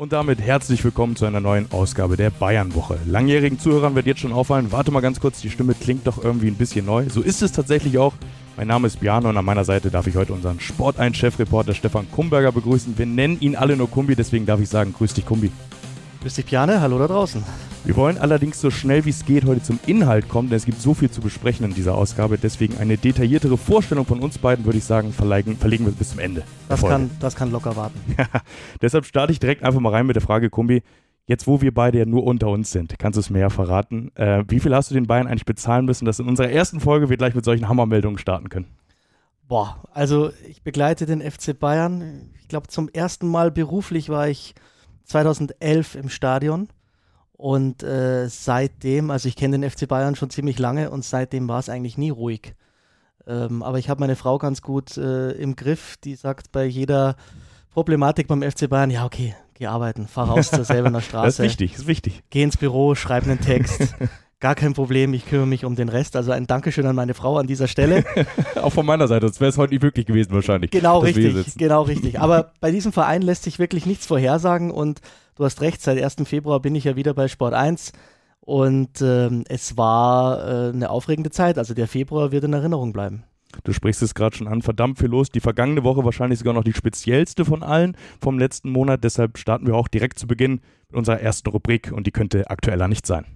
Und 0.00 0.14
damit 0.14 0.40
herzlich 0.40 0.82
willkommen 0.82 1.14
zu 1.14 1.26
einer 1.26 1.40
neuen 1.40 1.70
Ausgabe 1.72 2.16
der 2.16 2.30
Bayernwoche. 2.30 2.98
Langjährigen 3.04 3.58
Zuhörern 3.58 3.94
wird 3.94 4.06
jetzt 4.06 4.20
schon 4.20 4.32
auffallen, 4.32 4.72
warte 4.72 4.90
mal 4.90 5.00
ganz 5.00 5.20
kurz, 5.20 5.42
die 5.42 5.50
Stimme 5.50 5.74
klingt 5.74 6.06
doch 6.06 6.24
irgendwie 6.24 6.46
ein 6.46 6.54
bisschen 6.54 6.86
neu. 6.86 7.10
So 7.10 7.20
ist 7.20 7.42
es 7.42 7.52
tatsächlich 7.52 7.98
auch. 7.98 8.14
Mein 8.56 8.68
Name 8.68 8.86
ist 8.86 9.00
Björn 9.00 9.26
und 9.26 9.36
an 9.36 9.44
meiner 9.44 9.66
Seite 9.66 9.90
darf 9.90 10.06
ich 10.06 10.16
heute 10.16 10.32
unseren 10.32 10.58
Sport 10.58 10.98
1 10.98 11.18
Chefreporter 11.18 11.74
Stefan 11.74 12.10
Kumberger 12.10 12.50
begrüßen. 12.50 12.96
Wir 12.96 13.04
nennen 13.04 13.40
ihn 13.40 13.56
alle 13.56 13.76
nur 13.76 13.90
Kumbi, 13.90 14.16
deswegen 14.16 14.46
darf 14.46 14.58
ich 14.60 14.70
sagen, 14.70 14.94
grüß 14.94 15.12
dich 15.12 15.26
Kumbi. 15.26 15.52
Grüß 16.20 16.34
dich 16.34 16.44
Björn, 16.44 16.82
hallo 16.82 16.98
da 16.98 17.06
draußen. 17.06 17.42
Wir 17.84 17.96
wollen 17.96 18.18
allerdings 18.18 18.60
so 18.60 18.70
schnell 18.70 19.06
wie 19.06 19.10
es 19.10 19.24
geht 19.24 19.46
heute 19.46 19.62
zum 19.62 19.80
Inhalt 19.86 20.28
kommen, 20.28 20.50
denn 20.50 20.58
es 20.58 20.66
gibt 20.66 20.78
so 20.78 20.92
viel 20.92 21.10
zu 21.10 21.22
besprechen 21.22 21.64
in 21.64 21.72
dieser 21.72 21.94
Ausgabe. 21.94 22.36
Deswegen 22.36 22.76
eine 22.76 22.98
detailliertere 22.98 23.56
Vorstellung 23.56 24.04
von 24.04 24.20
uns 24.20 24.36
beiden, 24.36 24.66
würde 24.66 24.76
ich 24.76 24.84
sagen, 24.84 25.14
verlegen, 25.14 25.56
verlegen 25.56 25.86
wir 25.86 25.92
bis 25.92 26.10
zum 26.10 26.18
Ende. 26.18 26.42
Das 26.68 26.82
kann, 26.82 27.10
das 27.20 27.36
kann 27.36 27.50
locker 27.50 27.74
warten. 27.74 27.98
Deshalb 28.82 29.06
starte 29.06 29.32
ich 29.32 29.40
direkt 29.40 29.62
einfach 29.62 29.80
mal 29.80 29.94
rein 29.94 30.04
mit 30.04 30.14
der 30.14 30.22
Frage, 30.22 30.50
Kumbi. 30.50 30.82
Jetzt, 31.26 31.46
wo 31.46 31.62
wir 31.62 31.72
beide 31.72 31.98
ja 31.98 32.04
nur 32.04 32.24
unter 32.24 32.48
uns 32.48 32.70
sind, 32.70 32.98
kannst 32.98 33.16
du 33.16 33.20
es 33.20 33.30
mir 33.30 33.38
ja 33.38 33.48
verraten. 33.48 34.14
Äh, 34.14 34.44
wie 34.46 34.60
viel 34.60 34.74
hast 34.74 34.90
du 34.90 34.94
den 34.94 35.06
Bayern 35.06 35.26
eigentlich 35.26 35.46
bezahlen 35.46 35.86
müssen, 35.86 36.04
dass 36.04 36.18
in 36.18 36.28
unserer 36.28 36.50
ersten 36.50 36.80
Folge 36.80 37.08
wir 37.08 37.16
gleich 37.16 37.34
mit 37.34 37.46
solchen 37.46 37.66
Hammermeldungen 37.66 38.18
starten 38.18 38.50
können? 38.50 38.66
Boah, 39.48 39.82
also 39.94 40.32
ich 40.46 40.62
begleite 40.62 41.06
den 41.06 41.22
FC 41.22 41.58
Bayern. 41.58 42.30
Ich 42.42 42.48
glaube, 42.48 42.68
zum 42.68 42.90
ersten 42.90 43.26
Mal 43.26 43.50
beruflich 43.50 44.10
war 44.10 44.28
ich 44.28 44.54
2011 45.10 45.94
im 45.96 46.08
Stadion. 46.08 46.68
Und 47.32 47.82
äh, 47.82 48.28
seitdem, 48.28 49.10
also 49.10 49.28
ich 49.28 49.36
kenne 49.36 49.58
den 49.58 49.70
FC 49.70 49.88
Bayern 49.88 50.14
schon 50.14 50.30
ziemlich 50.30 50.58
lange 50.58 50.90
und 50.90 51.04
seitdem 51.04 51.48
war 51.48 51.58
es 51.58 51.68
eigentlich 51.68 51.96
nie 51.96 52.10
ruhig. 52.10 52.54
Ähm, 53.26 53.62
aber 53.62 53.78
ich 53.78 53.88
habe 53.88 54.00
meine 54.00 54.16
Frau 54.16 54.38
ganz 54.38 54.60
gut 54.60 54.96
äh, 54.96 55.32
im 55.32 55.56
Griff, 55.56 55.96
die 56.04 56.16
sagt 56.16 56.52
bei 56.52 56.64
jeder 56.64 57.16
Problematik 57.70 58.28
beim 58.28 58.42
FC 58.42 58.68
Bayern, 58.68 58.90
ja 58.90 59.06
okay, 59.06 59.34
geh 59.54 59.66
arbeiten, 59.66 60.06
fahr 60.06 60.28
raus 60.28 60.50
zur 60.50 60.64
selben 60.64 61.00
Straße. 61.00 61.26
das 61.26 61.38
ist 61.38 61.44
wichtig, 61.44 61.72
das 61.72 61.80
ist 61.82 61.86
wichtig. 61.86 62.22
Geh 62.30 62.42
ins 62.42 62.56
Büro, 62.56 62.94
schreib 62.94 63.24
einen 63.24 63.40
Text. 63.40 63.94
Gar 64.40 64.54
kein 64.54 64.72
Problem, 64.72 65.12
ich 65.12 65.26
kümmere 65.26 65.46
mich 65.46 65.66
um 65.66 65.76
den 65.76 65.90
Rest. 65.90 66.16
Also 66.16 66.32
ein 66.32 66.46
Dankeschön 66.46 66.86
an 66.86 66.96
meine 66.96 67.12
Frau 67.12 67.36
an 67.36 67.46
dieser 67.46 67.68
Stelle. 67.68 68.04
Auch 68.54 68.72
von 68.72 68.86
meiner 68.86 69.06
Seite, 69.06 69.26
das 69.26 69.38
wäre 69.38 69.50
es 69.50 69.58
heute 69.58 69.74
nicht 69.74 69.82
wirklich 69.82 70.06
gewesen 70.06 70.32
wahrscheinlich. 70.32 70.70
Genau 70.70 71.00
richtig, 71.00 71.56
genau 71.56 71.82
richtig. 71.82 72.18
Aber 72.18 72.52
bei 72.58 72.70
diesem 72.70 72.90
Verein 72.90 73.20
lässt 73.20 73.42
sich 73.42 73.58
wirklich 73.58 73.84
nichts 73.84 74.06
vorhersagen 74.06 74.70
und 74.70 75.02
du 75.36 75.44
hast 75.44 75.60
recht, 75.60 75.82
seit 75.82 76.02
1. 76.02 76.26
Februar 76.26 76.60
bin 76.60 76.74
ich 76.74 76.84
ja 76.84 76.96
wieder 76.96 77.12
bei 77.12 77.28
Sport 77.28 77.52
1 77.52 77.92
und 78.40 79.02
ähm, 79.02 79.44
es 79.46 79.76
war 79.76 80.38
äh, 80.38 80.68
eine 80.70 80.88
aufregende 80.88 81.30
Zeit. 81.30 81.58
Also 81.58 81.74
der 81.74 81.86
Februar 81.86 82.32
wird 82.32 82.44
in 82.44 82.54
Erinnerung 82.54 82.94
bleiben. 82.94 83.24
Du 83.64 83.74
sprichst 83.74 84.00
es 84.00 84.14
gerade 84.14 84.34
schon 84.34 84.48
an, 84.48 84.62
verdammt 84.62 84.98
viel 84.98 85.08
los. 85.08 85.28
Die 85.28 85.40
vergangene 85.40 85.84
Woche 85.84 86.02
wahrscheinlich 86.02 86.38
sogar 86.38 86.54
noch 86.54 86.64
die 86.64 86.72
speziellste 86.72 87.44
von 87.44 87.62
allen 87.62 87.94
vom 88.22 88.38
letzten 88.38 88.70
Monat. 88.70 89.04
Deshalb 89.04 89.36
starten 89.36 89.66
wir 89.66 89.74
auch 89.74 89.88
direkt 89.88 90.18
zu 90.18 90.26
Beginn 90.26 90.62
mit 90.88 90.96
unserer 90.96 91.20
ersten 91.20 91.50
Rubrik 91.50 91.92
und 91.92 92.06
die 92.06 92.10
könnte 92.10 92.48
aktueller 92.48 92.88
nicht 92.88 93.06
sein. 93.06 93.26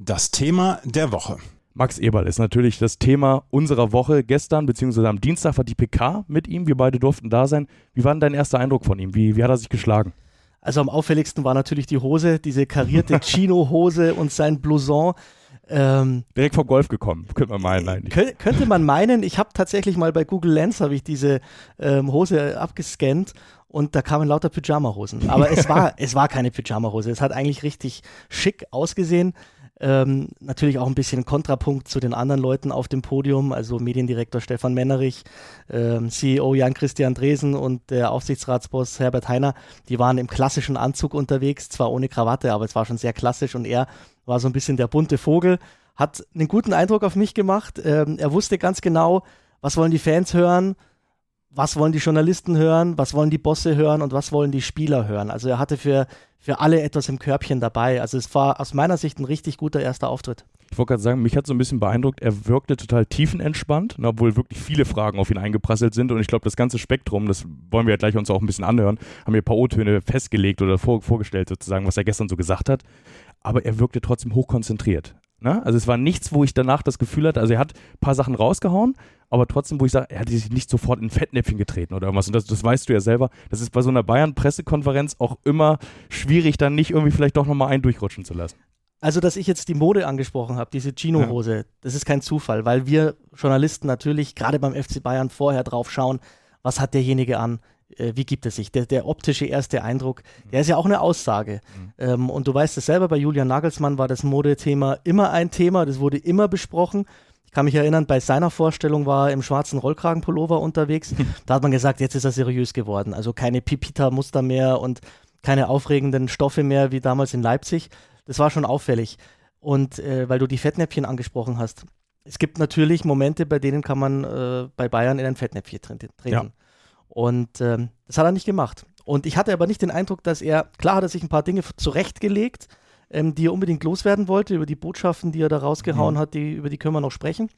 Das 0.00 0.30
Thema 0.30 0.78
der 0.84 1.10
Woche. 1.10 1.38
Max 1.74 1.98
Eberl 1.98 2.28
ist 2.28 2.38
natürlich 2.38 2.78
das 2.78 3.00
Thema 3.00 3.42
unserer 3.50 3.90
Woche. 3.90 4.22
Gestern 4.22 4.64
bzw. 4.64 5.04
am 5.08 5.20
Dienstag 5.20 5.56
war 5.58 5.64
die 5.64 5.74
PK 5.74 6.24
mit 6.28 6.46
ihm. 6.46 6.68
Wir 6.68 6.76
beide 6.76 7.00
durften 7.00 7.30
da 7.30 7.48
sein. 7.48 7.66
Wie 7.94 8.04
war 8.04 8.14
denn 8.14 8.20
dein 8.20 8.34
erster 8.34 8.60
Eindruck 8.60 8.84
von 8.84 9.00
ihm? 9.00 9.16
Wie, 9.16 9.34
wie 9.34 9.42
hat 9.42 9.50
er 9.50 9.56
sich 9.56 9.68
geschlagen? 9.68 10.12
Also 10.60 10.80
am 10.80 10.88
auffälligsten 10.88 11.42
war 11.42 11.52
natürlich 11.52 11.86
die 11.86 11.98
Hose, 11.98 12.38
diese 12.38 12.64
karierte 12.64 13.18
Chino-Hose 13.20 14.14
und 14.14 14.30
sein 14.30 14.60
Blouson. 14.60 15.14
Ähm, 15.68 16.22
Direkt 16.36 16.54
vom 16.54 16.68
Golf 16.68 16.86
gekommen, 16.86 17.26
könnte 17.34 17.54
man 17.54 17.62
meinen 17.62 17.88
eigentlich. 17.88 18.38
Könnte 18.38 18.66
man 18.66 18.84
meinen. 18.86 19.24
Ich 19.24 19.36
habe 19.36 19.50
tatsächlich 19.52 19.96
mal 19.96 20.12
bei 20.12 20.22
Google 20.22 20.52
Lens 20.52 20.80
ich 20.80 21.02
diese 21.02 21.40
ähm, 21.80 22.12
Hose 22.12 22.60
abgescannt 22.60 23.32
und 23.66 23.94
da 23.94 24.02
kamen 24.02 24.28
lauter 24.28 24.48
Pyjama-Hosen. 24.48 25.28
Aber 25.28 25.50
es 25.50 25.68
war, 25.68 25.94
es 25.96 26.14
war 26.14 26.28
keine 26.28 26.52
Pyjama-Hose. 26.52 27.10
Es 27.10 27.20
hat 27.20 27.32
eigentlich 27.32 27.64
richtig 27.64 28.02
schick 28.28 28.64
ausgesehen. 28.70 29.34
Ähm, 29.80 30.30
natürlich 30.40 30.78
auch 30.78 30.88
ein 30.88 30.94
bisschen 30.94 31.24
Kontrapunkt 31.24 31.86
zu 31.86 32.00
den 32.00 32.12
anderen 32.12 32.40
Leuten 32.40 32.72
auf 32.72 32.88
dem 32.88 33.00
Podium, 33.00 33.52
also 33.52 33.78
Mediendirektor 33.78 34.40
Stefan 34.40 34.74
Mennerich, 34.74 35.22
ähm, 35.70 36.10
CEO 36.10 36.54
Jan-Christian 36.54 37.14
Dresen 37.14 37.54
und 37.54 37.90
der 37.90 38.10
Aufsichtsratsboss 38.10 38.98
Herbert 38.98 39.28
Heiner, 39.28 39.54
die 39.88 40.00
waren 40.00 40.18
im 40.18 40.26
klassischen 40.26 40.76
Anzug 40.76 41.14
unterwegs, 41.14 41.68
zwar 41.68 41.92
ohne 41.92 42.08
Krawatte, 42.08 42.52
aber 42.52 42.64
es 42.64 42.74
war 42.74 42.86
schon 42.86 42.98
sehr 42.98 43.12
klassisch 43.12 43.54
und 43.54 43.66
er 43.66 43.86
war 44.26 44.40
so 44.40 44.48
ein 44.48 44.52
bisschen 44.52 44.76
der 44.76 44.88
bunte 44.88 45.16
Vogel, 45.16 45.58
hat 45.94 46.24
einen 46.34 46.48
guten 46.48 46.72
Eindruck 46.72 47.04
auf 47.04 47.14
mich 47.14 47.34
gemacht. 47.34 47.80
Ähm, 47.84 48.18
er 48.18 48.32
wusste 48.32 48.58
ganz 48.58 48.80
genau, 48.80 49.22
was 49.60 49.76
wollen 49.76 49.90
die 49.90 49.98
Fans 49.98 50.34
hören, 50.34 50.74
was 51.50 51.76
wollen 51.76 51.92
die 51.92 51.98
Journalisten 51.98 52.56
hören, 52.56 52.98
was 52.98 53.14
wollen 53.14 53.30
die 53.30 53.38
Bosse 53.38 53.74
hören 53.74 54.02
und 54.02 54.12
was 54.12 54.32
wollen 54.32 54.52
die 54.52 54.62
Spieler 54.62 55.08
hören. 55.08 55.30
Also 55.30 55.48
er 55.48 55.58
hatte 55.58 55.76
für, 55.76 56.06
für 56.38 56.60
alle 56.60 56.82
etwas 56.82 57.08
im 57.08 57.18
Körbchen 57.18 57.60
dabei. 57.60 58.00
Also 58.00 58.18
es 58.18 58.34
war 58.34 58.60
aus 58.60 58.74
meiner 58.74 58.96
Sicht 58.96 59.18
ein 59.18 59.24
richtig 59.24 59.56
guter 59.56 59.80
erster 59.80 60.08
Auftritt. 60.08 60.44
Ich 60.70 60.76
wollte 60.76 60.90
gerade 60.90 61.02
sagen, 61.02 61.22
mich 61.22 61.34
hat 61.34 61.46
so 61.46 61.54
ein 61.54 61.58
bisschen 61.58 61.80
beeindruckt, 61.80 62.20
er 62.20 62.46
wirkte 62.46 62.76
total 62.76 63.06
tiefenentspannt, 63.06 63.98
ne, 63.98 64.08
obwohl 64.08 64.36
wirklich 64.36 64.60
viele 64.60 64.84
Fragen 64.84 65.18
auf 65.18 65.30
ihn 65.30 65.38
eingeprasselt 65.38 65.94
sind. 65.94 66.12
Und 66.12 66.20
ich 66.20 66.26
glaube, 66.26 66.44
das 66.44 66.56
ganze 66.56 66.78
Spektrum, 66.78 67.26
das 67.26 67.46
wollen 67.70 67.86
wir 67.86 67.92
ja 67.92 67.96
gleich 67.96 68.16
uns 68.16 68.28
auch 68.30 68.40
ein 68.40 68.46
bisschen 68.46 68.64
anhören, 68.64 68.98
haben 69.24 69.32
wir 69.32 69.40
ein 69.40 69.44
paar 69.44 69.56
O-Töne 69.56 70.02
festgelegt 70.02 70.60
oder 70.60 70.76
vor, 70.76 71.00
vorgestellt 71.00 71.48
sozusagen, 71.48 71.86
was 71.86 71.96
er 71.96 72.04
gestern 72.04 72.28
so 72.28 72.36
gesagt 72.36 72.68
hat. 72.68 72.82
Aber 73.40 73.64
er 73.64 73.78
wirkte 73.78 74.02
trotzdem 74.02 74.34
hochkonzentriert. 74.34 75.14
Ne? 75.40 75.64
Also 75.64 75.76
es 75.76 75.86
war 75.86 75.96
nichts, 75.96 76.32
wo 76.32 76.42
ich 76.42 76.52
danach 76.52 76.82
das 76.82 76.98
Gefühl 76.98 77.28
hatte, 77.28 77.40
also 77.40 77.52
er 77.52 77.60
hat 77.60 77.74
ein 77.74 78.00
paar 78.00 78.14
Sachen 78.14 78.34
rausgehauen, 78.34 78.96
aber 79.30 79.46
trotzdem, 79.46 79.80
wo 79.80 79.86
ich 79.86 79.92
sage, 79.92 80.10
er 80.10 80.20
hat 80.20 80.28
sich 80.28 80.50
nicht 80.50 80.68
sofort 80.68 80.98
in 80.98 81.06
ein 81.06 81.10
Fettnäpfchen 81.10 81.58
getreten 81.58 81.94
oder 81.94 82.06
irgendwas. 82.06 82.26
Und 82.26 82.34
das, 82.34 82.44
das 82.46 82.64
weißt 82.64 82.88
du 82.88 82.92
ja 82.92 83.00
selber. 83.00 83.30
Das 83.50 83.60
ist 83.60 83.70
bei 83.70 83.82
so 83.82 83.90
einer 83.90 84.02
Bayern-Pressekonferenz 84.02 85.16
auch 85.18 85.38
immer 85.44 85.78
schwierig, 86.08 86.56
dann 86.56 86.74
nicht 86.74 86.90
irgendwie 86.90 87.12
vielleicht 87.12 87.36
doch 87.36 87.46
nochmal 87.46 87.68
einen 87.68 87.82
durchrutschen 87.82 88.24
zu 88.24 88.34
lassen. 88.34 88.56
Also, 89.00 89.20
dass 89.20 89.36
ich 89.36 89.46
jetzt 89.46 89.68
die 89.68 89.74
Mode 89.74 90.08
angesprochen 90.08 90.56
habe, 90.56 90.70
diese 90.72 90.92
Chino-Hose, 90.92 91.56
ja. 91.56 91.62
das 91.82 91.94
ist 91.94 92.04
kein 92.04 92.20
Zufall, 92.20 92.64
weil 92.64 92.86
wir 92.86 93.14
Journalisten 93.36 93.86
natürlich 93.86 94.34
gerade 94.34 94.58
beim 94.58 94.74
FC 94.74 95.00
Bayern 95.00 95.30
vorher 95.30 95.62
drauf 95.62 95.92
schauen, 95.92 96.18
was 96.62 96.80
hat 96.80 96.94
derjenige 96.94 97.38
an, 97.38 97.60
äh, 97.96 98.12
wie 98.14 98.24
gibt 98.24 98.46
es 98.46 98.56
sich? 98.56 98.70
Der, 98.72 98.86
der, 98.86 99.06
optische 99.06 99.46
erste 99.46 99.82
Eindruck, 99.82 100.22
der 100.52 100.60
ist 100.60 100.68
ja 100.68 100.76
auch 100.76 100.86
eine 100.86 101.00
Aussage. 101.00 101.60
Mhm. 101.76 101.92
Ähm, 101.98 102.30
und 102.30 102.48
du 102.48 102.54
weißt 102.54 102.76
es 102.78 102.86
selber, 102.86 103.08
bei 103.08 103.16
Julian 103.16 103.48
Nagelsmann 103.48 103.98
war 103.98 104.08
das 104.08 104.22
Modethema 104.22 104.98
immer 105.04 105.30
ein 105.30 105.50
Thema, 105.50 105.86
das 105.86 105.98
wurde 105.98 106.18
immer 106.18 106.48
besprochen. 106.48 107.06
Ich 107.44 107.52
kann 107.52 107.64
mich 107.64 107.74
erinnern, 107.74 108.06
bei 108.06 108.20
seiner 108.20 108.50
Vorstellung 108.50 109.06
war 109.06 109.28
er 109.28 109.32
im 109.32 109.42
schwarzen 109.42 109.78
Rollkragenpullover 109.78 110.60
unterwegs. 110.60 111.14
da 111.46 111.54
hat 111.54 111.62
man 111.62 111.72
gesagt, 111.72 112.00
jetzt 112.00 112.14
ist 112.14 112.24
er 112.24 112.32
seriös 112.32 112.74
geworden. 112.74 113.14
Also 113.14 113.32
keine 113.32 113.62
Pipita-Muster 113.62 114.42
mehr 114.42 114.80
und 114.80 115.00
keine 115.42 115.68
aufregenden 115.68 116.28
Stoffe 116.28 116.62
mehr 116.62 116.92
wie 116.92 117.00
damals 117.00 117.32
in 117.32 117.42
Leipzig. 117.42 117.88
Das 118.26 118.38
war 118.38 118.50
schon 118.50 118.66
auffällig. 118.66 119.16
Und 119.60 119.98
äh, 119.98 120.28
weil 120.28 120.38
du 120.38 120.46
die 120.46 120.58
Fettnäpfchen 120.58 121.04
angesprochen 121.04 121.58
hast, 121.58 121.84
es 122.24 122.38
gibt 122.38 122.58
natürlich 122.58 123.06
Momente, 123.06 123.46
bei 123.46 123.58
denen 123.58 123.82
kann 123.82 123.98
man 123.98 124.24
äh, 124.24 124.68
bei 124.76 124.88
Bayern 124.88 125.18
in 125.18 125.24
ein 125.24 125.36
Fettnäpfchen 125.36 125.80
treten. 125.80 126.10
Ja. 126.24 126.44
Und 127.18 127.60
ähm, 127.60 127.88
das 128.06 128.16
hat 128.16 128.26
er 128.26 128.30
nicht 128.30 128.46
gemacht. 128.46 128.86
Und 129.04 129.26
ich 129.26 129.36
hatte 129.36 129.52
aber 129.52 129.66
nicht 129.66 129.82
den 129.82 129.90
Eindruck, 129.90 130.22
dass 130.22 130.40
er, 130.40 130.70
klar 130.78 130.94
hat 130.94 131.02
er 131.02 131.08
sich 131.08 131.20
ein 131.20 131.28
paar 131.28 131.42
Dinge 131.42 131.62
zurechtgelegt, 131.76 132.68
ähm, 133.10 133.34
die 133.34 133.46
er 133.46 133.52
unbedingt 133.52 133.82
loswerden 133.82 134.28
wollte, 134.28 134.54
über 134.54 134.66
die 134.66 134.76
Botschaften, 134.76 135.32
die 135.32 135.42
er 135.42 135.48
da 135.48 135.58
rausgehauen 135.58 136.14
mhm. 136.14 136.18
hat, 136.18 136.34
die, 136.34 136.52
über 136.52 136.70
die 136.70 136.78
können 136.78 136.94
wir 136.94 137.00
noch 137.00 137.10
sprechen. 137.10 137.50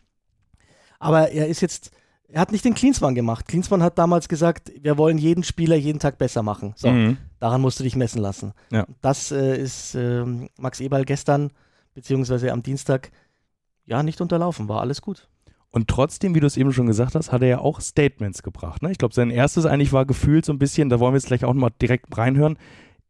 Aber 0.98 1.30
er 1.32 1.46
ist 1.46 1.60
jetzt, 1.60 1.90
er 2.28 2.40
hat 2.40 2.52
nicht 2.52 2.64
den 2.64 2.72
Klinsmann 2.72 3.14
gemacht. 3.14 3.48
Klinsmann 3.48 3.82
hat 3.82 3.98
damals 3.98 4.30
gesagt, 4.30 4.72
wir 4.80 4.96
wollen 4.96 5.18
jeden 5.18 5.44
Spieler 5.44 5.76
jeden 5.76 5.98
Tag 5.98 6.16
besser 6.16 6.42
machen. 6.42 6.72
So, 6.76 6.90
mhm. 6.90 7.18
daran 7.38 7.60
musst 7.60 7.78
du 7.80 7.84
dich 7.84 7.96
messen 7.96 8.22
lassen. 8.22 8.54
Ja. 8.70 8.86
Das 9.02 9.30
äh, 9.30 9.60
ist 9.60 9.94
äh, 9.94 10.24
Max 10.56 10.80
Eberl 10.80 11.04
gestern, 11.04 11.50
beziehungsweise 11.92 12.50
am 12.50 12.62
Dienstag, 12.62 13.10
ja, 13.84 14.02
nicht 14.02 14.22
unterlaufen, 14.22 14.70
war 14.70 14.80
alles 14.80 15.02
gut. 15.02 15.28
Und 15.72 15.88
trotzdem, 15.88 16.34
wie 16.34 16.40
du 16.40 16.46
es 16.46 16.56
eben 16.56 16.72
schon 16.72 16.86
gesagt 16.86 17.14
hast, 17.14 17.30
hat 17.30 17.42
er 17.42 17.48
ja 17.48 17.58
auch 17.60 17.80
Statements 17.80 18.42
gebracht. 18.42 18.82
Ne? 18.82 18.90
Ich 18.90 18.98
glaube, 18.98 19.14
sein 19.14 19.30
erstes 19.30 19.66
eigentlich 19.66 19.92
war 19.92 20.04
gefühlt 20.04 20.44
so 20.44 20.52
ein 20.52 20.58
bisschen, 20.58 20.88
da 20.88 20.98
wollen 20.98 21.12
wir 21.12 21.18
jetzt 21.18 21.28
gleich 21.28 21.44
auch 21.44 21.54
nochmal 21.54 21.70
direkt 21.80 22.16
reinhören, 22.16 22.58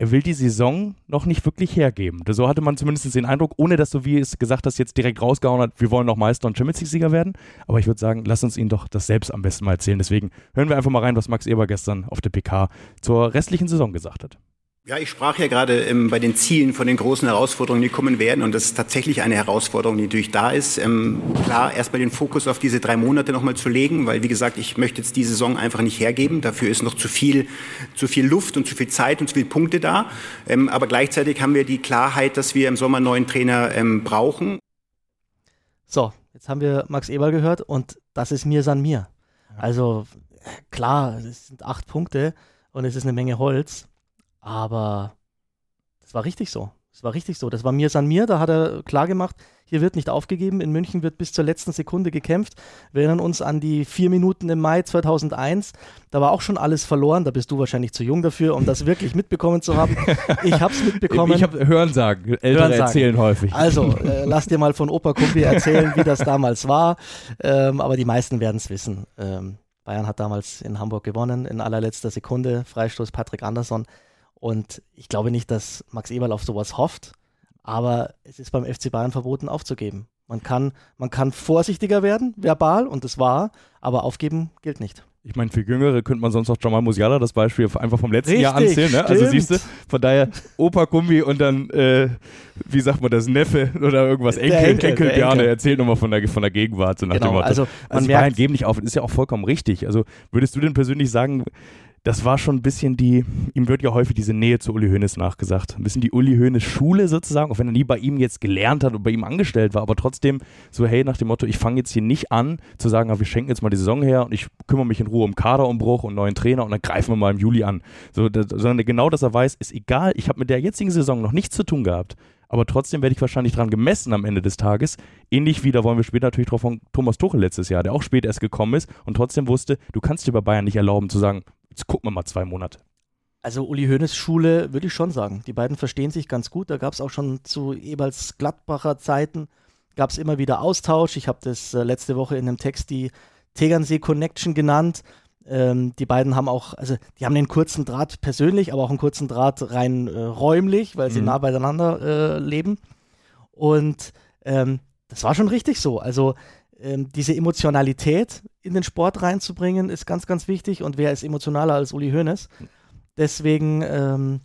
er 0.00 0.10
will 0.10 0.22
die 0.22 0.32
Saison 0.32 0.94
noch 1.08 1.26
nicht 1.26 1.44
wirklich 1.44 1.76
hergeben. 1.76 2.22
So 2.26 2.48
hatte 2.48 2.62
man 2.62 2.78
zumindest 2.78 3.14
den 3.14 3.26
Eindruck, 3.26 3.52
ohne 3.58 3.76
dass 3.76 3.90
du, 3.90 4.06
wie 4.06 4.18
es 4.18 4.38
gesagt 4.38 4.64
hast, 4.64 4.78
jetzt 4.78 4.96
direkt 4.96 5.20
rausgehauen 5.20 5.60
hat, 5.60 5.72
wir 5.78 5.90
wollen 5.90 6.06
noch 6.06 6.16
Meister 6.16 6.48
und 6.48 6.56
Champions 6.56 6.80
League-Sieger 6.80 7.12
werden. 7.12 7.34
Aber 7.66 7.78
ich 7.78 7.86
würde 7.86 8.00
sagen, 8.00 8.24
lass 8.24 8.42
uns 8.42 8.56
ihn 8.56 8.70
doch 8.70 8.88
das 8.88 9.06
selbst 9.06 9.32
am 9.32 9.42
besten 9.42 9.66
mal 9.66 9.72
erzählen. 9.72 9.98
Deswegen 9.98 10.30
hören 10.54 10.70
wir 10.70 10.78
einfach 10.78 10.90
mal 10.90 11.00
rein, 11.00 11.16
was 11.16 11.28
Max 11.28 11.46
Eber 11.46 11.66
gestern 11.66 12.06
auf 12.06 12.22
der 12.22 12.30
PK 12.30 12.70
zur 13.02 13.34
restlichen 13.34 13.68
Saison 13.68 13.92
gesagt 13.92 14.24
hat. 14.24 14.38
Ja, 14.86 14.96
ich 14.96 15.10
sprach 15.10 15.38
ja 15.38 15.46
gerade 15.46 15.84
ähm, 15.84 16.08
bei 16.08 16.18
den 16.18 16.34
Zielen 16.34 16.72
von 16.72 16.86
den 16.86 16.96
großen 16.96 17.28
Herausforderungen, 17.28 17.82
die 17.82 17.90
kommen 17.90 18.18
werden. 18.18 18.42
Und 18.42 18.54
das 18.54 18.64
ist 18.64 18.78
tatsächlich 18.78 19.20
eine 19.20 19.34
Herausforderung, 19.34 19.98
die 19.98 20.04
natürlich 20.04 20.30
da 20.30 20.52
ist. 20.52 20.78
Ähm, 20.78 21.20
klar, 21.44 21.74
erstmal 21.74 22.00
den 22.00 22.10
Fokus 22.10 22.48
auf 22.48 22.58
diese 22.58 22.80
drei 22.80 22.96
Monate 22.96 23.32
nochmal 23.32 23.54
zu 23.54 23.68
legen, 23.68 24.06
weil, 24.06 24.22
wie 24.22 24.28
gesagt, 24.28 24.56
ich 24.56 24.78
möchte 24.78 25.02
jetzt 25.02 25.16
die 25.16 25.24
Saison 25.24 25.58
einfach 25.58 25.82
nicht 25.82 26.00
hergeben. 26.00 26.40
Dafür 26.40 26.70
ist 26.70 26.82
noch 26.82 26.94
zu 26.94 27.08
viel, 27.08 27.46
zu 27.94 28.08
viel 28.08 28.26
Luft 28.26 28.56
und 28.56 28.66
zu 28.66 28.74
viel 28.74 28.88
Zeit 28.88 29.20
und 29.20 29.28
zu 29.28 29.34
viele 29.34 29.44
Punkte 29.46 29.80
da. 29.80 30.10
Ähm, 30.48 30.70
aber 30.70 30.86
gleichzeitig 30.86 31.42
haben 31.42 31.52
wir 31.52 31.64
die 31.66 31.78
Klarheit, 31.78 32.38
dass 32.38 32.54
wir 32.54 32.66
im 32.66 32.78
Sommer 32.78 32.96
einen 32.96 33.04
neuen 33.04 33.26
Trainer 33.26 33.74
ähm, 33.74 34.02
brauchen. 34.02 34.60
So, 35.86 36.14
jetzt 36.32 36.48
haben 36.48 36.62
wir 36.62 36.86
Max 36.88 37.10
Eber 37.10 37.32
gehört 37.32 37.60
und 37.60 37.98
das 38.14 38.32
ist 38.32 38.46
mir 38.46 38.62
san 38.62 38.80
mir. 38.80 39.08
Also 39.58 40.06
klar, 40.70 41.18
es 41.18 41.48
sind 41.48 41.62
acht 41.64 41.86
Punkte 41.86 42.32
und 42.72 42.86
es 42.86 42.96
ist 42.96 43.02
eine 43.02 43.12
Menge 43.12 43.38
Holz, 43.38 43.89
aber 44.40 45.16
das 46.00 46.14
war 46.14 46.24
richtig 46.24 46.50
so. 46.50 46.70
Das 46.92 47.04
war 47.04 47.14
richtig 47.14 47.38
so. 47.38 47.50
Das 47.50 47.62
war 47.62 47.72
mir 47.72 47.88
San 47.88 48.06
mir. 48.06 48.26
Da 48.26 48.40
hat 48.40 48.50
er 48.50 48.82
klar 48.82 49.06
gemacht, 49.06 49.36
hier 49.64 49.80
wird 49.80 49.94
nicht 49.94 50.10
aufgegeben. 50.10 50.60
In 50.60 50.72
München 50.72 51.04
wird 51.04 51.16
bis 51.16 51.32
zur 51.32 51.44
letzten 51.44 51.70
Sekunde 51.70 52.10
gekämpft. 52.10 52.54
Wir 52.92 53.02
erinnern 53.02 53.20
uns 53.20 53.40
an 53.40 53.60
die 53.60 53.84
vier 53.84 54.10
Minuten 54.10 54.48
im 54.48 54.58
Mai 54.58 54.82
2001. 54.82 55.72
Da 56.10 56.20
war 56.20 56.32
auch 56.32 56.40
schon 56.40 56.58
alles 56.58 56.84
verloren. 56.84 57.24
Da 57.24 57.30
bist 57.30 57.52
du 57.52 57.58
wahrscheinlich 57.58 57.92
zu 57.92 58.02
jung 58.02 58.22
dafür, 58.22 58.56
um 58.56 58.66
das 58.66 58.86
wirklich 58.86 59.14
mitbekommen 59.14 59.62
zu 59.62 59.76
haben. 59.76 59.96
Ich 60.42 60.60
habe 60.60 60.74
es 60.74 60.82
mitbekommen. 60.92 61.32
Ich 61.34 61.44
habe 61.44 61.64
Hörensagen. 61.64 62.34
Ältere 62.34 62.64
Hörensagen. 62.64 62.80
erzählen 62.80 63.16
häufig. 63.16 63.54
Also, 63.54 63.96
äh, 63.98 64.24
lass 64.26 64.46
dir 64.46 64.58
mal 64.58 64.72
von 64.72 64.90
Opa 64.90 65.12
Kumpi 65.12 65.42
erzählen, 65.42 65.92
wie 65.94 66.02
das 66.02 66.18
damals 66.18 66.66
war. 66.66 66.96
Ähm, 67.40 67.80
aber 67.80 67.96
die 67.96 68.04
meisten 68.04 68.40
werden 68.40 68.56
es 68.56 68.68
wissen. 68.68 69.06
Ähm, 69.16 69.58
Bayern 69.84 70.08
hat 70.08 70.18
damals 70.18 70.60
in 70.60 70.80
Hamburg 70.80 71.04
gewonnen, 71.04 71.46
in 71.46 71.60
allerletzter 71.60 72.10
Sekunde. 72.10 72.64
Freistoß 72.64 73.12
Patrick 73.12 73.44
Andersson. 73.44 73.86
Und 74.40 74.82
ich 74.94 75.08
glaube 75.08 75.30
nicht, 75.30 75.50
dass 75.50 75.84
Max 75.90 76.10
Eberl 76.10 76.32
auf 76.32 76.42
sowas 76.42 76.76
hofft, 76.76 77.12
aber 77.62 78.14
es 78.24 78.38
ist 78.38 78.50
beim 78.50 78.64
FC 78.64 78.90
Bayern 78.90 79.12
verboten 79.12 79.48
aufzugeben. 79.48 80.08
Man 80.26 80.42
kann, 80.42 80.72
man 80.96 81.10
kann 81.10 81.32
vorsichtiger 81.32 82.02
werden, 82.02 82.34
verbal, 82.36 82.86
und 82.86 83.04
das 83.04 83.18
war, 83.18 83.52
aber 83.80 84.04
aufgeben 84.04 84.50
gilt 84.62 84.80
nicht. 84.80 85.04
Ich 85.22 85.36
meine, 85.36 85.50
für 85.50 85.60
Jüngere 85.60 86.00
könnte 86.00 86.22
man 86.22 86.30
sonst 86.30 86.48
auch 86.48 86.56
Jamal 86.58 86.80
Musiala 86.80 87.18
das 87.18 87.34
Beispiel 87.34 87.68
einfach 87.74 87.98
vom 87.98 88.10
letzten 88.10 88.30
Richtig, 88.30 88.44
Jahr 88.44 88.54
anzählen. 88.54 88.90
Ne? 88.90 89.04
Also 89.04 89.26
siehst 89.26 89.50
du, 89.50 89.56
von 89.86 90.00
daher 90.00 90.30
Opa 90.56 90.86
Kumbi 90.86 91.20
und 91.20 91.38
dann, 91.38 91.68
äh, 91.70 92.08
wie 92.64 92.80
sagt 92.80 93.02
man 93.02 93.10
das, 93.10 93.26
Neffe 93.26 93.70
oder 93.76 94.08
irgendwas, 94.08 94.38
Enkel, 94.38 94.56
Enkel, 94.56 94.90
Enkel 94.90 95.10
Bjarne, 95.10 95.46
erzählt 95.46 95.78
nochmal 95.78 95.96
von 95.96 96.10
der, 96.10 96.26
von 96.26 96.40
der 96.40 96.50
Gegenwart. 96.50 97.00
So 97.00 97.06
nach 97.06 97.16
genau, 97.16 97.26
dem 97.26 97.34
Motto. 97.34 97.46
Also, 97.46 97.62
man 97.62 97.70
also 97.90 98.06
merkt, 98.06 98.20
Bayern 98.22 98.34
geben 98.34 98.52
nicht 98.52 98.64
auf, 98.64 98.76
das 98.76 98.86
ist 98.86 98.94
ja 98.94 99.02
auch 99.02 99.10
vollkommen 99.10 99.44
richtig. 99.44 99.86
Also 99.86 100.04
würdest 100.32 100.56
du 100.56 100.60
denn 100.60 100.72
persönlich 100.72 101.10
sagen, 101.10 101.44
das 102.02 102.24
war 102.24 102.38
schon 102.38 102.56
ein 102.56 102.62
bisschen 102.62 102.96
die, 102.96 103.24
ihm 103.54 103.68
wird 103.68 103.82
ja 103.82 103.92
häufig 103.92 104.14
diese 104.14 104.32
Nähe 104.32 104.58
zu 104.58 104.72
Uli 104.72 104.88
Hoeneß 104.88 105.16
nachgesagt. 105.18 105.76
Ein 105.76 105.82
bisschen 105.82 106.00
die 106.00 106.12
Uli 106.12 106.36
Hoeneß 106.36 106.62
Schule 106.62 107.08
sozusagen, 107.08 107.52
auch 107.52 107.58
wenn 107.58 107.68
er 107.68 107.72
nie 107.72 107.84
bei 107.84 107.98
ihm 107.98 108.16
jetzt 108.16 108.40
gelernt 108.40 108.84
hat 108.84 108.94
und 108.94 109.02
bei 109.02 109.10
ihm 109.10 109.24
angestellt 109.24 109.74
war, 109.74 109.82
aber 109.82 109.96
trotzdem 109.96 110.40
so, 110.70 110.86
hey, 110.86 111.04
nach 111.04 111.18
dem 111.18 111.28
Motto, 111.28 111.46
ich 111.46 111.58
fange 111.58 111.76
jetzt 111.78 111.90
hier 111.90 112.02
nicht 112.02 112.32
an 112.32 112.58
zu 112.78 112.88
sagen, 112.88 113.10
wir 113.10 113.26
schenken 113.26 113.50
jetzt 113.50 113.62
mal 113.62 113.70
die 113.70 113.76
Saison 113.76 114.02
her 114.02 114.24
und 114.24 114.32
ich 114.32 114.46
kümmere 114.66 114.86
mich 114.86 115.00
in 115.00 115.08
Ruhe 115.08 115.24
um 115.24 115.34
Kaderumbruch 115.34 116.04
und 116.04 116.14
neuen 116.14 116.34
Trainer 116.34 116.64
und 116.64 116.70
dann 116.70 116.80
greifen 116.80 117.12
wir 117.12 117.16
mal 117.16 117.32
im 117.32 117.38
Juli 117.38 117.64
an. 117.64 117.82
So, 118.12 118.28
das, 118.28 118.46
sondern 118.48 118.86
genau, 118.86 119.10
dass 119.10 119.22
er 119.22 119.34
weiß, 119.34 119.56
ist 119.58 119.72
egal, 119.72 120.12
ich 120.14 120.28
habe 120.28 120.38
mit 120.38 120.48
der 120.48 120.60
jetzigen 120.60 120.90
Saison 120.90 121.20
noch 121.20 121.32
nichts 121.32 121.56
zu 121.56 121.64
tun 121.64 121.84
gehabt 121.84 122.16
aber 122.50 122.66
trotzdem 122.66 123.00
werde 123.00 123.14
ich 123.14 123.20
wahrscheinlich 123.20 123.54
dran 123.54 123.70
gemessen 123.70 124.12
am 124.12 124.24
Ende 124.24 124.42
des 124.42 124.56
Tages. 124.56 124.96
Ähnlich 125.30 125.62
wie, 125.62 125.70
da 125.70 125.84
wollen 125.84 125.96
wir 125.96 126.02
später 126.02 126.26
natürlich 126.26 126.48
drauf 126.48 126.60
von 126.62 126.80
Thomas 126.92 127.16
Tuchel 127.16 127.40
letztes 127.40 127.68
Jahr, 127.68 127.84
der 127.84 127.92
auch 127.92 128.02
spät 128.02 128.26
erst 128.26 128.40
gekommen 128.40 128.74
ist 128.74 128.90
und 129.04 129.14
trotzdem 129.14 129.46
wusste, 129.46 129.78
du 129.92 130.00
kannst 130.00 130.26
dir 130.26 130.32
bei 130.32 130.40
Bayern 130.40 130.64
nicht 130.64 130.74
erlauben 130.74 131.08
zu 131.08 131.20
sagen, 131.20 131.44
Jetzt 131.70 131.86
gucken 131.86 132.08
wir 132.08 132.12
mal 132.12 132.24
zwei 132.24 132.44
Monate. 132.44 132.78
Also 133.42 133.66
Uli 133.66 133.86
Hoeneß 133.86 134.14
Schule 134.14 134.72
würde 134.72 134.88
ich 134.88 134.92
schon 134.92 135.12
sagen. 135.12 135.42
Die 135.46 135.54
beiden 135.54 135.76
verstehen 135.76 136.10
sich 136.10 136.28
ganz 136.28 136.50
gut. 136.50 136.68
Da 136.68 136.76
gab 136.76 136.92
es 136.92 137.00
auch 137.00 137.08
schon 137.08 137.40
zu 137.42 137.72
Eberls 137.72 138.36
Gladbacher 138.36 138.98
Zeiten, 138.98 139.48
gab 139.96 140.10
es 140.10 140.18
immer 140.18 140.36
wieder 140.36 140.60
Austausch. 140.60 141.16
Ich 141.16 141.26
habe 141.26 141.38
das 141.42 141.72
äh, 141.72 141.82
letzte 141.82 142.16
Woche 142.16 142.36
in 142.36 142.46
einem 142.46 142.58
Text 142.58 142.90
die 142.90 143.10
Tegernsee 143.54 143.98
Connection 143.98 144.52
genannt. 144.52 145.02
Ähm, 145.46 145.94
die 145.98 146.06
beiden 146.06 146.36
haben 146.36 146.48
auch, 146.48 146.74
also 146.74 146.96
die 147.18 147.24
haben 147.24 147.34
den 147.34 147.48
kurzen 147.48 147.86
Draht 147.86 148.20
persönlich, 148.20 148.72
aber 148.72 148.82
auch 148.82 148.90
einen 148.90 148.98
kurzen 148.98 149.26
Draht 149.26 149.72
rein 149.72 150.06
äh, 150.06 150.20
räumlich, 150.20 150.96
weil 150.96 151.10
sie 151.10 151.20
mhm. 151.20 151.26
nah 151.26 151.38
beieinander 151.38 152.00
äh, 152.00 152.38
leben. 152.38 152.78
Und 153.50 154.12
ähm, 154.44 154.80
das 155.08 155.24
war 155.24 155.34
schon 155.34 155.48
richtig 155.48 155.80
so. 155.80 155.98
Also 155.98 156.34
ähm, 156.82 157.10
diese 157.12 157.34
Emotionalität 157.34 158.42
in 158.62 158.74
den 158.74 158.82
Sport 158.82 159.22
reinzubringen, 159.22 159.90
ist 159.90 160.06
ganz, 160.06 160.26
ganz 160.26 160.48
wichtig. 160.48 160.82
Und 160.82 160.98
wer 160.98 161.12
ist 161.12 161.22
emotionaler 161.22 161.74
als 161.74 161.92
Uli 161.92 162.10
Hoeneß? 162.10 162.48
Deswegen 163.16 163.82
ähm, 163.82 164.40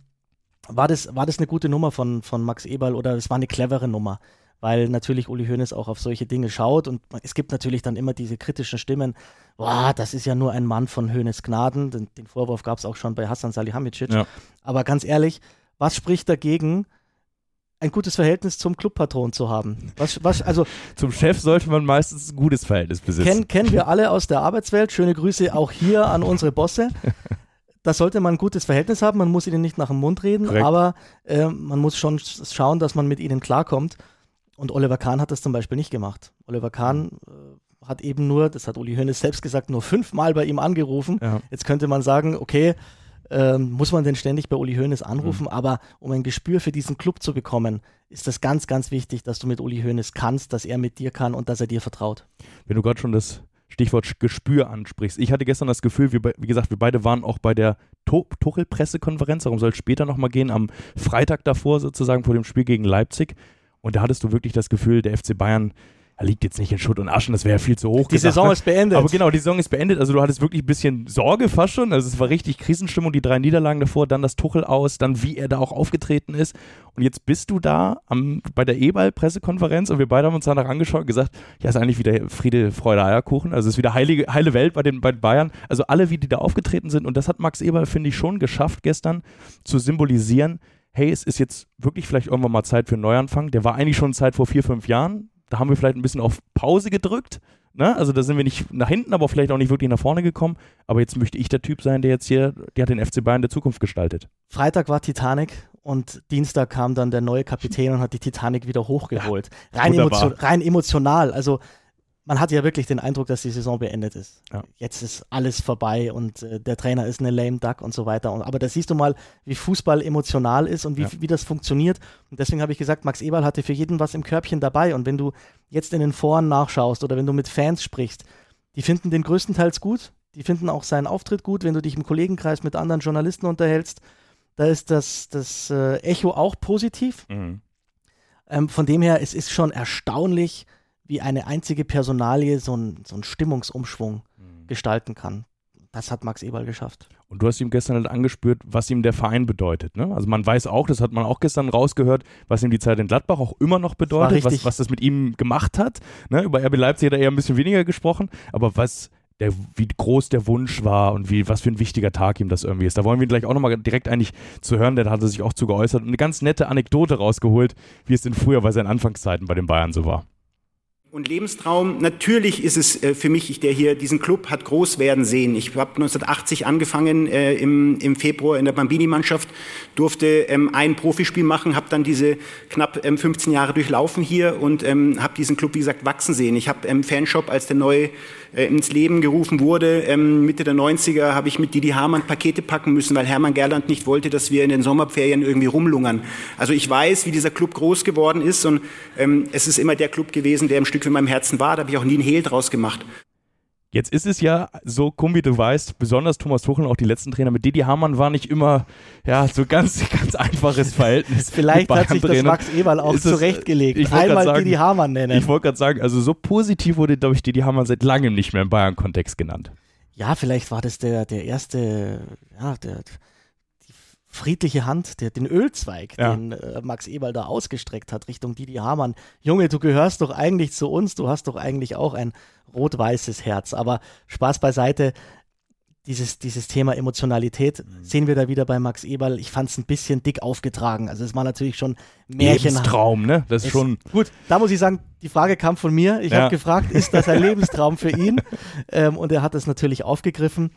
war, 0.68 0.88
das, 0.88 1.14
war 1.14 1.26
das 1.26 1.38
eine 1.38 1.46
gute 1.46 1.68
Nummer 1.68 1.90
von, 1.90 2.22
von 2.22 2.42
Max 2.42 2.64
Eberl 2.64 2.94
oder 2.94 3.14
es 3.16 3.30
war 3.30 3.36
eine 3.36 3.46
clevere 3.46 3.88
Nummer, 3.88 4.20
weil 4.60 4.88
natürlich 4.88 5.28
Uli 5.28 5.46
Hoeneß 5.46 5.72
auch 5.72 5.88
auf 5.88 6.00
solche 6.00 6.26
Dinge 6.26 6.50
schaut 6.50 6.88
und 6.88 7.02
es 7.22 7.34
gibt 7.34 7.52
natürlich 7.52 7.82
dann 7.82 7.96
immer 7.96 8.14
diese 8.14 8.36
kritischen 8.36 8.78
Stimmen, 8.78 9.14
boah, 9.56 9.92
das 9.94 10.14
ist 10.14 10.26
ja 10.26 10.34
nur 10.34 10.52
ein 10.52 10.66
Mann 10.66 10.88
von 10.88 11.12
Hoeneß 11.12 11.42
Gnaden, 11.42 11.90
den, 11.90 12.08
den 12.16 12.26
Vorwurf 12.26 12.62
gab 12.62 12.78
es 12.78 12.84
auch 12.84 12.96
schon 12.96 13.14
bei 13.14 13.28
Hassan 13.28 13.52
Salihamidzic, 13.52 14.12
ja. 14.12 14.26
aber 14.62 14.84
ganz 14.84 15.04
ehrlich, 15.04 15.40
was 15.78 15.94
spricht 15.94 16.28
dagegen, 16.28 16.86
ein 17.80 17.90
gutes 17.90 18.16
Verhältnis 18.16 18.58
zum 18.58 18.76
Clubpatron 18.76 19.32
zu 19.32 19.48
haben. 19.48 19.92
Was, 19.96 20.22
was, 20.24 20.42
also, 20.42 20.66
zum 20.94 21.12
Chef 21.12 21.40
sollte 21.40 21.68
man 21.68 21.84
meistens 21.84 22.32
ein 22.32 22.36
gutes 22.36 22.64
Verhältnis 22.64 23.00
besitzen. 23.00 23.28
Kennen, 23.28 23.48
kennen 23.48 23.72
wir 23.72 23.86
alle 23.88 24.10
aus 24.10 24.26
der 24.26 24.40
Arbeitswelt. 24.40 24.92
Schöne 24.92 25.14
Grüße 25.14 25.54
auch 25.54 25.70
hier 25.70 26.06
an 26.06 26.22
unsere 26.22 26.52
Bosse. 26.52 26.88
Da 27.82 27.94
sollte 27.94 28.18
man 28.18 28.34
ein 28.34 28.38
gutes 28.38 28.64
Verhältnis 28.64 29.00
haben. 29.00 29.18
Man 29.18 29.30
muss 29.30 29.46
ihnen 29.46 29.60
nicht 29.60 29.78
nach 29.78 29.86
dem 29.86 29.98
Mund 29.98 30.24
reden, 30.24 30.48
Korrekt. 30.48 30.66
aber 30.66 30.94
äh, 31.22 31.46
man 31.46 31.78
muss 31.78 31.96
schon 31.96 32.18
schauen, 32.18 32.80
dass 32.80 32.96
man 32.96 33.06
mit 33.06 33.20
ihnen 33.20 33.38
klarkommt. 33.38 33.96
Und 34.56 34.72
Oliver 34.72 34.98
Kahn 34.98 35.20
hat 35.20 35.30
das 35.30 35.40
zum 35.40 35.52
Beispiel 35.52 35.76
nicht 35.76 35.92
gemacht. 35.92 36.32
Oliver 36.48 36.70
Kahn 36.70 37.12
äh, 37.28 37.86
hat 37.86 38.00
eben 38.00 38.26
nur, 38.26 38.50
das 38.50 38.66
hat 38.66 38.76
Uli 38.76 38.96
Hoeneß 38.96 39.20
selbst 39.20 39.40
gesagt, 39.40 39.70
nur 39.70 39.82
fünfmal 39.82 40.34
bei 40.34 40.46
ihm 40.46 40.58
angerufen. 40.58 41.20
Ja. 41.22 41.40
Jetzt 41.52 41.64
könnte 41.64 41.86
man 41.86 42.02
sagen, 42.02 42.34
okay, 42.34 42.74
ähm, 43.30 43.72
muss 43.72 43.92
man 43.92 44.04
denn 44.04 44.14
ständig 44.14 44.48
bei 44.48 44.56
Uli 44.56 44.74
Hoeneß 44.74 45.02
anrufen, 45.02 45.44
mhm. 45.44 45.48
aber 45.48 45.80
um 45.98 46.12
ein 46.12 46.22
Gespür 46.22 46.60
für 46.60 46.72
diesen 46.72 46.96
Club 46.96 47.22
zu 47.22 47.34
bekommen, 47.34 47.80
ist 48.08 48.26
das 48.26 48.40
ganz, 48.40 48.66
ganz 48.66 48.90
wichtig, 48.90 49.22
dass 49.22 49.38
du 49.38 49.46
mit 49.46 49.60
Uli 49.60 49.82
Hoeneß 49.82 50.12
kannst, 50.12 50.52
dass 50.52 50.64
er 50.64 50.78
mit 50.78 50.98
dir 50.98 51.10
kann 51.10 51.34
und 51.34 51.48
dass 51.48 51.60
er 51.60 51.66
dir 51.66 51.80
vertraut. 51.80 52.26
Wenn 52.66 52.76
du 52.76 52.82
gerade 52.82 53.00
schon 53.00 53.12
das 53.12 53.42
Stichwort 53.68 54.20
Gespür 54.20 54.70
ansprichst. 54.70 55.18
Ich 55.18 55.32
hatte 55.32 55.44
gestern 55.44 55.68
das 55.68 55.82
Gefühl, 55.82 56.12
wir, 56.12 56.20
wie 56.38 56.46
gesagt, 56.46 56.70
wir 56.70 56.78
beide 56.78 57.04
waren 57.04 57.24
auch 57.24 57.38
bei 57.38 57.52
der 57.52 57.76
Tuchel-Pressekonferenz, 58.04 59.44
darum 59.44 59.58
soll 59.58 59.70
es 59.70 59.76
später 59.76 60.06
nochmal 60.06 60.30
gehen, 60.30 60.50
am 60.50 60.68
Freitag 60.96 61.42
davor 61.44 61.80
sozusagen 61.80 62.22
vor 62.22 62.34
dem 62.34 62.44
Spiel 62.44 62.64
gegen 62.64 62.84
Leipzig. 62.84 63.34
Und 63.80 63.96
da 63.96 64.02
hattest 64.02 64.24
du 64.24 64.32
wirklich 64.32 64.52
das 64.52 64.68
Gefühl, 64.68 65.02
der 65.02 65.16
FC 65.16 65.36
Bayern 65.36 65.72
er 66.18 66.24
liegt 66.24 66.44
jetzt 66.44 66.58
nicht 66.58 66.72
in 66.72 66.78
Schutt 66.78 66.98
und 66.98 67.10
Aschen, 67.10 67.32
das 67.32 67.44
wäre 67.44 67.56
ja 67.56 67.58
viel 67.58 67.76
zu 67.76 67.90
hoch. 67.90 68.08
Die 68.08 68.14
gesagt, 68.14 68.32
Saison 68.32 68.46
ne? 68.46 68.54
ist 68.54 68.64
beendet. 68.64 68.96
Aber 68.96 69.08
genau, 69.08 69.28
die 69.28 69.36
Saison 69.36 69.58
ist 69.58 69.68
beendet. 69.68 70.00
Also 70.00 70.14
du 70.14 70.22
hattest 70.22 70.40
wirklich 70.40 70.62
ein 70.62 70.66
bisschen 70.66 71.06
Sorge 71.06 71.50
fast 71.50 71.74
schon. 71.74 71.92
Also 71.92 72.08
es 72.08 72.18
war 72.18 72.30
richtig 72.30 72.56
Krisenstimmung, 72.56 73.12
die 73.12 73.20
drei 73.20 73.38
Niederlagen 73.38 73.80
davor, 73.80 74.06
dann 74.06 74.22
das 74.22 74.34
Tuchel 74.34 74.64
aus, 74.64 74.96
dann 74.96 75.22
wie 75.22 75.36
er 75.36 75.48
da 75.48 75.58
auch 75.58 75.72
aufgetreten 75.72 76.32
ist. 76.32 76.56
Und 76.94 77.02
jetzt 77.02 77.26
bist 77.26 77.50
du 77.50 77.60
da 77.60 78.00
am, 78.06 78.40
bei 78.54 78.64
der 78.64 78.78
E-Ball-Pressekonferenz 78.78 79.90
und 79.90 79.98
wir 79.98 80.08
beide 80.08 80.28
haben 80.28 80.34
uns 80.34 80.46
danach 80.46 80.64
angeschaut 80.64 81.02
und 81.02 81.06
gesagt, 81.06 81.36
ja, 81.62 81.68
ist 81.68 81.76
eigentlich 81.76 81.98
wieder 81.98 82.30
Friede, 82.30 82.72
Freude, 82.72 83.04
Eierkuchen. 83.04 83.52
Also 83.52 83.68
es 83.68 83.74
ist 83.74 83.78
wieder 83.78 83.92
heilige, 83.92 84.32
heile 84.32 84.54
Welt 84.54 84.72
bei 84.72 84.82
den, 84.82 85.02
bei 85.02 85.12
den 85.12 85.20
Bayern. 85.20 85.52
Also 85.68 85.84
alle, 85.86 86.08
wie 86.08 86.16
die 86.16 86.28
da 86.28 86.38
aufgetreten 86.38 86.88
sind. 86.88 87.04
Und 87.04 87.18
das 87.18 87.28
hat 87.28 87.40
Max 87.40 87.60
Eberl, 87.60 87.84
finde 87.84 88.08
ich, 88.08 88.16
schon 88.16 88.38
geschafft 88.38 88.82
gestern 88.82 89.22
zu 89.64 89.78
symbolisieren, 89.78 90.60
hey, 90.92 91.10
es 91.10 91.24
ist 91.24 91.38
jetzt 91.38 91.68
wirklich 91.76 92.06
vielleicht 92.06 92.28
irgendwann 92.28 92.52
mal 92.52 92.62
Zeit 92.62 92.88
für 92.88 92.94
einen 92.94 93.02
Neuanfang. 93.02 93.50
Der 93.50 93.64
war 93.64 93.74
eigentlich 93.74 93.98
schon 93.98 94.14
Zeit 94.14 94.34
vor 94.34 94.46
vier, 94.46 94.62
fünf 94.62 94.88
Jahren 94.88 95.28
da 95.48 95.58
haben 95.58 95.68
wir 95.68 95.76
vielleicht 95.76 95.96
ein 95.96 96.02
bisschen 96.02 96.20
auf 96.20 96.38
Pause 96.54 96.90
gedrückt. 96.90 97.40
Ne? 97.74 97.94
Also 97.94 98.12
da 98.12 98.22
sind 98.22 98.36
wir 98.36 98.44
nicht 98.44 98.72
nach 98.72 98.88
hinten, 98.88 99.12
aber 99.12 99.28
vielleicht 99.28 99.50
auch 99.52 99.58
nicht 99.58 99.68
wirklich 99.68 99.90
nach 99.90 99.98
vorne 99.98 100.22
gekommen. 100.22 100.56
Aber 100.86 101.00
jetzt 101.00 101.16
möchte 101.16 101.36
ich 101.36 101.48
der 101.48 101.60
Typ 101.60 101.82
sein, 101.82 102.00
der 102.00 102.10
jetzt 102.10 102.26
hier, 102.26 102.54
der 102.74 102.82
hat 102.82 102.88
den 102.88 103.04
FC 103.04 103.22
Bayern 103.22 103.42
der 103.42 103.50
Zukunft 103.50 103.80
gestaltet. 103.80 104.28
Freitag 104.48 104.88
war 104.88 105.00
Titanic 105.00 105.52
und 105.82 106.22
Dienstag 106.30 106.70
kam 106.70 106.94
dann 106.94 107.10
der 107.10 107.20
neue 107.20 107.44
Kapitän 107.44 107.92
und 107.92 108.00
hat 108.00 108.14
die 108.14 108.18
Titanic 108.18 108.66
wieder 108.66 108.88
hochgeholt. 108.88 109.50
Ja, 109.74 109.82
rein, 109.82 109.94
emotio 109.94 110.32
rein 110.38 110.62
emotional. 110.62 111.32
Also 111.32 111.60
man 112.26 112.40
hat 112.40 112.50
ja 112.50 112.64
wirklich 112.64 112.86
den 112.86 112.98
Eindruck, 112.98 113.28
dass 113.28 113.42
die 113.42 113.52
Saison 113.52 113.78
beendet 113.78 114.16
ist. 114.16 114.42
Ja. 114.52 114.64
Jetzt 114.76 115.02
ist 115.02 115.24
alles 115.30 115.60
vorbei 115.60 116.12
und 116.12 116.42
äh, 116.42 116.60
der 116.60 116.76
Trainer 116.76 117.06
ist 117.06 117.20
eine 117.20 117.30
lame 117.30 117.58
duck 117.58 117.80
und 117.80 117.94
so 117.94 118.04
weiter. 118.04 118.32
Und, 118.32 118.42
aber 118.42 118.58
da 118.58 118.68
siehst 118.68 118.90
du 118.90 118.96
mal, 118.96 119.14
wie 119.44 119.54
Fußball 119.54 120.02
emotional 120.02 120.66
ist 120.66 120.84
und 120.86 120.96
wie, 120.96 121.02
ja. 121.02 121.10
wie 121.20 121.28
das 121.28 121.44
funktioniert. 121.44 122.00
Und 122.30 122.40
deswegen 122.40 122.60
habe 122.60 122.72
ich 122.72 122.78
gesagt, 122.78 123.04
Max 123.04 123.22
Eberl 123.22 123.44
hatte 123.44 123.62
für 123.62 123.72
jeden 123.72 124.00
was 124.00 124.14
im 124.14 124.24
Körbchen 124.24 124.58
dabei. 124.58 124.96
Und 124.96 125.06
wenn 125.06 125.16
du 125.16 125.32
jetzt 125.68 125.94
in 125.94 126.00
den 126.00 126.12
Foren 126.12 126.48
nachschaust 126.48 127.04
oder 127.04 127.16
wenn 127.16 127.26
du 127.26 127.32
mit 127.32 127.46
Fans 127.46 127.82
sprichst, 127.82 128.24
die 128.74 128.82
finden 128.82 129.10
den 129.10 129.22
größtenteils 129.22 129.80
gut. 129.80 130.12
Die 130.34 130.42
finden 130.42 130.68
auch 130.68 130.82
seinen 130.82 131.06
Auftritt 131.06 131.44
gut. 131.44 131.62
Wenn 131.62 131.74
du 131.74 131.80
dich 131.80 131.94
im 131.94 132.02
Kollegenkreis 132.02 132.64
mit 132.64 132.74
anderen 132.74 133.00
Journalisten 133.00 133.46
unterhältst, 133.46 134.00
da 134.56 134.66
ist 134.66 134.90
das, 134.90 135.28
das 135.28 135.70
äh, 135.70 135.98
Echo 135.98 136.32
auch 136.32 136.56
positiv. 136.60 137.24
Mhm. 137.28 137.60
Ähm, 138.48 138.68
von 138.68 138.84
dem 138.84 139.00
her, 139.00 139.22
es 139.22 139.32
ist 139.32 139.50
schon 139.50 139.70
erstaunlich, 139.70 140.66
wie 141.06 141.20
eine 141.20 141.46
einzige 141.46 141.84
Personalie 141.84 142.58
so 142.58 142.74
einen 142.74 143.02
so 143.06 143.20
Stimmungsumschwung 143.22 144.22
mhm. 144.36 144.66
gestalten 144.66 145.14
kann. 145.14 145.44
Das 145.92 146.10
hat 146.10 146.24
Max 146.24 146.42
Eberl 146.42 146.66
geschafft. 146.66 147.08
Und 147.28 147.42
du 147.42 147.46
hast 147.46 147.60
ihm 147.60 147.70
gestern 147.70 147.96
halt 147.96 148.06
angespürt, 148.06 148.60
was 148.64 148.90
ihm 148.90 149.02
der 149.02 149.12
Verein 149.12 149.46
bedeutet. 149.46 149.96
Ne? 149.96 150.14
Also 150.14 150.28
man 150.28 150.44
weiß 150.44 150.66
auch, 150.66 150.86
das 150.86 151.00
hat 151.00 151.12
man 151.12 151.24
auch 151.24 151.40
gestern 151.40 151.68
rausgehört, 151.68 152.22
was 152.48 152.62
ihm 152.62 152.70
die 152.70 152.78
Zeit 152.78 152.98
in 152.98 153.06
Gladbach 153.06 153.38
auch 153.38 153.54
immer 153.60 153.78
noch 153.78 153.94
bedeutet, 153.94 154.44
was, 154.44 154.64
was 154.64 154.76
das 154.76 154.90
mit 154.90 155.00
ihm 155.00 155.36
gemacht 155.36 155.78
hat. 155.78 156.00
Ne? 156.28 156.42
Über 156.42 156.62
RB 156.64 156.76
Leipzig 156.76 157.06
hat 157.06 157.14
er 157.14 157.20
eher 157.20 157.30
ein 157.30 157.36
bisschen 157.36 157.56
weniger 157.56 157.84
gesprochen, 157.84 158.28
aber 158.52 158.76
was 158.76 159.10
der, 159.40 159.52
wie 159.74 159.88
groß 159.88 160.28
der 160.28 160.46
Wunsch 160.46 160.84
war 160.84 161.12
und 161.12 161.30
wie, 161.30 161.48
was 161.48 161.60
für 161.60 161.70
ein 161.70 161.78
wichtiger 161.78 162.12
Tag 162.12 162.40
ihm 162.40 162.48
das 162.48 162.64
irgendwie 162.64 162.86
ist. 162.86 162.96
Da 162.96 163.04
wollen 163.04 163.18
wir 163.18 163.26
ihn 163.26 163.28
gleich 163.28 163.44
auch 163.44 163.54
nochmal 163.54 163.76
direkt 163.76 164.08
eigentlich 164.08 164.32
zu 164.60 164.78
hören, 164.78 164.96
der 164.96 165.10
hatte 165.10 165.28
sich 165.28 165.42
auch 165.42 165.52
zu 165.52 165.66
geäußert 165.66 166.02
und 166.02 166.08
eine 166.08 166.16
ganz 166.16 166.42
nette 166.42 166.68
Anekdote 166.68 167.16
rausgeholt, 167.16 167.74
wie 168.06 168.14
es 168.14 168.22
denn 168.22 168.34
früher 168.34 168.60
bei 168.60 168.70
seinen 168.70 168.86
Anfangszeiten 168.86 169.46
bei 169.46 169.54
den 169.54 169.66
Bayern 169.66 169.92
so 169.92 170.04
war. 170.04 170.26
Und 171.12 171.28
Lebenstraum, 171.28 171.98
natürlich 171.98 172.64
ist 172.64 172.76
es 172.76 173.00
äh, 173.02 173.14
für 173.14 173.28
mich, 173.28 173.48
ich, 173.48 173.60
der 173.60 173.70
hier 173.70 173.94
diesen 173.94 174.18
Club 174.18 174.50
hat 174.50 174.64
groß 174.64 174.98
werden 174.98 175.24
sehen. 175.24 175.54
Ich 175.54 175.68
habe 175.76 175.92
1980 175.92 176.66
angefangen 176.66 177.28
äh, 177.28 177.54
im, 177.54 177.98
im 178.00 178.16
Februar 178.16 178.58
in 178.58 178.64
der 178.64 178.72
Bambini-Mannschaft, 178.72 179.48
durfte 179.94 180.26
ähm, 180.26 180.74
ein 180.74 180.96
Profispiel 180.96 181.44
machen, 181.44 181.76
habe 181.76 181.86
dann 181.90 182.02
diese 182.02 182.36
knapp 182.70 183.04
ähm, 183.04 183.18
15 183.18 183.52
Jahre 183.52 183.72
durchlaufen 183.72 184.22
hier 184.22 184.60
und 184.60 184.82
ähm, 184.82 185.22
habe 185.22 185.34
diesen 185.34 185.56
Club, 185.56 185.74
wie 185.74 185.78
gesagt, 185.78 186.04
wachsen 186.04 186.34
sehen. 186.34 186.56
Ich 186.56 186.68
habe 186.68 186.88
im 186.88 186.98
ähm, 186.98 187.04
Fanshop, 187.04 187.50
als 187.50 187.68
der 187.68 187.76
neu 187.76 188.02
äh, 188.04 188.10
ins 188.64 188.90
Leben 188.90 189.20
gerufen 189.20 189.60
wurde, 189.60 190.00
ähm, 190.02 190.46
Mitte 190.46 190.64
der 190.64 190.74
90er, 190.74 191.34
habe 191.34 191.48
ich 191.48 191.58
mit 191.58 191.74
Didi 191.74 191.88
Hamann 191.90 192.26
Pakete 192.26 192.62
packen 192.62 192.92
müssen, 192.92 193.14
weil 193.14 193.26
Hermann 193.26 193.52
Gerland 193.52 193.88
nicht 193.88 194.06
wollte, 194.06 194.30
dass 194.30 194.50
wir 194.50 194.64
in 194.64 194.70
den 194.70 194.82
Sommerferien 194.82 195.42
irgendwie 195.42 195.66
rumlungern. 195.66 196.22
Also 196.56 196.72
ich 196.72 196.88
weiß, 196.88 197.26
wie 197.26 197.30
dieser 197.30 197.50
Club 197.50 197.74
groß 197.74 198.04
geworden 198.04 198.40
ist 198.40 198.64
und 198.64 198.80
ähm, 199.18 199.44
es 199.52 199.66
ist 199.66 199.78
immer 199.78 199.94
der 199.94 200.08
Club 200.08 200.32
gewesen, 200.32 200.68
der 200.68 200.78
im 200.78 200.86
Stück 200.86 201.04
in 201.04 201.12
meinem 201.12 201.26
Herzen 201.26 201.60
war. 201.60 201.76
Da 201.76 201.82
habe 201.82 201.90
ich 201.90 201.98
auch 201.98 202.04
nie 202.04 202.14
einen 202.14 202.22
Hehl 202.22 202.42
draus 202.42 202.70
gemacht. 202.70 203.04
Jetzt 203.90 204.12
ist 204.12 204.26
es 204.26 204.40
ja 204.40 204.68
so, 204.84 205.10
Kum, 205.10 205.34
wie 205.34 205.42
du 205.42 205.56
weißt, 205.56 205.98
besonders 205.98 206.38
Thomas 206.38 206.62
Tuchel 206.62 206.84
und 206.84 206.90
auch 206.90 206.96
die 206.96 207.04
letzten 207.04 207.30
Trainer 207.30 207.50
mit 207.50 207.64
Didi 207.64 207.80
Hamann 207.80 208.18
war 208.18 208.30
nicht 208.30 208.50
immer 208.50 208.84
ja, 209.24 209.46
so 209.48 209.64
ganz, 209.64 210.08
ganz 210.10 210.34
einfaches 210.34 210.92
Verhältnis. 210.92 211.50
Vielleicht 211.50 211.88
hat 211.90 212.08
sich 212.08 212.20
das 212.20 212.42
Max 212.42 212.68
Eberl 212.74 213.00
auch 213.00 213.16
zurechtgelegt. 213.18 213.98
Ich 213.98 214.12
Einmal 214.12 214.44
sagen, 214.44 214.64
Didi 214.64 214.76
Hamann 214.76 215.12
nennen. 215.12 215.38
Ich 215.38 215.46
wollte 215.46 215.64
gerade 215.64 215.78
sagen, 215.78 216.02
also 216.02 216.20
so 216.20 216.34
positiv 216.34 216.96
wurde, 216.96 217.16
glaube 217.16 217.36
ich, 217.36 217.42
Didi 217.42 217.60
Hamann 217.60 217.86
seit 217.86 218.02
langem 218.02 218.34
nicht 218.34 218.52
mehr 218.52 218.62
im 218.62 218.70
Bayern-Kontext 218.70 219.38
genannt. 219.38 219.70
Ja, 220.14 220.34
vielleicht 220.34 220.70
war 220.70 220.80
das 220.80 220.98
der, 220.98 221.24
der 221.24 221.44
erste, 221.44 222.20
ja, 222.58 222.74
der, 222.76 223.02
friedliche 224.36 224.84
Hand, 224.84 225.20
der, 225.20 225.30
den 225.30 225.46
Ölzweig, 225.46 226.16
ja. 226.18 226.34
den 226.34 226.52
äh, 226.52 226.80
Max 226.82 227.06
Eberl 227.08 227.32
da 227.32 227.44
ausgestreckt 227.44 228.12
hat 228.12 228.28
Richtung 228.28 228.54
Didi 228.54 228.74
Hamann. 228.74 229.14
Junge, 229.40 229.68
du 229.68 229.78
gehörst 229.78 230.20
doch 230.20 230.30
eigentlich 230.30 230.72
zu 230.72 230.90
uns, 230.90 231.14
du 231.14 231.28
hast 231.28 231.48
doch 231.48 231.56
eigentlich 231.56 231.96
auch 231.96 232.14
ein 232.14 232.32
rot-weißes 232.74 233.44
Herz. 233.44 233.74
Aber 233.74 234.00
Spaß 234.26 234.58
beiseite, 234.58 235.12
dieses, 236.06 236.38
dieses 236.38 236.68
Thema 236.68 236.96
Emotionalität 236.96 237.84
mhm. 237.84 238.04
sehen 238.04 238.26
wir 238.26 238.34
da 238.34 238.48
wieder 238.48 238.64
bei 238.64 238.78
Max 238.78 239.04
Eberl. 239.04 239.40
Ich 239.40 239.50
fand 239.50 239.70
es 239.70 239.78
ein 239.78 239.84
bisschen 239.84 240.22
dick 240.22 240.42
aufgetragen. 240.42 241.08
Also 241.08 241.24
es 241.24 241.34
war 241.34 241.44
natürlich 241.44 241.76
schon 241.76 241.96
Märchen. 242.28 242.74
Lebenstraum, 242.74 243.26
ne? 243.26 243.44
Das 243.48 243.62
ist 243.62 243.66
es, 243.66 243.72
schon. 243.72 243.98
Gut, 244.12 244.30
da 244.48 244.58
muss 244.58 244.70
ich 244.70 244.78
sagen, 244.78 245.00
die 245.22 245.28
Frage 245.28 245.56
kam 245.56 245.76
von 245.76 245.92
mir. 245.92 246.20
Ich 246.20 246.32
ja. 246.32 246.42
habe 246.42 246.50
gefragt, 246.50 246.92
ist 246.92 247.12
das 247.12 247.28
ein 247.28 247.42
Lebenstraum 247.42 247.96
für 247.96 248.10
ihn? 248.10 248.40
Ähm, 248.92 249.16
und 249.16 249.32
er 249.32 249.42
hat 249.42 249.54
es 249.54 249.66
natürlich 249.66 250.04
aufgegriffen. 250.04 250.70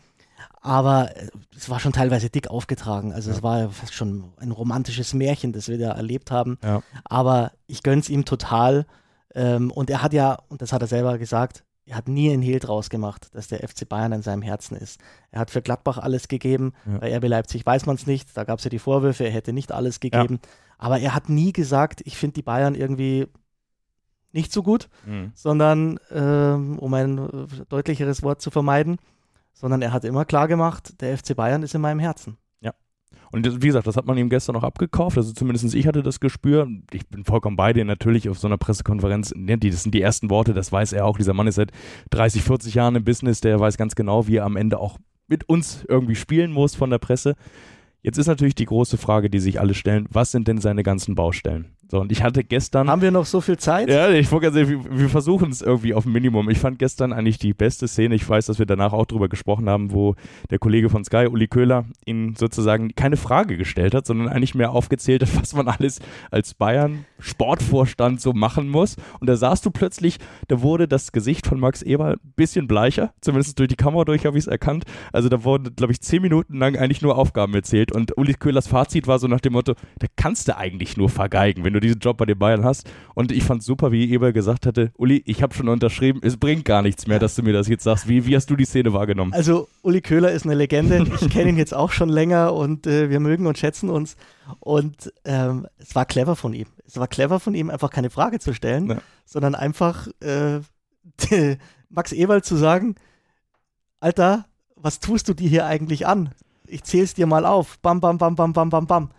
Aber 0.60 1.16
äh, 1.16 1.28
es 1.56 1.70
war 1.70 1.78
schon 1.78 1.92
teilweise 1.92 2.28
dick 2.28 2.48
aufgetragen. 2.48 3.12
Also 3.12 3.30
ja. 3.30 3.36
es 3.36 3.42
war 3.42 3.70
fast 3.70 3.94
schon 3.94 4.32
ein 4.38 4.50
romantisches 4.50 5.14
Märchen, 5.14 5.52
das 5.52 5.68
wir 5.68 5.78
da 5.78 5.92
erlebt 5.92 6.32
haben. 6.32 6.58
Ja. 6.62 6.82
Aber 7.04 7.52
ich 7.68 7.84
gönne 7.84 8.00
es 8.00 8.08
ihm 8.08 8.24
total. 8.24 8.86
Ähm, 9.34 9.70
und 9.70 9.90
er 9.90 10.02
hat 10.02 10.12
ja, 10.12 10.38
und 10.48 10.60
das 10.60 10.72
hat 10.72 10.82
er 10.82 10.88
selber 10.88 11.18
gesagt, 11.18 11.62
er 11.90 11.96
hat 11.96 12.08
nie 12.08 12.32
einen 12.32 12.42
Hehl 12.42 12.60
draus 12.60 12.88
gemacht, 12.88 13.30
dass 13.34 13.48
der 13.48 13.68
FC 13.68 13.88
Bayern 13.88 14.12
in 14.12 14.22
seinem 14.22 14.42
Herzen 14.42 14.76
ist. 14.76 15.00
Er 15.32 15.40
hat 15.40 15.50
für 15.50 15.60
Gladbach 15.60 15.98
alles 15.98 16.28
gegeben. 16.28 16.72
Ja. 16.86 16.98
Bei 16.98 17.16
RB 17.16 17.26
Leipzig 17.26 17.66
weiß 17.66 17.86
man 17.86 17.96
es 17.96 18.06
nicht. 18.06 18.36
Da 18.36 18.44
gab 18.44 18.58
es 18.58 18.64
ja 18.64 18.70
die 18.70 18.78
Vorwürfe, 18.78 19.24
er 19.24 19.32
hätte 19.32 19.52
nicht 19.52 19.72
alles 19.72 19.98
gegeben. 19.98 20.38
Aber 20.78 21.00
er 21.00 21.14
hat 21.14 21.28
nie 21.28 21.52
gesagt, 21.52 22.00
ich 22.04 22.16
finde 22.16 22.34
die 22.34 22.42
Bayern 22.42 22.76
irgendwie 22.76 23.26
nicht 24.32 24.52
so 24.52 24.62
gut, 24.62 24.88
mhm. 25.04 25.32
sondern 25.34 25.98
ähm, 26.12 26.78
um 26.78 26.94
ein 26.94 27.18
äh, 27.18 27.46
deutlicheres 27.68 28.22
Wort 28.22 28.40
zu 28.40 28.52
vermeiden, 28.52 28.98
sondern 29.52 29.82
er 29.82 29.92
hat 29.92 30.04
immer 30.04 30.24
klar 30.24 30.46
gemacht, 30.46 31.00
der 31.00 31.18
FC 31.18 31.34
Bayern 31.34 31.64
ist 31.64 31.74
in 31.74 31.80
meinem 31.80 31.98
Herzen. 31.98 32.38
Und 33.32 33.62
wie 33.62 33.66
gesagt, 33.66 33.86
das 33.86 33.96
hat 33.96 34.06
man 34.06 34.18
ihm 34.18 34.28
gestern 34.28 34.54
noch 34.54 34.64
abgekauft. 34.64 35.16
Also 35.16 35.32
zumindest 35.32 35.74
ich 35.74 35.86
hatte 35.86 36.02
das 36.02 36.20
Gespür. 36.20 36.68
Ich 36.92 37.06
bin 37.08 37.24
vollkommen 37.24 37.56
bei 37.56 37.72
dir 37.72 37.84
natürlich 37.84 38.28
auf 38.28 38.38
so 38.38 38.48
einer 38.48 38.58
Pressekonferenz. 38.58 39.32
Ne, 39.36 39.56
das 39.56 39.84
sind 39.84 39.94
die 39.94 40.02
ersten 40.02 40.30
Worte, 40.30 40.52
das 40.52 40.72
weiß 40.72 40.92
er 40.92 41.06
auch. 41.06 41.16
Dieser 41.16 41.32
Mann 41.32 41.46
ist 41.46 41.54
seit 41.54 41.70
30, 42.10 42.42
40 42.42 42.74
Jahren 42.74 42.96
im 42.96 43.04
Business, 43.04 43.40
der 43.40 43.60
weiß 43.60 43.76
ganz 43.76 43.94
genau, 43.94 44.26
wie 44.26 44.36
er 44.36 44.44
am 44.44 44.56
Ende 44.56 44.78
auch 44.78 44.98
mit 45.28 45.48
uns 45.48 45.84
irgendwie 45.88 46.16
spielen 46.16 46.50
muss 46.50 46.74
von 46.74 46.90
der 46.90 46.98
Presse. 46.98 47.36
Jetzt 48.02 48.18
ist 48.18 48.26
natürlich 48.26 48.54
die 48.54 48.64
große 48.64 48.96
Frage, 48.96 49.30
die 49.30 49.38
sich 49.38 49.60
alle 49.60 49.74
stellen, 49.74 50.06
was 50.10 50.32
sind 50.32 50.48
denn 50.48 50.58
seine 50.58 50.82
ganzen 50.82 51.14
Baustellen? 51.14 51.66
So, 51.90 51.98
und 51.98 52.12
ich 52.12 52.22
hatte 52.22 52.44
gestern. 52.44 52.88
Haben 52.88 53.02
wir 53.02 53.10
noch 53.10 53.26
so 53.26 53.40
viel 53.40 53.58
Zeit? 53.58 53.88
Ja, 53.90 54.10
ich 54.10 54.30
wollte 54.30 54.52
sagen, 54.52 54.68
wir, 54.68 54.98
wir 55.00 55.08
versuchen 55.08 55.50
es 55.50 55.60
irgendwie 55.60 55.92
auf 55.92 56.06
ein 56.06 56.12
Minimum. 56.12 56.48
Ich 56.48 56.60
fand 56.60 56.78
gestern 56.78 57.12
eigentlich 57.12 57.38
die 57.38 57.52
beste 57.52 57.88
Szene. 57.88 58.14
Ich 58.14 58.28
weiß, 58.28 58.46
dass 58.46 58.60
wir 58.60 58.66
danach 58.66 58.92
auch 58.92 59.06
drüber 59.06 59.28
gesprochen 59.28 59.68
haben, 59.68 59.90
wo 59.90 60.14
der 60.50 60.60
Kollege 60.60 60.88
von 60.88 61.04
Sky, 61.04 61.26
Uli 61.28 61.48
Köhler, 61.48 61.84
ihn 62.06 62.36
sozusagen 62.36 62.94
keine 62.94 63.16
Frage 63.16 63.56
gestellt 63.56 63.92
hat, 63.92 64.06
sondern 64.06 64.28
eigentlich 64.28 64.54
mehr 64.54 64.70
aufgezählt 64.70 65.22
hat, 65.22 65.36
was 65.40 65.52
man 65.52 65.66
alles 65.66 65.98
als 66.30 66.54
Bayern-Sportvorstand 66.54 68.20
so 68.20 68.34
machen 68.34 68.68
muss. 68.68 68.94
Und 69.18 69.28
da 69.28 69.34
sahst 69.34 69.66
du 69.66 69.72
plötzlich, 69.72 70.18
da 70.46 70.62
wurde 70.62 70.86
das 70.86 71.10
Gesicht 71.10 71.48
von 71.48 71.58
Max 71.58 71.82
Eber 71.82 72.12
ein 72.12 72.20
bisschen 72.36 72.68
bleicher, 72.68 73.12
zumindest 73.20 73.58
durch 73.58 73.68
die 73.68 73.74
Kamera 73.74 74.04
durch 74.04 74.26
habe 74.26 74.38
ich 74.38 74.44
es 74.44 74.48
erkannt. 74.48 74.84
Also 75.12 75.28
da 75.28 75.42
wurden, 75.42 75.74
glaube 75.74 75.92
ich, 75.92 76.00
zehn 76.00 76.22
Minuten 76.22 76.56
lang 76.56 76.76
eigentlich 76.76 77.02
nur 77.02 77.18
Aufgaben 77.18 77.52
erzählt. 77.52 77.90
Und 77.90 78.16
Uli 78.16 78.34
Köhlers 78.34 78.68
Fazit 78.68 79.08
war 79.08 79.18
so 79.18 79.26
nach 79.26 79.40
dem 79.40 79.54
Motto, 79.54 79.74
da 79.98 80.06
kannst 80.14 80.46
du 80.46 80.56
eigentlich 80.56 80.96
nur 80.96 81.08
vergeigen, 81.08 81.64
wenn 81.64 81.72
du 81.72 81.79
diesen 81.80 82.00
Job 82.00 82.16
bei 82.16 82.26
den 82.26 82.38
Bayern 82.38 82.64
hast. 82.64 82.90
Und 83.14 83.32
ich 83.32 83.44
fand 83.44 83.62
super, 83.62 83.92
wie 83.92 84.10
Eber 84.12 84.32
gesagt 84.32 84.66
hatte, 84.66 84.92
Uli, 84.96 85.22
ich 85.26 85.42
habe 85.42 85.54
schon 85.54 85.68
unterschrieben, 85.68 86.20
es 86.22 86.36
bringt 86.36 86.64
gar 86.64 86.82
nichts 86.82 87.06
mehr, 87.06 87.18
dass 87.18 87.34
du 87.34 87.42
mir 87.42 87.52
das 87.52 87.68
jetzt 87.68 87.84
sagst. 87.84 88.08
Wie, 88.08 88.26
wie 88.26 88.36
hast 88.36 88.50
du 88.50 88.56
die 88.56 88.64
Szene 88.64 88.92
wahrgenommen? 88.92 89.32
Also 89.32 89.68
Uli 89.82 90.00
Köhler 90.00 90.32
ist 90.32 90.44
eine 90.44 90.54
Legende. 90.54 91.06
Ich 91.20 91.30
kenne 91.30 91.50
ihn 91.50 91.56
jetzt 91.56 91.74
auch 91.74 91.92
schon 91.92 92.08
länger 92.08 92.54
und 92.54 92.86
äh, 92.86 93.10
wir 93.10 93.20
mögen 93.20 93.46
und 93.46 93.58
schätzen 93.58 93.90
uns. 93.90 94.16
Und 94.58 95.12
ähm, 95.24 95.66
es 95.78 95.94
war 95.94 96.04
clever 96.04 96.36
von 96.36 96.52
ihm. 96.52 96.66
Es 96.86 96.96
war 96.96 97.08
clever 97.08 97.40
von 97.40 97.54
ihm, 97.54 97.70
einfach 97.70 97.90
keine 97.90 98.10
Frage 98.10 98.38
zu 98.38 98.52
stellen, 98.52 98.88
ja. 98.88 98.98
sondern 99.24 99.54
einfach 99.54 100.08
äh, 100.20 100.60
Max 101.88 102.12
Ewald 102.12 102.44
zu 102.44 102.56
sagen, 102.56 102.96
Alter, 104.00 104.46
was 104.76 105.00
tust 105.00 105.28
du 105.28 105.34
dir 105.34 105.48
hier 105.48 105.66
eigentlich 105.66 106.06
an? 106.06 106.30
Ich 106.66 106.84
zähl's 106.84 107.14
dir 107.14 107.26
mal 107.26 107.44
auf. 107.44 107.78
Bam, 107.80 108.00
bam, 108.00 108.18
bam, 108.18 108.34
bam, 108.34 108.52
bam, 108.52 108.70
bam, 108.70 108.86
bam. 108.86 109.10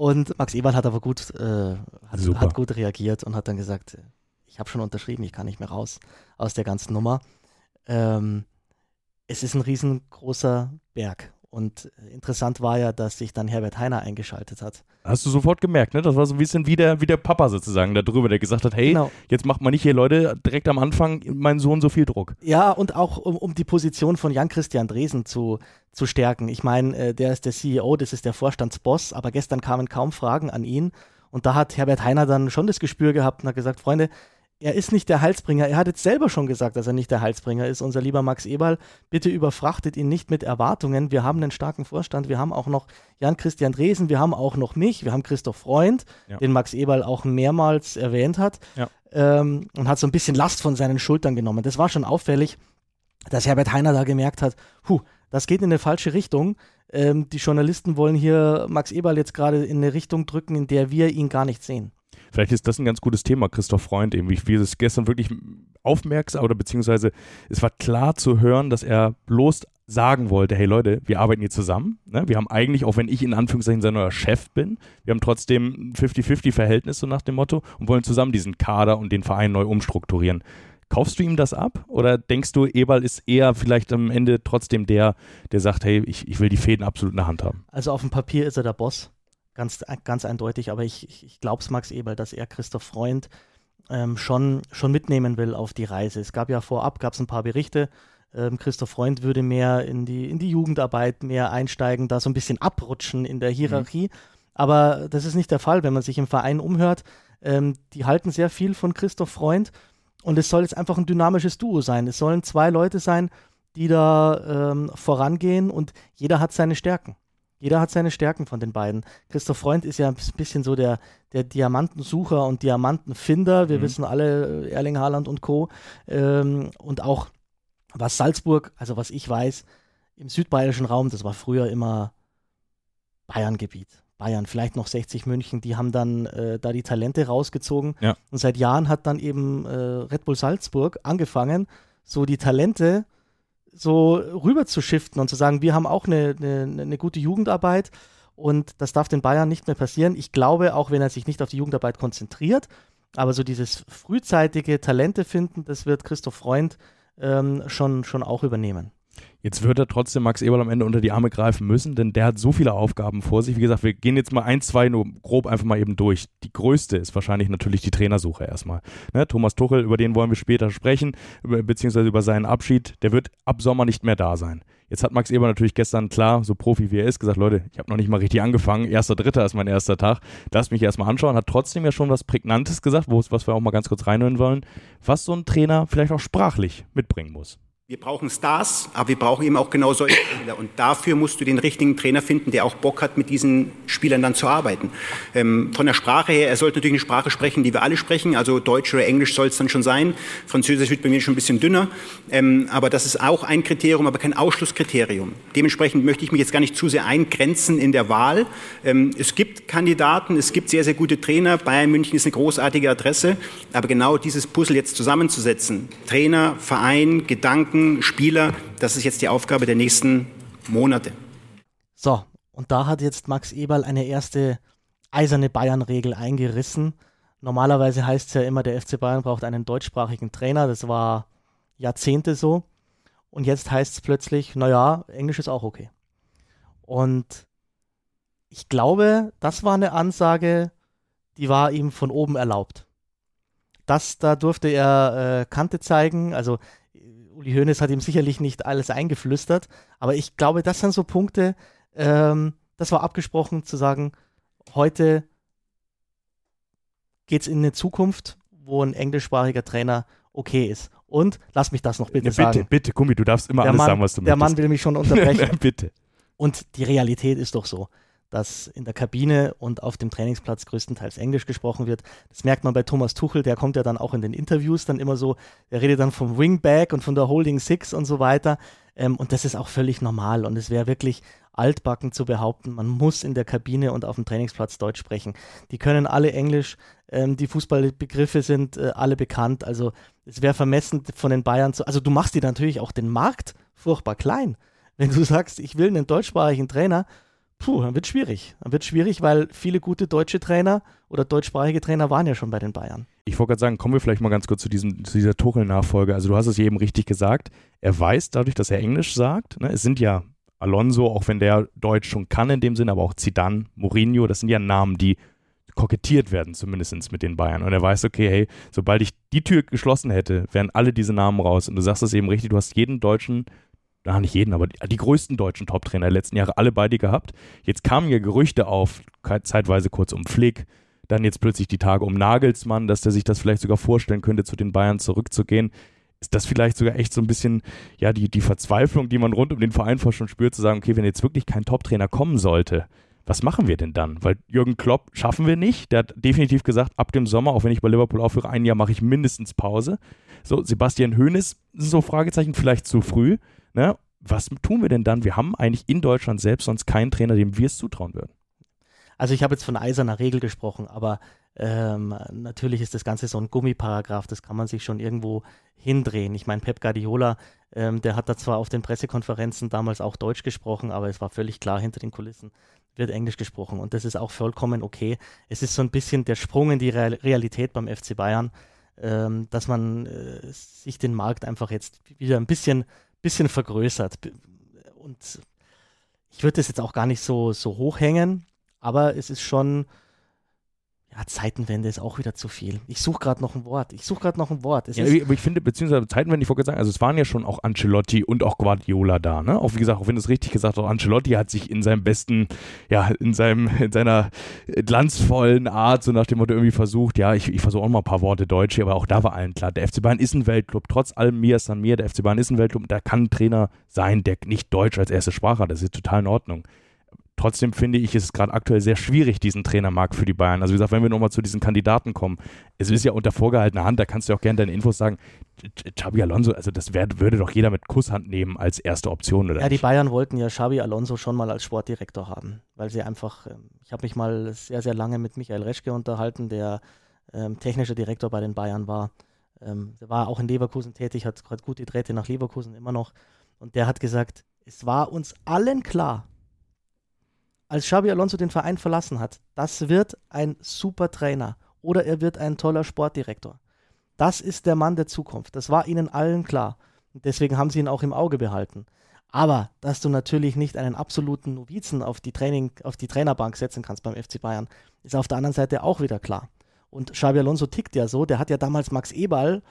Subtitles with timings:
[0.00, 1.76] Und Max Eberl hat aber gut, äh,
[2.08, 3.98] hat, hat, gut reagiert und hat dann gesagt,
[4.46, 6.00] ich habe schon unterschrieben, ich kann nicht mehr raus
[6.38, 7.20] aus der ganzen Nummer.
[7.84, 8.46] Ähm,
[9.26, 14.62] es ist ein riesengroßer Berg und interessant war ja, dass sich dann Herbert Heiner eingeschaltet
[14.62, 14.84] hat.
[15.02, 16.02] Hast du sofort gemerkt, ne?
[16.02, 18.64] Das war so ein bisschen wie der, wie der Papa sozusagen da drüber, der gesagt
[18.64, 19.10] hat, hey, genau.
[19.28, 22.36] jetzt macht man nicht hier Leute direkt am Anfang mein Sohn so viel Druck.
[22.40, 25.58] Ja, und auch um, um die Position von Jan-Christian Dresen zu,
[25.92, 26.48] zu stärken.
[26.48, 30.12] Ich meine, äh, der ist der CEO, das ist der Vorstandsboss, aber gestern kamen kaum
[30.12, 30.92] Fragen an ihn.
[31.32, 34.08] Und da hat Herbert Heiner dann schon das Gespür gehabt und hat gesagt, Freunde,
[34.60, 35.66] er ist nicht der Heilsbringer.
[35.68, 38.44] Er hat jetzt selber schon gesagt, dass er nicht der Heilsbringer ist, unser lieber Max
[38.44, 38.76] Eberl.
[39.08, 41.10] Bitte überfrachtet ihn nicht mit Erwartungen.
[41.10, 42.28] Wir haben einen starken Vorstand.
[42.28, 42.86] Wir haben auch noch
[43.20, 44.10] Jan-Christian Dresen.
[44.10, 45.02] Wir haben auch noch mich.
[45.02, 46.36] Wir haben Christoph Freund, ja.
[46.36, 48.60] den Max Eberl auch mehrmals erwähnt hat.
[48.76, 48.88] Ja.
[49.12, 51.62] Ähm, und hat so ein bisschen Last von seinen Schultern genommen.
[51.62, 52.58] Das war schon auffällig,
[53.30, 54.56] dass Herbert Heiner da gemerkt hat,
[54.88, 55.00] huh,
[55.30, 56.56] das geht in eine falsche Richtung.
[56.92, 60.90] Ähm, die Journalisten wollen hier Max Eberl jetzt gerade in eine Richtung drücken, in der
[60.90, 61.92] wir ihn gar nicht sehen.
[62.32, 64.30] Vielleicht ist das ein ganz gutes Thema, Christoph Freund, eben.
[64.30, 65.28] wie es gestern wirklich
[65.82, 67.12] aufmerksam oder beziehungsweise
[67.48, 71.50] es war klar zu hören, dass er bloß sagen wollte, hey Leute, wir arbeiten hier
[71.50, 71.98] zusammen.
[72.06, 72.22] Ne?
[72.28, 75.66] Wir haben eigentlich, auch wenn ich in Anführungszeichen sein neuer Chef bin, wir haben trotzdem
[75.66, 79.64] ein 50-50-Verhältnis, so nach dem Motto, und wollen zusammen diesen Kader und den Verein neu
[79.64, 80.44] umstrukturieren.
[80.90, 84.86] Kaufst du ihm das ab oder denkst du, Eberl ist eher vielleicht am Ende trotzdem
[84.86, 85.14] der,
[85.52, 87.64] der sagt, hey, ich, ich will die Fäden absolut in der Hand haben?
[87.70, 89.12] Also auf dem Papier ist er der Boss.
[89.60, 93.28] Ganz, ganz eindeutig, aber ich, ich, ich glaube es Max Eberl, dass er Christoph Freund
[93.90, 96.18] ähm, schon, schon mitnehmen will auf die Reise.
[96.18, 97.90] Es gab ja vorab, gab es ein paar Berichte,
[98.32, 102.32] ähm, Christoph Freund würde mehr in die, in die Jugendarbeit mehr einsteigen, da so ein
[102.32, 104.04] bisschen abrutschen in der Hierarchie.
[104.04, 104.18] Mhm.
[104.54, 107.04] Aber das ist nicht der Fall, wenn man sich im Verein umhört.
[107.42, 109.72] Ähm, die halten sehr viel von Christoph Freund
[110.22, 112.06] Und es soll jetzt einfach ein dynamisches Duo sein.
[112.06, 113.28] Es sollen zwei Leute sein,
[113.76, 117.16] die da ähm, vorangehen und jeder hat seine Stärken.
[117.60, 119.04] Jeder hat seine Stärken von den beiden.
[119.28, 120.98] Christoph Freund ist ja ein bisschen so der,
[121.32, 123.68] der Diamantensucher und Diamantenfinder.
[123.68, 123.82] Wir mhm.
[123.82, 125.68] wissen alle, äh, Erling Haaland und Co.
[126.08, 127.28] Ähm, und auch
[127.92, 129.64] was Salzburg, also was ich weiß,
[130.16, 132.12] im südbayerischen Raum, das war früher immer
[133.26, 133.88] Bayerngebiet.
[134.16, 137.94] Bayern, vielleicht noch 60 München, die haben dann äh, da die Talente rausgezogen.
[138.00, 138.16] Ja.
[138.30, 141.66] Und seit Jahren hat dann eben äh, Red Bull Salzburg angefangen,
[142.04, 143.06] so die Talente
[143.72, 147.90] so rüber zu shiften und zu sagen, wir haben auch eine, eine, eine gute Jugendarbeit
[148.34, 150.16] und das darf den Bayern nicht mehr passieren.
[150.16, 152.68] Ich glaube, auch wenn er sich nicht auf die Jugendarbeit konzentriert,
[153.16, 156.78] aber so dieses frühzeitige Talente finden, das wird Christoph Freund
[157.18, 158.92] ähm, schon, schon auch übernehmen.
[159.42, 162.26] Jetzt wird er trotzdem Max Eberl am Ende unter die Arme greifen müssen, denn der
[162.26, 163.56] hat so viele Aufgaben vor sich.
[163.56, 166.26] Wie gesagt, wir gehen jetzt mal ein, zwei nur grob einfach mal eben durch.
[166.44, 168.82] Die größte ist wahrscheinlich natürlich die Trainersuche erstmal.
[169.14, 169.26] Ne?
[169.26, 172.94] Thomas Tuchel, über den wollen wir später sprechen, über, beziehungsweise über seinen Abschied.
[173.02, 174.62] Der wird ab Sommer nicht mehr da sein.
[174.90, 177.78] Jetzt hat Max Eber natürlich gestern klar, so Profi wie er ist, gesagt, Leute, ich
[177.78, 178.86] habe noch nicht mal richtig angefangen.
[178.86, 180.18] Erster, dritter ist mein erster Tag.
[180.52, 181.36] Lass mich erstmal anschauen.
[181.36, 184.66] Hat trotzdem ja schon was Prägnantes gesagt, was wir auch mal ganz kurz reinhören wollen,
[185.04, 187.58] was so ein Trainer vielleicht auch sprachlich mitbringen muss.
[187.90, 190.56] Wir brauchen Stars, aber wir brauchen eben auch genau solche Spieler.
[190.56, 194.22] Und dafür musst du den richtigen Trainer finden, der auch Bock hat, mit diesen Spielern
[194.22, 194.92] dann zu arbeiten.
[195.34, 198.36] Ähm, von der Sprache her, er sollte natürlich eine Sprache sprechen, die wir alle sprechen.
[198.36, 200.14] Also Deutsch oder Englisch soll es dann schon sein.
[200.46, 201.88] Französisch wird bei mir schon ein bisschen dünner.
[202.30, 205.32] Ähm, aber das ist auch ein Kriterium, aber kein Ausschlusskriterium.
[205.56, 208.46] Dementsprechend möchte ich mich jetzt gar nicht zu sehr eingrenzen in der Wahl.
[208.84, 211.58] Ähm, es gibt Kandidaten, es gibt sehr, sehr gute Trainer.
[211.58, 213.36] Bayern München ist eine großartige Adresse.
[213.72, 219.28] Aber genau dieses Puzzle jetzt zusammenzusetzen, Trainer, Verein, Gedanken, Gedanken, Spieler, das ist jetzt die
[219.28, 220.26] Aufgabe der nächsten
[220.68, 221.12] Monate.
[221.94, 224.58] So, und da hat jetzt Max Eberl eine erste
[225.10, 226.94] eiserne Bayern-Regel eingerissen.
[227.40, 230.66] Normalerweise heißt es ja immer, der FC Bayern braucht einen deutschsprachigen Trainer.
[230.66, 231.26] Das war
[231.78, 232.64] Jahrzehnte so.
[233.30, 235.88] Und jetzt heißt es plötzlich, naja, Englisch ist auch okay.
[236.82, 237.46] Und
[238.50, 240.70] ich glaube, das war eine Ansage,
[241.38, 242.86] die war ihm von oben erlaubt.
[243.86, 246.34] Das, da durfte er äh, Kante zeigen.
[246.34, 246.58] Also
[247.40, 251.56] Uli Hoeneß hat ihm sicherlich nicht alles eingeflüstert, aber ich glaube, das sind so Punkte,
[251.96, 254.12] ähm, das war abgesprochen zu sagen,
[254.74, 255.24] heute
[257.26, 260.90] geht es in eine Zukunft, wo ein englischsprachiger Trainer okay ist.
[261.06, 262.52] Und lass mich das noch bitte, ja, bitte sagen.
[262.52, 264.40] Bitte, bitte, Gummi, du darfst immer der alles Mann, sagen, was du der möchtest.
[264.42, 265.58] Der Mann will mich schon unterbrechen.
[265.58, 265.92] bitte.
[266.36, 267.88] Und die Realität ist doch so
[268.30, 272.02] dass in der Kabine und auf dem Trainingsplatz größtenteils Englisch gesprochen wird.
[272.28, 275.00] Das merkt man bei Thomas Tuchel, der kommt ja dann auch in den Interviews dann
[275.00, 275.36] immer so,
[275.70, 278.58] der redet dann vom Wingback und von der Holding Six und so weiter.
[278.96, 282.86] Ähm, und das ist auch völlig normal und es wäre wirklich altbacken zu behaupten, man
[282.86, 285.34] muss in der Kabine und auf dem Trainingsplatz Deutsch sprechen.
[285.70, 286.76] Die können alle Englisch,
[287.10, 289.64] ähm, die Fußballbegriffe sind äh, alle bekannt.
[289.64, 289.92] Also
[290.24, 293.54] es wäre vermessen von den Bayern zu, also du machst dir natürlich auch den Markt
[293.74, 294.56] furchtbar klein.
[294.96, 297.06] Wenn du sagst, ich will einen deutschsprachigen Trainer,
[297.60, 298.56] puh, dann wird schwierig.
[298.60, 302.58] Dann wird schwierig, weil viele gute deutsche Trainer oder deutschsprachige Trainer waren ja schon bei
[302.58, 303.06] den Bayern.
[303.24, 306.14] Ich wollte gerade sagen, kommen wir vielleicht mal ganz kurz zu, diesem, zu dieser Tuchel-Nachfolge.
[306.14, 307.50] Also du hast es eben richtig gesagt.
[307.80, 310.24] Er weiß dadurch, dass er Englisch sagt, ne, es sind ja
[310.58, 314.40] Alonso, auch wenn der Deutsch schon kann in dem Sinne, aber auch Zidane, Mourinho, das
[314.40, 315.16] sind ja Namen, die
[315.74, 317.62] kokettiert werden, zumindest mit den Bayern.
[317.62, 321.40] Und er weiß, okay, hey, sobald ich die Tür geschlossen hätte, wären alle diese Namen
[321.40, 321.68] raus.
[321.68, 323.46] Und du sagst es eben richtig, du hast jeden deutschen
[324.04, 327.32] na, nicht jeden, aber die, die größten deutschen Top-Trainer der letzten Jahre alle beide gehabt.
[327.64, 329.02] Jetzt kamen ja Gerüchte auf,
[329.42, 330.66] zeitweise kurz um Flick,
[331.08, 334.44] dann jetzt plötzlich die Tage um Nagelsmann, dass der sich das vielleicht sogar vorstellen könnte,
[334.44, 335.70] zu den Bayern zurückzugehen.
[336.20, 337.62] Ist das vielleicht sogar echt so ein bisschen,
[337.98, 340.78] ja, die, die Verzweiflung, die man rund um den Verein vor schon spürt, zu sagen,
[340.78, 342.86] okay, wenn jetzt wirklich kein Top-Trainer kommen sollte,
[343.26, 344.22] was machen wir denn dann?
[344.22, 345.92] Weil Jürgen Klopp schaffen wir nicht.
[345.92, 348.76] Der hat definitiv gesagt, ab dem Sommer, auch wenn ich bei Liverpool aufhöre, ein Jahr
[348.76, 349.98] mache ich mindestens Pause.
[350.42, 353.36] So, Sebastian Hoeneß, so Fragezeichen, vielleicht zu früh.
[353.72, 353.96] Ne?
[354.20, 355.24] Was tun wir denn dann?
[355.24, 358.32] Wir haben eigentlich in Deutschland selbst sonst keinen Trainer, dem wir es zutrauen würden.
[359.16, 361.20] Also ich habe jetzt von eiserner Regel gesprochen, aber
[361.56, 365.42] ähm, natürlich ist das Ganze so ein Gummiparagraph, das kann man sich schon irgendwo
[365.76, 366.34] hindrehen.
[366.34, 367.36] Ich meine, Pep Guardiola,
[367.74, 371.28] ähm, der hat da zwar auf den Pressekonferenzen damals auch Deutsch gesprochen, aber es war
[371.28, 372.50] völlig klar, hinter den Kulissen
[372.96, 375.18] wird Englisch gesprochen und das ist auch vollkommen okay.
[375.48, 378.50] Es ist so ein bisschen der Sprung in die Realität beim FC Bayern,
[378.98, 382.84] ähm, dass man äh, sich den Markt einfach jetzt wieder ein bisschen
[383.22, 384.14] bisschen vergrößert.
[384.96, 385.40] Und
[386.30, 388.46] ich würde das jetzt auch gar nicht so, so hoch hängen,
[388.80, 389.86] aber es ist schon,
[391.12, 392.80] ja, Zeitenwende ist auch wieder zu viel.
[392.86, 393.92] Ich suche gerade noch ein Wort.
[393.92, 394.86] Ich suche gerade noch ein Wort.
[394.86, 397.44] Es ja, aber ich finde, beziehungsweise Zeitenwende, ich wollte sagen, also es waren ja schon
[397.44, 399.58] auch Ancelotti und auch Guardiola da, ne?
[399.58, 402.04] Auch wie gesagt, auch wenn du es richtig gesagt hast, Ancelotti hat sich in seinem
[402.04, 402.46] besten,
[402.88, 404.30] ja, in seinem, in seiner
[404.68, 408.04] glanzvollen Art, so nach dem Motto irgendwie versucht, ja, ich, ich versuche auch mal ein
[408.04, 410.86] paar Worte Deutsch, aber auch da war allen klar, der FC Bayern ist ein Weltclub,
[410.88, 413.70] trotz allem mir San mir, der FC Bayern ist ein Weltclub, da kann ein Trainer
[413.88, 416.62] sein, der nicht Deutsch als erste Sprache hat, das ist total in Ordnung.
[417.40, 420.60] Trotzdem finde ich, ist es gerade aktuell sehr schwierig, diesen Trainermarkt für die Bayern.
[420.60, 422.36] Also wie gesagt, wenn wir nochmal zu diesen Kandidaten kommen,
[422.76, 425.16] es ist ja unter vorgehaltener Hand, da kannst du auch gerne deine Infos sagen.
[425.96, 429.62] Xabi Alonso, also das wär, würde doch jeder mit Kusshand nehmen als erste Option, oder?
[429.62, 433.46] Ja, die Bayern wollten ja Xabi Alonso schon mal als Sportdirektor haben, weil sie einfach,
[433.46, 436.82] ähm, ich habe mich mal sehr, sehr lange mit Michael Reschke unterhalten, der
[437.32, 439.12] ähm, technischer Direktor bei den Bayern war.
[439.62, 443.14] Ähm, der war auch in Leverkusen tätig, hat gerade gute Drähte nach Leverkusen immer noch.
[443.58, 446.26] Und der hat gesagt, es war uns allen klar,
[447.70, 452.36] als Xabi Alonso den Verein verlassen hat, das wird ein super Trainer oder er wird
[452.36, 453.60] ein toller Sportdirektor.
[454.16, 455.54] Das ist der Mann der Zukunft.
[455.54, 456.78] Das war ihnen allen klar.
[457.14, 458.86] Deswegen haben sie ihn auch im Auge behalten.
[459.28, 463.84] Aber dass du natürlich nicht einen absoluten Novizen auf die, Training, auf die Trainerbank setzen
[463.84, 464.66] kannst beim FC Bayern,
[465.04, 466.48] ist auf der anderen Seite auch wieder klar.
[466.90, 469.62] Und Xabi Alonso tickt ja so, der hat ja damals Max Eberl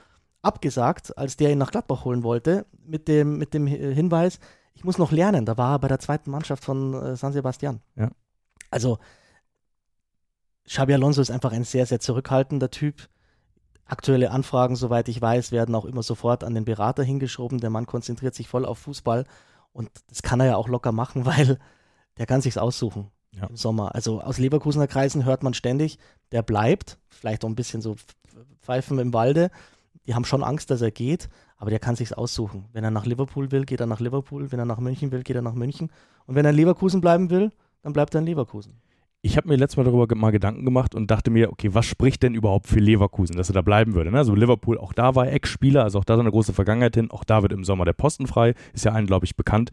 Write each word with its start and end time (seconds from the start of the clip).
abgesagt, 0.41 1.17
als 1.17 1.35
der 1.35 1.51
ihn 1.51 1.57
nach 1.57 1.71
Gladbach 1.71 2.05
holen 2.05 2.23
wollte, 2.23 2.65
mit 2.85 3.09
dem, 3.09 3.37
mit 3.37 3.53
dem 3.53 3.67
Hinweis, 3.67 4.39
ich 4.73 4.83
muss 4.83 4.97
noch 4.97 5.11
lernen. 5.11 5.45
Da 5.45 5.57
war 5.57 5.75
er 5.75 5.79
bei 5.79 5.87
der 5.87 5.99
zweiten 5.99 6.31
Mannschaft 6.31 6.63
von 6.63 6.93
äh, 6.93 7.15
San 7.15 7.33
Sebastian. 7.33 7.81
Ja. 7.95 8.09
Also, 8.71 8.99
Xabi 10.65 10.93
Alonso 10.93 11.21
ist 11.21 11.31
einfach 11.31 11.51
ein 11.51 11.63
sehr, 11.63 11.85
sehr 11.85 11.99
zurückhaltender 11.99 12.69
Typ. 12.69 13.09
Aktuelle 13.85 14.29
Anfragen, 14.29 14.75
soweit 14.75 15.09
ich 15.09 15.19
weiß, 15.19 15.51
werden 15.51 15.73
auch 15.73 15.85
immer 15.85 16.03
sofort 16.03 16.43
an 16.43 16.53
den 16.53 16.65
Berater 16.65 17.03
hingeschoben. 17.03 17.59
Der 17.59 17.71
Mann 17.71 17.87
konzentriert 17.87 18.35
sich 18.35 18.47
voll 18.47 18.65
auf 18.65 18.77
Fußball 18.79 19.25
und 19.73 19.89
das 20.07 20.21
kann 20.21 20.39
er 20.39 20.45
ja 20.45 20.55
auch 20.55 20.67
locker 20.67 20.91
machen, 20.91 21.25
weil 21.25 21.57
der 22.17 22.25
kann 22.27 22.41
sich's 22.41 22.57
aussuchen 22.57 23.09
ja. 23.31 23.47
im 23.47 23.55
Sommer. 23.55 23.95
Also 23.95 24.21
aus 24.21 24.37
Leverkusener 24.37 24.87
Kreisen 24.87 25.25
hört 25.25 25.43
man 25.43 25.53
ständig, 25.53 25.97
der 26.31 26.43
bleibt, 26.43 26.99
vielleicht 27.07 27.43
auch 27.43 27.49
ein 27.49 27.55
bisschen 27.55 27.81
so 27.81 27.95
Pfeifen 28.61 28.99
im 28.99 29.13
Walde. 29.13 29.49
Die 30.05 30.15
haben 30.15 30.25
schon 30.25 30.43
Angst, 30.43 30.69
dass 30.69 30.81
er 30.81 30.91
geht, 30.91 31.29
aber 31.59 31.69
der 31.69 31.79
kann 31.79 31.95
sich's 31.95 32.13
aussuchen. 32.13 32.65
Wenn 32.71 32.85
er 32.85 32.89
nach 32.89 33.05
Liverpool 33.05 33.51
will, 33.51 33.65
geht 33.65 33.81
er 33.81 33.85
nach 33.85 33.99
Liverpool. 33.99 34.51
Wenn 34.51 34.59
er 34.59 34.65
nach 34.65 34.79
München 34.79 35.11
will, 35.11 35.23
geht 35.23 35.35
er 35.35 35.41
nach 35.41 35.53
München. 35.53 35.91
Und 36.25 36.35
wenn 36.35 36.45
er 36.45 36.51
in 36.51 36.57
Leverkusen 36.57 37.01
bleiben 37.01 37.29
will, 37.29 37.51
dann 37.83 37.91
bleibt 37.91 38.15
er 38.15 38.21
in 38.21 38.25
Leverkusen. 38.25 38.81
Ich 39.21 39.35
habe 39.35 39.49
mir 39.49 39.57
letztes 39.57 39.75
Mal 39.75 39.83
darüber 39.83 40.07
mal 40.15 40.31
Gedanken 40.31 40.63
gemacht 40.63 40.95
und 40.95 41.11
dachte 41.11 41.29
mir, 41.29 41.51
okay, 41.51 41.73
was 41.73 41.85
spricht 41.85 42.23
denn 42.23 42.33
überhaupt 42.33 42.67
für 42.67 42.79
Leverkusen, 42.79 43.35
dass 43.35 43.49
er 43.49 43.55
da 43.55 43.61
bleiben 43.61 43.93
würde? 43.93 44.09
Ne? 44.09 44.17
Also 44.17 44.33
Liverpool, 44.33 44.77
auch 44.77 44.93
da 44.93 45.15
war 45.15 45.27
Ex-Spieler, 45.27 45.83
also 45.83 45.99
auch 45.99 46.05
da 46.05 46.15
so 46.15 46.21
eine 46.21 46.31
große 46.31 46.53
Vergangenheit 46.53 46.95
hin. 46.95 47.11
Auch 47.11 47.25
da 47.25 47.41
wird 47.41 47.51
im 47.51 47.65
Sommer 47.65 47.83
der 47.83 47.91
Posten 47.93 48.25
frei, 48.25 48.53
ist 48.73 48.85
ja 48.85 48.93
allen, 48.93 49.07
glaube 49.07 49.25
ich, 49.25 49.35
bekannt. 49.35 49.71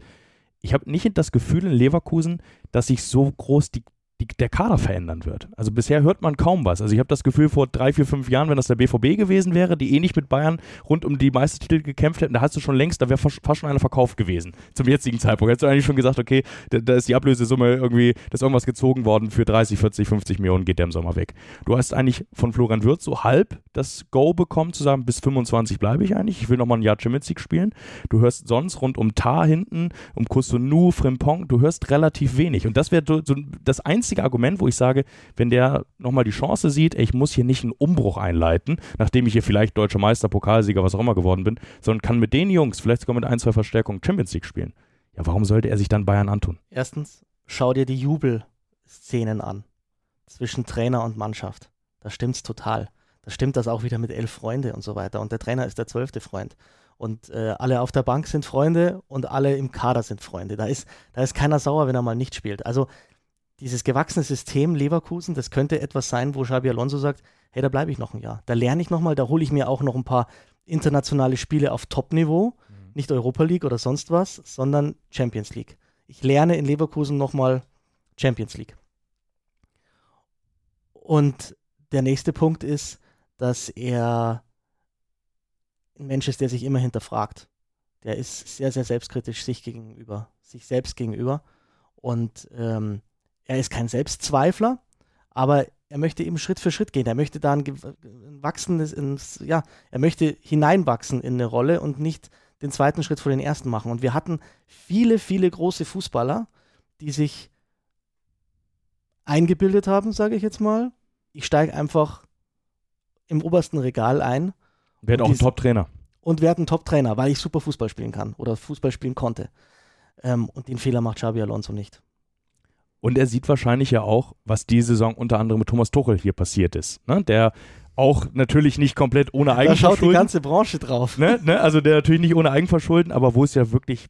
Ich 0.59 0.73
habe 0.73 0.91
nicht 0.91 1.17
das 1.17 1.31
Gefühl 1.31 1.63
in 1.65 1.71
Leverkusen, 1.71 2.41
dass 2.73 2.87
sich 2.87 3.03
so 3.03 3.31
groß 3.31 3.71
die 3.71 3.83
die, 4.19 4.27
der 4.39 4.49
Kader 4.49 4.79
verändern 4.79 5.25
wird. 5.25 5.47
Also 5.55 5.71
bisher 5.71 6.01
hört 6.01 6.23
man 6.23 6.37
kaum 6.37 6.65
was. 6.65 6.81
Also 6.81 6.93
ich 6.93 6.99
habe 6.99 7.07
das 7.07 7.23
Gefühl, 7.23 7.49
vor 7.49 7.67
drei, 7.67 7.93
vier, 7.93 8.05
fünf 8.05 8.29
Jahren, 8.29 8.49
wenn 8.49 8.55
das 8.55 8.65
der 8.65 8.75
BVB 8.75 9.15
gewesen 9.15 9.53
wäre, 9.53 9.77
die 9.77 9.95
eh 9.95 9.99
nicht 9.99 10.15
mit 10.15 10.27
Bayern 10.27 10.59
rund 10.89 11.05
um 11.05 11.19
die 11.19 11.29
Meistertitel 11.29 11.83
gekämpft 11.83 12.21
hätten, 12.21 12.33
da 12.33 12.41
hast 12.41 12.55
du 12.55 12.59
schon 12.59 12.75
längst, 12.75 12.99
da 13.01 13.09
wäre 13.09 13.19
fast 13.19 13.59
schon 13.59 13.69
einer 13.69 13.79
verkauft 13.79 14.17
gewesen. 14.17 14.53
Zum 14.73 14.87
jetzigen 14.87 15.19
Zeitpunkt. 15.19 15.51
Hättest 15.51 15.63
du 15.63 15.67
eigentlich 15.67 15.85
schon 15.85 15.95
gesagt, 15.95 16.17
okay, 16.17 16.41
da, 16.71 16.79
da, 16.79 16.95
ist 16.95 17.07
die 17.07 17.13
Ablösesumme 17.13 17.75
irgendwie, 17.75 18.13
da 18.13 18.33
ist 18.33 18.41
irgendwas 18.41 18.65
gezogen 18.65 19.05
worden 19.05 19.29
für 19.29 19.45
30, 19.45 19.77
40, 19.77 20.07
50 20.07 20.39
Millionen, 20.39 20.65
geht 20.65 20.79
der 20.79 20.85
im 20.85 20.91
Sommer 20.91 21.15
weg. 21.15 21.35
Du 21.65 21.77
hast 21.77 21.93
eigentlich 21.93 22.25
von 22.33 22.53
Florian 22.53 22.83
Wirtz 22.83 23.03
so 23.03 23.23
halb 23.23 23.59
das 23.73 24.05
Go 24.09 24.33
bekommen, 24.33 24.73
zu 24.73 24.81
sagen, 24.81 25.05
bis 25.05 25.19
25 25.19 25.77
bleibe 25.77 26.03
ich 26.03 26.15
eigentlich. 26.15 26.41
Ich 26.41 26.49
will 26.49 26.57
nochmal 26.57 26.79
ein 26.79 26.81
Jahr 26.81 26.97
Champions 26.99 27.29
League 27.29 27.39
spielen. 27.39 27.71
Du 28.09 28.19
hörst 28.19 28.47
sonst 28.47 28.81
rund 28.81 28.97
um 28.97 29.13
Tar 29.13 29.45
hinten, 29.45 29.89
um 30.15 30.25
Kusunu, 30.25 30.89
Frimpong, 30.89 31.47
du 31.47 31.61
hörst 31.61 31.91
relativ 31.91 32.37
wenig. 32.37 32.65
Und 32.65 32.75
das 32.77 32.91
wäre 32.91 33.03
so 33.05 33.35
das 33.63 33.79
einzige 33.81 34.06
Argument, 34.15 34.59
wo 34.59 34.67
ich 34.67 34.75
sage, 34.75 35.03
wenn 35.35 35.49
der 35.49 35.85
nochmal 35.97 36.23
die 36.23 36.31
Chance 36.31 36.69
sieht, 36.69 36.95
ey, 36.95 37.03
ich 37.03 37.13
muss 37.13 37.33
hier 37.33 37.43
nicht 37.43 37.63
einen 37.63 37.73
Umbruch 37.73 38.17
einleiten, 38.17 38.77
nachdem 38.97 39.27
ich 39.27 39.33
hier 39.33 39.43
vielleicht 39.43 39.77
deutscher 39.77 39.99
Meister, 39.99 40.29
Pokalsieger, 40.29 40.83
was 40.83 40.95
auch 40.95 40.99
immer 40.99 41.15
geworden 41.15 41.43
bin, 41.43 41.59
sondern 41.81 42.01
kann 42.01 42.19
mit 42.19 42.33
den 42.33 42.49
Jungs, 42.49 42.79
vielleicht 42.79 43.01
sogar 43.01 43.15
mit 43.15 43.25
ein, 43.25 43.39
zwei 43.39 43.51
Verstärkungen 43.51 44.01
Champions 44.03 44.33
League 44.33 44.45
spielen. 44.45 44.73
Ja, 45.15 45.25
warum 45.25 45.45
sollte 45.45 45.69
er 45.69 45.77
sich 45.77 45.89
dann 45.89 46.05
Bayern 46.05 46.29
antun? 46.29 46.59
Erstens, 46.69 47.25
schau 47.45 47.73
dir 47.73 47.85
die 47.85 47.97
Jubelszenen 47.97 49.41
an 49.41 49.63
zwischen 50.27 50.65
Trainer 50.65 51.03
und 51.03 51.17
Mannschaft. 51.17 51.69
Da 51.99 52.09
stimmt's 52.09 52.43
total. 52.43 52.89
Da 53.23 53.31
stimmt 53.31 53.57
das 53.57 53.67
auch 53.67 53.83
wieder 53.83 53.97
mit 53.97 54.11
elf 54.11 54.31
Freunde 54.31 54.73
und 54.73 54.83
so 54.83 54.95
weiter. 54.95 55.19
Und 55.19 55.31
der 55.31 55.39
Trainer 55.39 55.65
ist 55.65 55.77
der 55.77 55.87
zwölfte 55.87 56.21
Freund. 56.21 56.55
Und 56.97 57.29
äh, 57.29 57.55
alle 57.59 57.81
auf 57.81 57.91
der 57.91 58.03
Bank 58.03 58.27
sind 58.27 58.45
Freunde 58.45 59.01
und 59.07 59.29
alle 59.29 59.55
im 59.55 59.71
Kader 59.71 60.01
sind 60.01 60.21
Freunde. 60.21 60.55
Da 60.55 60.65
ist, 60.65 60.87
da 61.13 61.21
ist 61.21 61.35
keiner 61.35 61.59
sauer, 61.59 61.87
wenn 61.87 61.95
er 61.95 62.01
mal 62.01 62.15
nicht 62.15 62.35
spielt. 62.35 62.65
Also 62.65 62.87
dieses 63.59 63.83
gewachsene 63.83 64.23
System 64.23 64.75
Leverkusen, 64.75 65.33
das 65.35 65.49
könnte 65.49 65.81
etwas 65.81 66.09
sein, 66.09 66.35
wo 66.35 66.43
Xabi 66.43 66.69
Alonso 66.69 66.97
sagt, 66.97 67.23
hey, 67.51 67.61
da 67.61 67.69
bleibe 67.69 67.91
ich 67.91 67.97
noch 67.97 68.13
ein 68.13 68.21
Jahr. 68.21 68.43
Da 68.45 68.53
lerne 68.53 68.81
ich 68.81 68.89
nochmal, 68.89 69.15
da 69.15 69.27
hole 69.27 69.43
ich 69.43 69.51
mir 69.51 69.67
auch 69.67 69.81
noch 69.81 69.95
ein 69.95 70.03
paar 70.03 70.27
internationale 70.65 71.37
Spiele 71.37 71.71
auf 71.71 71.85
Top-Niveau, 71.87 72.53
mhm. 72.69 72.91
nicht 72.93 73.11
Europa 73.11 73.43
League 73.43 73.65
oder 73.65 73.77
sonst 73.77 74.11
was, 74.11 74.41
sondern 74.45 74.95
Champions 75.09 75.55
League. 75.55 75.77
Ich 76.07 76.23
lerne 76.23 76.57
in 76.57 76.65
Leverkusen 76.65 77.17
nochmal 77.17 77.63
Champions 78.17 78.57
League. 78.57 78.77
Und 80.93 81.55
der 81.91 82.01
nächste 82.01 82.33
Punkt 82.33 82.63
ist, 82.63 82.99
dass 83.37 83.69
er 83.69 84.43
ein 85.97 86.07
Mensch 86.07 86.27
ist, 86.27 86.41
der 86.41 86.49
sich 86.49 86.63
immer 86.63 86.79
hinterfragt. 86.79 87.47
Der 88.03 88.17
ist 88.17 88.57
sehr, 88.57 88.71
sehr 88.71 88.83
selbstkritisch 88.83 89.43
sich 89.43 89.63
gegenüber, 89.63 90.29
sich 90.41 90.67
selbst 90.67 90.95
gegenüber. 90.95 91.43
Und 91.95 92.49
ähm, 92.55 93.01
er 93.47 93.59
ist 93.59 93.69
kein 93.69 93.87
Selbstzweifler, 93.87 94.79
aber 95.31 95.65
er 95.89 95.97
möchte 95.97 96.23
eben 96.23 96.37
Schritt 96.37 96.59
für 96.59 96.71
Schritt 96.71 96.91
gehen. 96.91 97.07
Er 97.07 97.15
möchte 97.15 97.39
da 97.39 97.53
ein, 97.53 97.63
ein 97.65 98.43
wachsendes, 98.43 98.91
ins, 98.91 99.39
ja, 99.43 99.63
er 99.89 99.99
möchte 99.99 100.37
hineinwachsen 100.41 101.21
in 101.21 101.35
eine 101.35 101.45
Rolle 101.45 101.81
und 101.81 101.99
nicht 101.99 102.29
den 102.61 102.71
zweiten 102.71 103.03
Schritt 103.03 103.19
vor 103.19 103.29
den 103.29 103.39
ersten 103.39 103.69
machen. 103.69 103.91
Und 103.91 104.01
wir 104.01 104.13
hatten 104.13 104.39
viele, 104.65 105.19
viele 105.19 105.49
große 105.49 105.85
Fußballer, 105.85 106.47
die 106.99 107.11
sich 107.11 107.51
eingebildet 109.25 109.87
haben, 109.87 110.11
sage 110.11 110.35
ich 110.35 110.41
jetzt 110.41 110.59
mal. 110.59 110.91
Ich 111.31 111.45
steige 111.45 111.73
einfach 111.73 112.25
im 113.27 113.41
obersten 113.41 113.77
Regal 113.77 114.21
ein. 114.21 114.53
Werd 115.01 115.21
auch 115.21 115.29
ein 115.29 115.37
Top-Trainer. 115.37 115.87
Und 116.21 116.41
werde 116.41 116.63
ein 116.63 116.67
Top-Trainer, 116.67 117.15
weil 117.15 117.31
ich 117.31 117.39
super 117.39 117.61
Fußball 117.61 117.87
spielen 117.87 118.11
kann 118.11 118.33
oder 118.37 118.57
Fußball 118.57 118.91
spielen 118.91 119.15
konnte. 119.15 119.49
Ähm, 120.23 120.49
und 120.49 120.67
den 120.67 120.77
Fehler 120.77 120.99
macht 120.99 121.17
Xabi 121.17 121.41
Alonso 121.41 121.71
nicht. 121.71 122.01
Und 122.99 123.17
er 123.17 123.27
sieht 123.27 123.47
wahrscheinlich 123.47 123.91
ja 123.91 124.01
auch, 124.01 124.33
was 124.45 124.65
die 124.65 124.81
Saison 124.81 125.13
unter 125.13 125.39
anderem 125.39 125.59
mit 125.59 125.69
Thomas 125.69 125.91
Tuchel 125.91 126.17
hier 126.17 126.33
passiert 126.33 126.75
ist. 126.75 127.07
Ne? 127.07 127.23
Der 127.23 127.53
auch 127.95 128.27
natürlich 128.33 128.77
nicht 128.77 128.95
komplett 128.95 129.33
ohne 129.33 129.55
Eigenverschulden. 129.55 129.95
Da 129.95 129.99
schaut 129.99 130.09
die 130.09 130.13
ganze 130.13 130.41
Branche 130.41 130.79
drauf. 130.79 131.17
Ne? 131.17 131.39
Ne? 131.43 131.59
Also 131.67 131.81
der 131.81 131.95
natürlich 131.95 132.21
nicht 132.21 132.35
ohne 132.35 132.51
Eigenverschulden, 132.51 133.11
aber 133.11 133.35
wo 133.35 133.43
es 133.43 133.55
ja 133.55 133.71
wirklich 133.71 134.07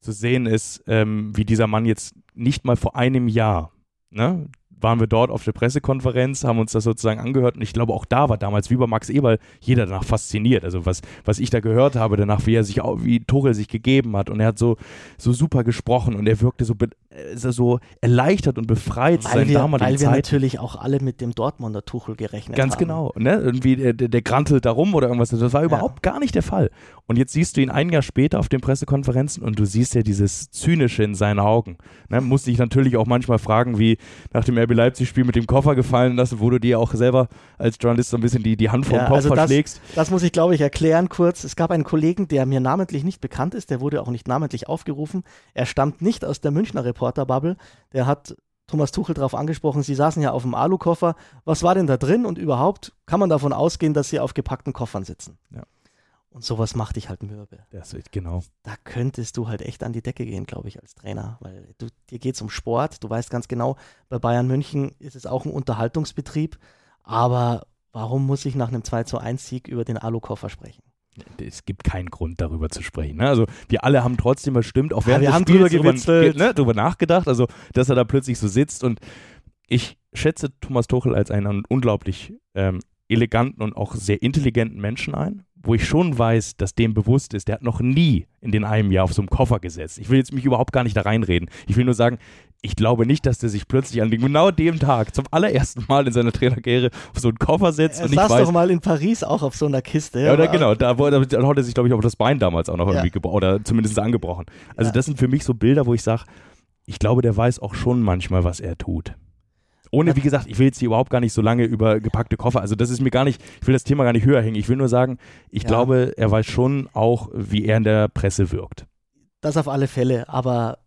zu 0.00 0.12
sehen 0.12 0.46
ist, 0.46 0.82
ähm, 0.86 1.36
wie 1.36 1.44
dieser 1.44 1.66
Mann 1.66 1.84
jetzt 1.84 2.14
nicht 2.34 2.64
mal 2.64 2.76
vor 2.76 2.96
einem 2.96 3.28
Jahr 3.28 3.72
ne, 4.10 4.48
waren 4.80 5.00
wir 5.00 5.06
dort 5.06 5.30
auf 5.30 5.44
der 5.44 5.52
Pressekonferenz, 5.52 6.44
haben 6.44 6.58
uns 6.58 6.72
das 6.72 6.84
sozusagen 6.84 7.20
angehört 7.20 7.56
und 7.56 7.62
ich 7.62 7.72
glaube 7.72 7.92
auch 7.92 8.04
da 8.04 8.28
war 8.28 8.38
damals, 8.38 8.70
wie 8.70 8.76
bei 8.76 8.86
Max 8.86 9.10
Eberl, 9.10 9.38
jeder 9.60 9.86
danach 9.86 10.04
fasziniert. 10.04 10.64
Also 10.64 10.86
was, 10.86 11.02
was 11.24 11.38
ich 11.38 11.50
da 11.50 11.60
gehört 11.60 11.96
habe 11.96 12.16
danach, 12.16 12.46
wie 12.46 12.54
er 12.54 12.64
sich, 12.64 12.76
wie 12.76 13.20
Tuchel 13.20 13.54
sich 13.54 13.68
gegeben 13.68 14.16
hat 14.16 14.30
und 14.30 14.40
er 14.40 14.48
hat 14.48 14.58
so, 14.58 14.76
so 15.16 15.32
super 15.32 15.64
gesprochen 15.64 16.14
und 16.14 16.26
er 16.26 16.40
wirkte 16.40 16.64
so, 16.64 16.74
so 17.34 17.78
erleichtert 18.00 18.58
und 18.58 18.66
befreit 18.66 19.24
weil 19.24 19.32
seinen 19.32 19.48
wir, 19.48 19.58
damaligen 19.58 19.90
Weil 19.90 20.00
wir 20.00 20.10
natürlich 20.10 20.58
auch 20.58 20.76
alle 20.76 21.00
mit 21.00 21.20
dem 21.20 21.34
Dortmunder 21.34 21.84
Tuchel 21.84 22.16
gerechnet 22.16 22.56
Ganz 22.56 22.74
haben. 22.74 22.78
genau. 22.80 23.12
Ne? 23.16 23.34
Irgendwie 23.34 23.76
der, 23.76 23.92
der, 23.92 24.08
der 24.08 24.22
grantelt 24.22 24.64
da 24.64 24.70
rum 24.70 24.94
oder 24.94 25.08
irgendwas. 25.08 25.30
Das 25.30 25.52
war 25.52 25.62
überhaupt 25.62 26.02
gar 26.02 26.20
nicht 26.20 26.34
der 26.34 26.42
Fall. 26.42 26.70
Und 27.06 27.16
jetzt 27.16 27.32
siehst 27.32 27.56
du 27.56 27.60
ihn 27.62 27.70
ein 27.70 27.88
Jahr 27.90 28.02
später 28.02 28.38
auf 28.38 28.48
den 28.48 28.60
Pressekonferenzen 28.60 29.42
und 29.42 29.58
du 29.58 29.64
siehst 29.64 29.94
ja 29.94 30.02
dieses 30.02 30.50
Zynische 30.50 31.02
in 31.02 31.14
seinen 31.14 31.38
Augen. 31.40 31.78
Ne? 32.08 32.20
Musst 32.20 32.46
dich 32.46 32.58
natürlich 32.58 32.96
auch 32.96 33.06
manchmal 33.06 33.38
fragen, 33.38 33.78
wie 33.78 33.98
nach 34.32 34.44
dem 34.44 34.58
RB 34.58 34.74
Leipzig-Spiel 34.74 35.24
mit 35.24 35.36
dem 35.36 35.46
Koffer 35.46 35.74
gefallen 35.74 36.16
lassen, 36.16 36.40
wo 36.40 36.50
du 36.50 36.58
dir 36.58 36.78
auch 36.78 36.92
selber 36.94 37.28
als 37.56 37.76
Journalist 37.80 38.10
so 38.10 38.16
ein 38.16 38.20
bisschen 38.20 38.42
die, 38.42 38.56
die 38.56 38.70
Hand 38.70 38.86
vom 38.86 38.96
Ja, 38.96 39.04
Kopf 39.06 39.16
also 39.16 39.28
das- 39.30 39.38
verschlägst. 39.38 39.80
Das 39.94 40.10
muss 40.10 40.22
ich, 40.22 40.32
glaube 40.32 40.54
ich, 40.54 40.60
erklären 40.60 41.08
kurz. 41.08 41.44
Es 41.44 41.56
gab 41.56 41.70
einen 41.70 41.84
Kollegen, 41.84 42.28
der 42.28 42.44
mir 42.46 42.60
namentlich 42.60 43.04
nicht 43.04 43.20
bekannt 43.20 43.54
ist, 43.54 43.70
der 43.70 43.80
wurde 43.80 44.02
auch 44.02 44.08
nicht 44.10 44.28
namentlich 44.28 44.68
aufgerufen. 44.68 45.24
Er 45.54 45.66
stammt 45.66 46.02
nicht 46.02 46.24
aus 46.24 46.40
der 46.40 46.50
Münchner 46.50 46.84
Reporterbubble. 47.08 47.56
Der 47.92 48.06
hat 48.06 48.36
Thomas 48.66 48.92
Tuchel 48.92 49.14
darauf 49.14 49.34
angesprochen, 49.34 49.82
sie 49.82 49.94
saßen 49.94 50.22
ja 50.22 50.30
auf 50.32 50.42
dem 50.42 50.54
Alukoffer. 50.54 51.16
Was 51.44 51.62
war 51.62 51.74
denn 51.74 51.86
da 51.86 51.96
drin 51.96 52.26
und 52.26 52.38
überhaupt 52.38 52.92
kann 53.06 53.18
man 53.18 53.30
davon 53.30 53.52
ausgehen, 53.52 53.94
dass 53.94 54.10
sie 54.10 54.20
auf 54.20 54.34
gepackten 54.34 54.72
Koffern 54.72 55.04
sitzen? 55.04 55.38
Ja. 55.50 55.62
Und 56.30 56.44
sowas 56.44 56.74
macht 56.74 56.96
dich 56.96 57.08
halt 57.08 57.22
mürbe. 57.22 57.60
Das 57.70 57.94
wird, 57.94 58.12
genau. 58.12 58.42
Da 58.62 58.74
könntest 58.84 59.38
du 59.38 59.48
halt 59.48 59.62
echt 59.62 59.82
an 59.82 59.94
die 59.94 60.02
Decke 60.02 60.26
gehen, 60.26 60.44
glaube 60.44 60.68
ich, 60.68 60.80
als 60.80 60.94
Trainer. 60.94 61.38
Weil 61.40 61.74
du, 61.78 61.86
dir 62.10 62.18
geht 62.18 62.34
es 62.34 62.42
um 62.42 62.50
Sport. 62.50 63.02
Du 63.02 63.08
weißt 63.08 63.30
ganz 63.30 63.48
genau, 63.48 63.76
bei 64.10 64.18
Bayern 64.18 64.46
München 64.46 64.94
ist 64.98 65.16
es 65.16 65.24
auch 65.24 65.46
ein 65.46 65.50
Unterhaltungsbetrieb. 65.50 66.58
Aber 67.02 67.66
warum 67.92 68.26
muss 68.26 68.44
ich 68.44 68.54
nach 68.54 68.68
einem 68.68 68.84
2 68.84 69.04
zu 69.04 69.18
1 69.18 69.46
Sieg 69.46 69.68
über 69.68 69.86
den 69.86 69.96
Alukoffer 69.96 70.50
sprechen? 70.50 70.82
Es 71.44 71.64
gibt 71.64 71.84
keinen 71.84 72.10
Grund, 72.10 72.40
darüber 72.40 72.68
zu 72.68 72.82
sprechen. 72.82 73.18
Ne? 73.18 73.28
Also 73.28 73.46
wir 73.68 73.84
alle 73.84 74.04
haben 74.04 74.16
trotzdem 74.16 74.54
bestimmt 74.54 74.92
auch 74.92 75.02
Ja, 75.02 75.06
während 75.08 75.22
wir 75.22 75.28
des 75.28 75.34
haben 75.34 75.42
Spiels 75.46 75.70
drüber 75.70 75.90
gewitzelt. 75.92 76.36
ne, 76.36 76.54
drüber 76.54 76.74
nachgedacht, 76.74 77.28
also 77.28 77.46
dass 77.72 77.88
er 77.88 77.94
da 77.94 78.04
plötzlich 78.04 78.38
so 78.38 78.48
sitzt 78.48 78.84
und 78.84 79.00
ich 79.66 79.98
schätze 80.14 80.48
Thomas 80.60 80.86
Tuchel 80.86 81.14
als 81.14 81.30
einen 81.30 81.64
unglaublich 81.68 82.32
ähm, 82.54 82.80
eleganten 83.08 83.62
und 83.62 83.76
auch 83.76 83.94
sehr 83.94 84.22
intelligenten 84.22 84.80
Menschen 84.80 85.14
ein, 85.14 85.44
wo 85.62 85.74
ich 85.74 85.86
schon 85.86 86.18
weiß, 86.18 86.56
dass 86.56 86.74
dem 86.74 86.94
bewusst 86.94 87.34
ist, 87.34 87.48
der 87.48 87.56
hat 87.56 87.62
noch 87.62 87.80
nie 87.80 88.26
in 88.40 88.52
den 88.52 88.64
einem 88.64 88.92
Jahr 88.92 89.04
auf 89.04 89.12
so 89.12 89.20
einem 89.22 89.28
Koffer 89.30 89.58
gesetzt. 89.60 89.98
Ich 89.98 90.08
will 90.08 90.18
jetzt 90.18 90.32
mich 90.32 90.44
überhaupt 90.44 90.72
gar 90.72 90.84
nicht 90.84 90.96
da 90.96 91.02
reinreden. 91.02 91.50
Ich 91.66 91.76
will 91.76 91.84
nur 91.84 91.94
sagen, 91.94 92.18
ich 92.62 92.74
glaube 92.74 93.06
nicht, 93.06 93.24
dass 93.26 93.38
der 93.38 93.48
sich 93.48 93.68
plötzlich 93.68 94.02
an 94.02 94.10
genau 94.10 94.50
dem 94.50 94.78
Tag 94.80 95.14
zum 95.14 95.24
allerersten 95.30 95.84
Mal 95.88 96.06
in 96.06 96.12
seiner 96.12 96.32
Trainerkarriere 96.32 96.90
auf 97.12 97.20
so 97.20 97.28
einen 97.28 97.38
Koffer 97.38 97.72
setzt 97.72 98.00
Er 98.00 98.06
und 98.06 98.14
saß 98.14 98.30
weiß, 98.30 98.46
doch 98.46 98.52
mal 98.52 98.70
in 98.70 98.80
Paris 98.80 99.22
auch 99.22 99.42
auf 99.42 99.54
so 99.56 99.66
einer 99.66 99.82
Kiste. 99.82 100.20
ja, 100.20 100.32
oder 100.32 100.48
genau, 100.48 100.74
da, 100.74 100.98
wo, 100.98 101.08
da, 101.10 101.20
da 101.20 101.46
hat 101.46 101.56
er 101.56 101.62
sich, 101.62 101.74
glaube 101.74 101.88
ich, 101.88 101.94
auch 101.94 102.00
das 102.00 102.16
Bein 102.16 102.38
damals 102.38 102.68
auch 102.68 102.76
noch 102.76 102.86
Ja. 102.88 102.94
irgendwie 102.94 103.10
gebrochen 103.10 103.36
oder 103.36 103.64
zumindest 103.64 103.98
angebrochen. 103.98 104.46
Also 104.76 104.88
Ja. 104.88 104.92
das 104.92 105.06
sind 105.06 105.18
für 105.18 105.28
mich 105.28 105.44
so 105.44 105.54
Bilder, 105.54 105.86
wo 105.86 105.94
ich 105.94 106.02
sage, 106.02 106.22
ich 106.86 106.98
glaube, 106.98 107.22
der 107.22 107.36
weiß 107.36 107.58
auch 107.60 107.74
schon 107.74 108.00
manchmal, 108.02 108.42
was 108.44 108.60
er 108.60 108.76
tut. 108.78 109.14
Ohne, 109.90 110.16
wie 110.16 110.20
gesagt, 110.20 110.46
ich 110.48 110.58
will 110.58 110.66
jetzt 110.66 110.78
hier 110.78 110.86
überhaupt 110.86 111.10
gar 111.10 111.20
nicht 111.20 111.32
so 111.32 111.42
lange 111.42 111.64
über 111.64 112.00
gepackte 112.00 112.36
Koffer, 112.36 112.60
also 112.60 112.74
das 112.74 112.90
ist 112.90 113.00
mir 113.00 113.10
gar 113.10 113.24
nicht, 113.24 113.42
ich 113.60 113.66
will 113.66 113.72
das 113.72 113.84
Thema 113.84 114.04
gar 114.04 114.12
nicht 114.12 114.24
höher 114.26 114.42
hängen. 114.42 114.56
Ich 114.56 114.68
will 114.68 114.76
nur 114.76 114.88
sagen, 114.88 115.18
ich 115.50 115.62
Ja. 115.64 115.68
glaube, 115.68 116.14
er 116.16 116.30
weiß 116.30 116.46
schon 116.46 116.88
auch, 116.92 117.28
wie 117.34 117.64
er 117.64 117.76
in 117.78 117.84
der 117.84 118.08
Presse 118.08 118.50
wirkt. 118.52 118.86
Das 119.40 119.56
auf 119.56 119.68
alle 119.68 119.86
Fälle, 119.86 120.28
aber 120.28 120.78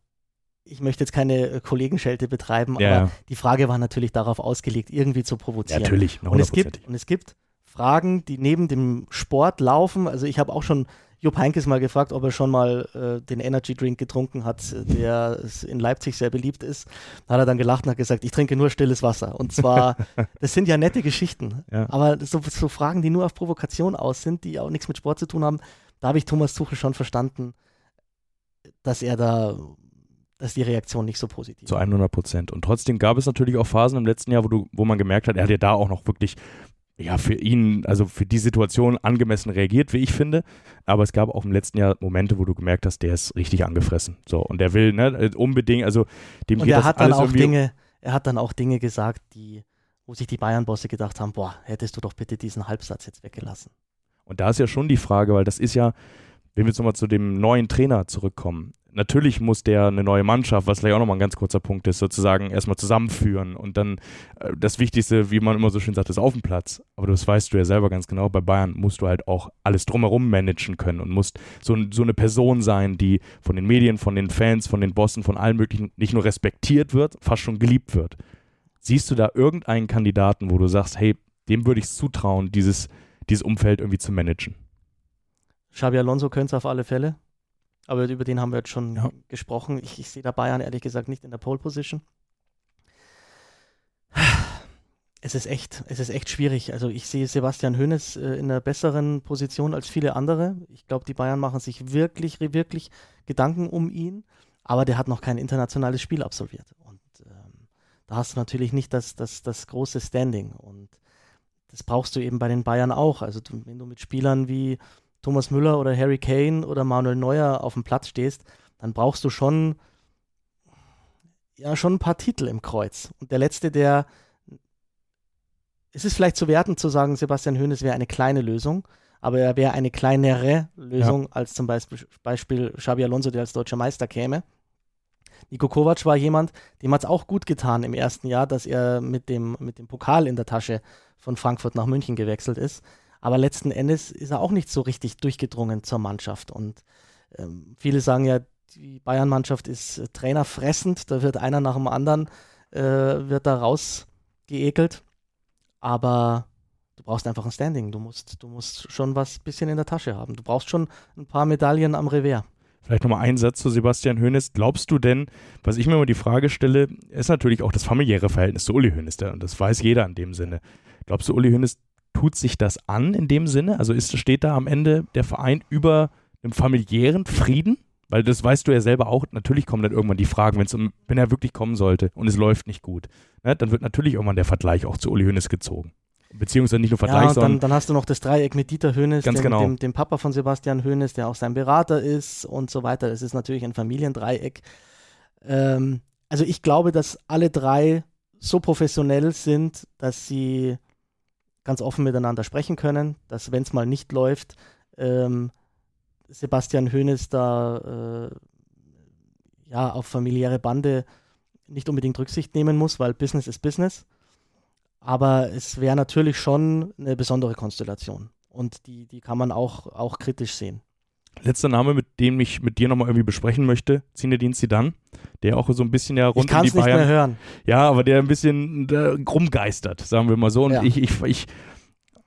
ich 0.63 0.81
möchte 0.81 1.01
jetzt 1.03 1.11
keine 1.11 1.47
äh, 1.49 1.59
Kollegenschelte 1.61 2.27
betreiben, 2.27 2.77
Ja. 2.79 2.97
aber 3.01 3.11
die 3.29 3.35
Frage 3.35 3.67
war 3.67 3.77
natürlich 3.77 4.11
darauf 4.11 4.39
ausgelegt, 4.39 4.89
irgendwie 4.91 5.23
zu 5.23 5.37
provozieren. 5.37 5.81
natürlich, 5.81 6.19
Und 6.23 6.39
es, 6.39 6.51
gibt, 6.51 6.81
und 6.87 6.93
es 6.93 7.05
gibt 7.05 7.35
Fragen, 7.63 8.23
die 8.25 8.37
neben 8.37 8.67
dem 8.67 9.07
Sport 9.09 9.59
laufen. 9.61 10.07
Also 10.07 10.25
ich 10.27 10.37
habe 10.39 10.51
auch 10.51 10.61
schon 10.63 10.85
Jupp 11.21 11.38
Heynckes 11.38 11.67
mal 11.67 11.79
gefragt, 11.79 12.12
ob 12.13 12.23
er 12.23 12.31
schon 12.31 12.49
mal 12.49 12.88
äh, 12.95 13.21
den 13.21 13.39
Energy 13.39 13.75
Drink 13.75 13.99
getrunken 13.99 14.43
hat, 14.43 14.73
der 14.73 15.39
in 15.67 15.79
Leipzig 15.79 16.17
sehr 16.17 16.31
beliebt 16.31 16.63
ist. 16.63 16.88
Da 17.27 17.36
hat 17.36 17.41
er 17.41 17.45
dann 17.45 17.60
gelacht 17.60 17.86
und 17.86 17.91
hat 17.91 17.97
gesagt, 17.97 18.23
ich 18.23 18.31
trinke 18.31 18.55
nur 18.55 18.71
stilles 18.71 19.03
Wasser. 19.03 19.39
Und 19.39 19.51
zwar, 19.51 19.97
das 20.39 20.53
sind 20.53 20.67
ja 20.67 20.77
nette 20.77 21.03
Geschichten. 21.03 21.63
Ja. 21.71 21.86
Aber 21.89 22.17
so, 22.25 22.41
so 22.43 22.67
Fragen, 22.67 23.03
die 23.03 23.12
nur 23.12 23.23
auf 23.23 23.36
Provokation 23.36 23.95
aus 23.95 24.23
sind, 24.23 24.43
die 24.43 24.60
auch 24.60 24.71
nichts 24.71 24.88
mit 24.88 24.97
Sport 24.97 25.19
zu 25.19 25.27
tun 25.27 25.43
haben, 25.43 25.60
da 25.99 26.07
habe 26.07 26.17
ich 26.17 26.25
Thomas 26.25 26.55
Tuchel 26.55 26.75
schon 26.75 26.95
verstanden, 26.95 27.53
dass 28.81 29.03
er 29.03 29.15
da, 29.15 29.55
dass 30.39 30.55
die 30.55 30.63
Reaktion 30.63 31.05
nicht 31.05 31.19
so 31.19 31.27
positiv 31.27 31.67
Zu 31.67 31.75
war. 31.75 31.81
100 31.81 32.12
Prozent. 32.12 32.51
Und 32.51 32.63
trotzdem 32.63 32.97
gab 32.97 33.17
es 33.17 33.27
natürlich 33.27 33.57
auch 33.57 33.67
Phasen 33.67 33.99
im 33.99 34.07
letzten 34.07 34.31
Jahr, 34.31 34.43
wo, 34.43 34.47
du, 34.47 34.67
wo 34.73 34.86
man 34.86 34.97
gemerkt 34.97 35.27
hat, 35.27 35.38
er 35.38 35.43
hat 35.43 35.51
ja 35.51 35.57
da 35.57 35.73
auch 35.73 35.88
noch 35.88 36.07
wirklich, 36.07 36.36
ja, 37.01 37.17
für 37.17 37.33
ihn, 37.33 37.85
also 37.85 38.05
für 38.05 38.25
die 38.25 38.37
Situation 38.37 38.97
angemessen 38.97 39.49
reagiert, 39.49 39.93
wie 39.93 39.97
ich 39.97 40.13
finde. 40.13 40.43
Aber 40.85 41.03
es 41.03 41.11
gab 41.11 41.29
auch 41.29 41.45
im 41.45 41.51
letzten 41.51 41.77
Jahr 41.77 41.97
Momente, 41.99 42.37
wo 42.37 42.45
du 42.45 42.53
gemerkt 42.53 42.85
hast, 42.85 42.99
der 43.01 43.13
ist 43.13 43.35
richtig 43.35 43.65
angefressen. 43.65 44.17
So, 44.27 44.41
und 44.41 44.59
der 44.59 44.73
will, 44.73 44.93
ne, 44.93 45.31
unbedingt, 45.35 45.83
also 45.85 46.05
dem 46.49 46.59
Und 46.59 46.65
geht 46.65 46.73
er 46.73 46.79
das 46.79 46.85
hat 46.85 46.99
dann 46.99 47.13
alles 47.13 47.29
auch. 47.29 47.33
Dinge, 47.33 47.73
er 48.01 48.13
hat 48.13 48.27
dann 48.27 48.37
auch 48.37 48.53
Dinge 48.53 48.79
gesagt, 48.79 49.21
die, 49.33 49.63
wo 50.05 50.13
sich 50.13 50.27
die 50.27 50.37
Bayern-Bosse 50.37 50.87
gedacht 50.87 51.19
haben, 51.19 51.33
boah, 51.33 51.55
hättest 51.63 51.97
du 51.97 52.01
doch 52.01 52.13
bitte 52.13 52.37
diesen 52.37 52.67
Halbsatz 52.67 53.05
jetzt 53.05 53.23
weggelassen. 53.23 53.71
Und 54.23 54.39
da 54.39 54.49
ist 54.49 54.59
ja 54.59 54.67
schon 54.67 54.87
die 54.87 54.97
Frage, 54.97 55.33
weil 55.33 55.43
das 55.43 55.59
ist 55.59 55.73
ja, 55.73 55.93
wenn 56.55 56.65
wir 56.65 56.69
jetzt 56.69 56.77
nochmal 56.77 56.93
zu 56.93 57.07
dem 57.07 57.39
neuen 57.39 57.67
Trainer 57.67 58.07
zurückkommen, 58.07 58.73
natürlich 58.93 59.41
muss 59.41 59.63
der 59.63 59.88
eine 59.88 60.04
neue 60.04 60.23
Mannschaft, 60.23 60.67
was 60.67 60.80
vielleicht 60.80 60.95
auch 60.95 60.99
nochmal 60.99 61.17
ein 61.17 61.21
ganz 61.21 61.36
kurzer 61.36 61.60
Punkt 61.60 61.88
ist, 61.88 61.99
sozusagen 61.99 62.49
erstmal 62.49 62.75
zusammenführen 62.75 63.56
und 63.56 63.77
dann 63.77 63.97
äh, 64.39 64.51
das 64.58 64.80
Wichtigste, 64.80 65.32
wie 65.32 65.39
man 65.39 65.56
immer 65.56 65.69
so 65.69 65.80
schön 65.80 65.93
sagt, 65.93 66.10
ist 66.10 66.17
auf 66.17 66.34
dem 66.34 66.41
Platz. 66.41 66.82
Aber 66.95 67.08
das 67.08 67.27
weißt 67.27 67.54
du 67.54 67.58
ja 67.58 67.65
selber 67.65 67.89
ganz 67.89 68.08
genau, 68.08 68.30
bei 68.30 68.41
Bayern 68.41 68.73
musst 68.75 69.01
du 69.01 69.08
halt 69.08 69.27
auch 69.27 69.49
alles 69.63 69.86
drumherum 69.86 70.30
managen 70.30 70.77
können 70.77 70.99
und 70.99 71.10
musst 71.10 71.39
so, 71.62 71.77
so 71.91 72.04
eine 72.04 72.13
Person 72.13 72.62
sein, 72.62 72.97
die 72.97 73.19
von 73.41 73.56
den 73.56 73.65
Medien, 73.65 73.97
von 73.97 74.15
den 74.15 74.30
Fans, 74.30 74.67
von 74.67 74.82
den 74.82 74.93
Bossen, 74.93 75.23
von 75.23 75.38
allen 75.38 75.58
möglichen 75.58 75.91
nicht 75.95 76.13
nur 76.13 76.23
respektiert 76.23 76.93
wird, 76.93 77.17
fast 77.21 77.41
schon 77.41 77.60
geliebt 77.60 77.95
wird. 77.95 78.17
Siehst 78.80 79.12
du 79.12 79.15
da 79.15 79.30
irgendeinen 79.34 79.88
Kandidaten, 79.88 80.49
wo 80.49 80.58
du 80.58 80.67
sagst, 80.67 80.99
hey, 80.99 81.15
dem 81.49 81.65
würde 81.65 81.80
ich 81.80 81.86
es 81.86 81.95
zutrauen, 81.95 82.51
dieses, 82.51 82.88
dieses 83.30 83.43
Umfeld 83.43 83.80
irgendwie 83.80 83.99
zu 83.99 84.12
managen? 84.12 84.56
Xabi 85.73 85.97
Alonso 85.97 86.30
könnte 86.30 86.47
es 86.47 86.54
auf 86.54 86.65
alle 86.65 86.84
Fälle. 86.84 87.15
Aber 87.91 88.08
über 88.08 88.23
den 88.23 88.39
haben 88.39 88.54
wir 88.54 88.60
jetzt 88.60 88.69
schon 88.69 88.95
Ja. 88.95 89.12
gesprochen. 89.27 89.77
Ich, 89.84 89.99
ich 89.99 90.10
sehe 90.10 90.23
da 90.23 90.32
Bayern 90.32 90.62
ehrlich 90.62 90.80
gesagt 90.82 91.10
nicht 91.10 91.25
in 91.25 91.32
der 91.32 91.38
Pole 91.38 91.60
Position. 91.60 91.99
Es 95.19 95.36
ist 95.36 95.45
echt, 95.45 95.84
es 95.88 95.99
ist 95.99 96.08
echt 96.08 96.30
schwierig. 96.30 96.71
Also 96.71 96.88
ich 96.88 97.06
sehe 97.06 97.27
Sebastian 97.27 97.77
Hoeneß 97.77 98.15
äh, 98.15 98.36
in 98.36 98.45
einer 98.49 98.62
besseren 98.62 99.21
Position 99.23 99.73
als 99.73 99.89
viele 99.89 100.15
andere. 100.15 100.56
Ich 100.69 100.88
glaube, 100.88 101.04
die 101.04 101.13
Bayern 101.13 101.41
machen 101.41 101.60
sich 101.60 101.91
wirklich, 101.91 102.39
wirklich 102.39 102.91
Gedanken 103.25 103.67
um 103.69 103.89
ihn. 103.89 104.23
Aber 104.63 104.86
der 104.86 104.97
hat 104.97 105.10
noch 105.10 105.19
kein 105.19 105.38
internationales 105.38 106.01
Spiel 106.01 106.23
absolviert. 106.23 106.73
Und 106.86 107.01
ähm, 107.25 107.67
da 108.08 108.15
hast 108.15 108.36
du 108.36 108.39
natürlich 108.39 108.71
nicht 108.71 108.93
das, 108.93 109.15
das, 109.17 109.43
das 109.43 109.67
große 109.67 109.99
Standing. 109.99 110.54
Und 110.54 110.88
das 111.67 111.84
brauchst 111.84 112.15
du 112.15 112.21
eben 112.21 112.39
bei 112.39 112.47
den 112.47 112.63
Bayern 112.63 112.93
auch. 112.93 113.21
Also 113.21 113.41
du, 113.41 113.65
wenn 113.65 113.80
du 113.80 113.86
mit 113.86 113.99
Spielern 113.99 114.47
wie 114.47 114.77
Thomas 115.21 115.51
Müller 115.51 115.79
oder 115.79 115.95
Harry 115.95 116.17
Kane 116.17 116.65
oder 116.65 116.84
Manuel 116.84 117.15
Neuer 117.15 117.63
auf 117.63 117.73
dem 117.73 117.84
Platz 117.84 118.07
stehst, 118.07 118.43
dann 118.79 118.93
brauchst 118.93 119.23
du 119.23 119.29
schon, 119.29 119.75
ja, 121.57 121.75
schon 121.75 121.95
ein 121.95 121.99
paar 121.99 122.17
Titel 122.17 122.47
im 122.47 122.62
Kreuz. 122.62 123.13
Und 123.19 123.31
der 123.31 123.39
letzte, 123.39 123.71
der, 123.71 124.05
es 125.91 126.05
ist 126.05 126.15
vielleicht 126.15 126.38
zu 126.38 126.47
werten 126.47 126.77
zu 126.77 126.89
sagen, 126.89 127.15
Sebastian 127.15 127.60
Hoeneß 127.60 127.84
wäre 127.84 127.93
eine 127.93 128.07
kleine 128.07 128.41
Lösung, 128.41 128.88
aber 129.19 129.39
er 129.39 129.55
wäre 129.55 129.73
eine 129.73 129.91
kleinere 129.91 130.69
Lösung 130.75 131.31
als 131.31 131.53
zum 131.53 131.67
Beispiel, 131.67 131.99
Beispiel 132.23 132.73
Xabi 132.75 133.03
Alonso, 133.03 133.29
der 133.29 133.41
als 133.41 133.53
deutscher 133.53 133.77
Meister 133.77 134.07
käme. 134.07 134.43
Nico 135.49 135.67
Kovac 135.67 136.05
war 136.05 136.15
jemand, 136.15 136.51
dem 136.81 136.93
hat 136.93 137.03
es 137.03 137.10
auch 137.10 137.27
gut 137.27 137.45
getan 137.45 137.84
im 137.84 137.93
ersten 137.93 138.27
Jahr, 138.27 138.47
dass 138.47 138.65
er 138.65 139.01
mit 139.01 139.29
dem, 139.29 139.57
mit 139.60 139.77
dem 139.77 139.88
Pokal 139.88 140.27
in 140.27 140.36
der 140.36 140.45
Tasche 140.45 140.81
von 141.17 141.36
Frankfurt 141.36 141.75
nach 141.75 141.86
München 141.86 142.15
gewechselt 142.15 142.57
ist. 142.57 142.84
Aber 143.21 143.38
letzten 143.38 143.71
Endes 143.71 144.12
ist 144.12 144.31
er 144.31 144.39
auch 144.39 144.51
nicht 144.51 144.69
so 144.69 144.81
richtig 144.81 145.17
durchgedrungen 145.17 145.84
zur 145.84 145.99
Mannschaft. 145.99 146.51
Und 146.51 146.84
ähm, 147.38 147.75
viele 147.79 148.01
sagen 148.01 148.25
ja, 148.25 148.39
die 148.75 148.99
Bayern-Mannschaft 148.99 149.67
ist 149.67 149.99
äh, 149.99 150.07
trainerfressend, 150.12 151.12
da 151.12 151.21
wird 151.21 151.38
einer 151.38 151.62
nach 151.62 151.75
dem 151.75 151.88
anderen, 151.88 152.29
äh, 152.71 152.81
wird 152.81 153.45
da 153.45 153.57
rausgeekelt. 153.57 155.03
Aber 155.79 156.47
du 156.95 157.03
brauchst 157.03 157.27
einfach 157.27 157.45
ein 157.45 157.51
Standing. 157.51 157.91
Du 157.91 157.99
musst, 157.99 158.41
du 158.41 158.47
musst 158.47 158.91
schon 158.91 159.15
was 159.15 159.39
bisschen 159.39 159.69
in 159.69 159.77
der 159.77 159.86
Tasche 159.86 160.15
haben. 160.15 160.36
Du 160.36 160.43
brauchst 160.43 160.69
schon 160.69 160.88
ein 161.15 161.25
paar 161.25 161.45
Medaillen 161.45 161.95
am 161.95 162.07
Revers. 162.07 162.43
Vielleicht 162.84 163.03
nochmal 163.03 163.21
ein 163.21 163.38
Satz 163.38 163.62
zu 163.62 163.69
Sebastian 163.69 164.19
Hoeneß. 164.19 164.53
Glaubst 164.53 164.89
du 164.89 164.97
denn, 164.97 165.27
was 165.63 165.77
ich 165.77 165.86
mir 165.86 165.93
immer 165.93 166.07
die 166.07 166.15
Frage 166.15 166.49
stelle, 166.49 166.88
ist 167.10 167.29
natürlich 167.29 167.62
auch 167.62 167.71
das 167.71 167.84
familiäre 167.84 168.29
Verhältnis 168.29 168.65
zu 168.65 168.73
Uli 168.73 168.91
Hoeneß, 168.91 169.17
und 169.31 169.43
das 169.43 169.60
weiß 169.60 169.84
jeder 169.84 170.03
in 170.05 170.15
dem 170.15 170.34
Sinne. 170.34 170.62
Glaubst 171.05 171.29
du, 171.29 171.36
Uli 171.36 171.51
Hoeneß 171.51 171.77
tut 172.13 172.36
sich 172.36 172.58
das 172.58 172.78
an 172.88 173.13
in 173.13 173.28
dem 173.28 173.47
Sinne? 173.47 173.80
Also 173.80 173.93
ist, 173.93 174.17
steht 174.17 174.43
da 174.43 174.56
am 174.56 174.67
Ende 174.67 175.06
der 175.15 175.24
Verein 175.24 175.63
über 175.69 176.10
einem 176.43 176.54
familiären 176.54 177.26
Frieden? 177.26 177.78
Weil 178.10 178.24
das 178.24 178.43
weißt 178.43 178.67
du 178.67 178.74
ja 178.74 178.82
selber 178.82 179.08
auch, 179.08 179.26
natürlich 179.32 179.65
kommen 179.65 179.84
dann 179.84 179.93
irgendwann 179.93 180.17
die 180.17 180.26
Fragen, 180.26 180.60
wenn's 180.60 180.74
um, 180.74 180.91
wenn 181.08 181.17
er 181.17 181.32
wirklich 181.32 181.54
kommen 181.54 181.78
sollte 181.78 182.12
und 182.13 182.28
es 182.28 182.36
läuft 182.36 182.67
nicht 182.67 182.82
gut. 182.82 183.08
Ne, 183.43 183.56
dann 183.56 183.71
wird 183.71 183.82
natürlich 183.82 184.15
irgendwann 184.15 184.36
der 184.36 184.43
Vergleich 184.43 184.86
auch 184.86 184.97
zu 184.97 185.10
Uli 185.10 185.24
Hoeneß 185.24 185.47
gezogen. 185.47 185.93
Beziehungsweise 186.34 186.80
nicht 186.80 186.91
nur 186.91 186.97
Vergleich, 186.97 187.21
Ja, 187.21 187.28
und 187.30 187.34
sondern 187.34 187.52
dann, 187.54 187.60
dann 187.62 187.74
hast 187.74 187.89
du 187.89 187.93
noch 187.93 188.04
das 188.04 188.19
Dreieck 188.19 188.54
mit 188.54 188.69
Dieter 188.69 188.95
Hönes, 188.95 189.24
Ganz 189.24 189.39
dem, 189.39 189.43
genau. 189.43 189.62
dem, 189.62 189.78
dem 189.78 189.93
Papa 189.93 190.17
von 190.17 190.34
Sebastian 190.34 190.84
Hönes, 190.84 191.13
der 191.13 191.28
auch 191.28 191.36
sein 191.36 191.54
Berater 191.54 192.02
ist 192.02 192.45
und 192.45 192.69
so 192.69 192.84
weiter. 192.84 193.08
Das 193.10 193.21
ist 193.21 193.34
natürlich 193.34 193.63
ein 193.63 193.74
Familiendreieck. 193.74 194.62
Ähm, 195.45 196.02
also 196.28 196.43
ich 196.43 196.62
glaube, 196.62 196.91
dass 196.91 197.17
alle 197.28 197.50
drei 197.50 198.04
so 198.39 198.60
professionell 198.60 199.32
sind, 199.34 199.88
dass 199.97 200.28
sie 200.28 200.78
ganz 201.63 201.82
offen 201.82 202.04
miteinander 202.04 202.43
sprechen 202.43 202.76
können, 202.76 203.15
dass 203.28 203.52
wenn 203.52 203.63
es 203.63 203.74
mal 203.74 203.86
nicht 203.86 204.12
läuft, 204.12 204.56
ähm, 204.97 205.52
Sebastian 206.28 206.91
Hoeneß 206.91 207.30
da 207.30 208.30
äh, 208.30 208.36
ja 209.69 209.91
auf 209.91 210.06
familiäre 210.06 210.60
Bande 210.60 211.06
nicht 211.67 211.89
unbedingt 211.89 212.17
Rücksicht 212.19 212.56
nehmen 212.56 212.78
muss, 212.78 213.00
weil 213.00 213.13
Business 213.13 213.47
ist 213.47 213.62
Business. 213.62 214.06
Aber 215.00 215.52
es 215.52 215.82
wäre 215.82 215.95
natürlich 215.95 216.38
schon 216.38 216.93
eine 216.97 217.15
besondere 217.15 217.56
Konstellation. 217.56 218.30
Und 218.50 218.86
die, 218.86 219.08
die 219.08 219.21
kann 219.21 219.38
man 219.38 219.52
auch, 219.52 219.88
auch 219.88 220.19
kritisch 220.19 220.54
sehen. 220.54 220.82
Letzter 221.43 221.69
Name, 221.69 221.93
mit 221.93 222.05
dem 222.19 222.39
ich 222.39 222.61
mit 222.61 222.77
dir 222.77 222.87
nochmal 222.87 223.07
irgendwie 223.07 223.23
besprechen 223.23 223.65
möchte, 223.65 224.03
Zinedine 224.13 224.53
Zidane, 224.53 224.93
der 225.43 225.57
auch 225.57 225.69
so 225.71 225.83
ein 225.83 225.91
bisschen 225.91 226.17
ja 226.17 226.27
rund 226.27 226.51
ich 226.51 226.55
um 226.55 226.63
die 226.63 226.69
Bayern. 226.69 226.69
Ich 226.69 226.73
kann 226.73 226.85
es 226.85 226.85
nicht 226.85 226.95
mehr 226.95 227.07
hören. 227.07 227.37
Ja, 227.65 227.89
aber 227.89 228.03
der 228.03 228.19
ein 228.19 228.27
bisschen 228.27 228.87
äh, 228.89 229.23
rumgeistert, 229.27 230.01
sagen 230.01 230.29
wir 230.29 230.37
mal 230.37 230.51
so. 230.51 230.65
Und 230.65 230.73
ja. 230.73 230.83
ich, 230.83 230.97
ich, 230.97 231.21
ich, 231.23 231.47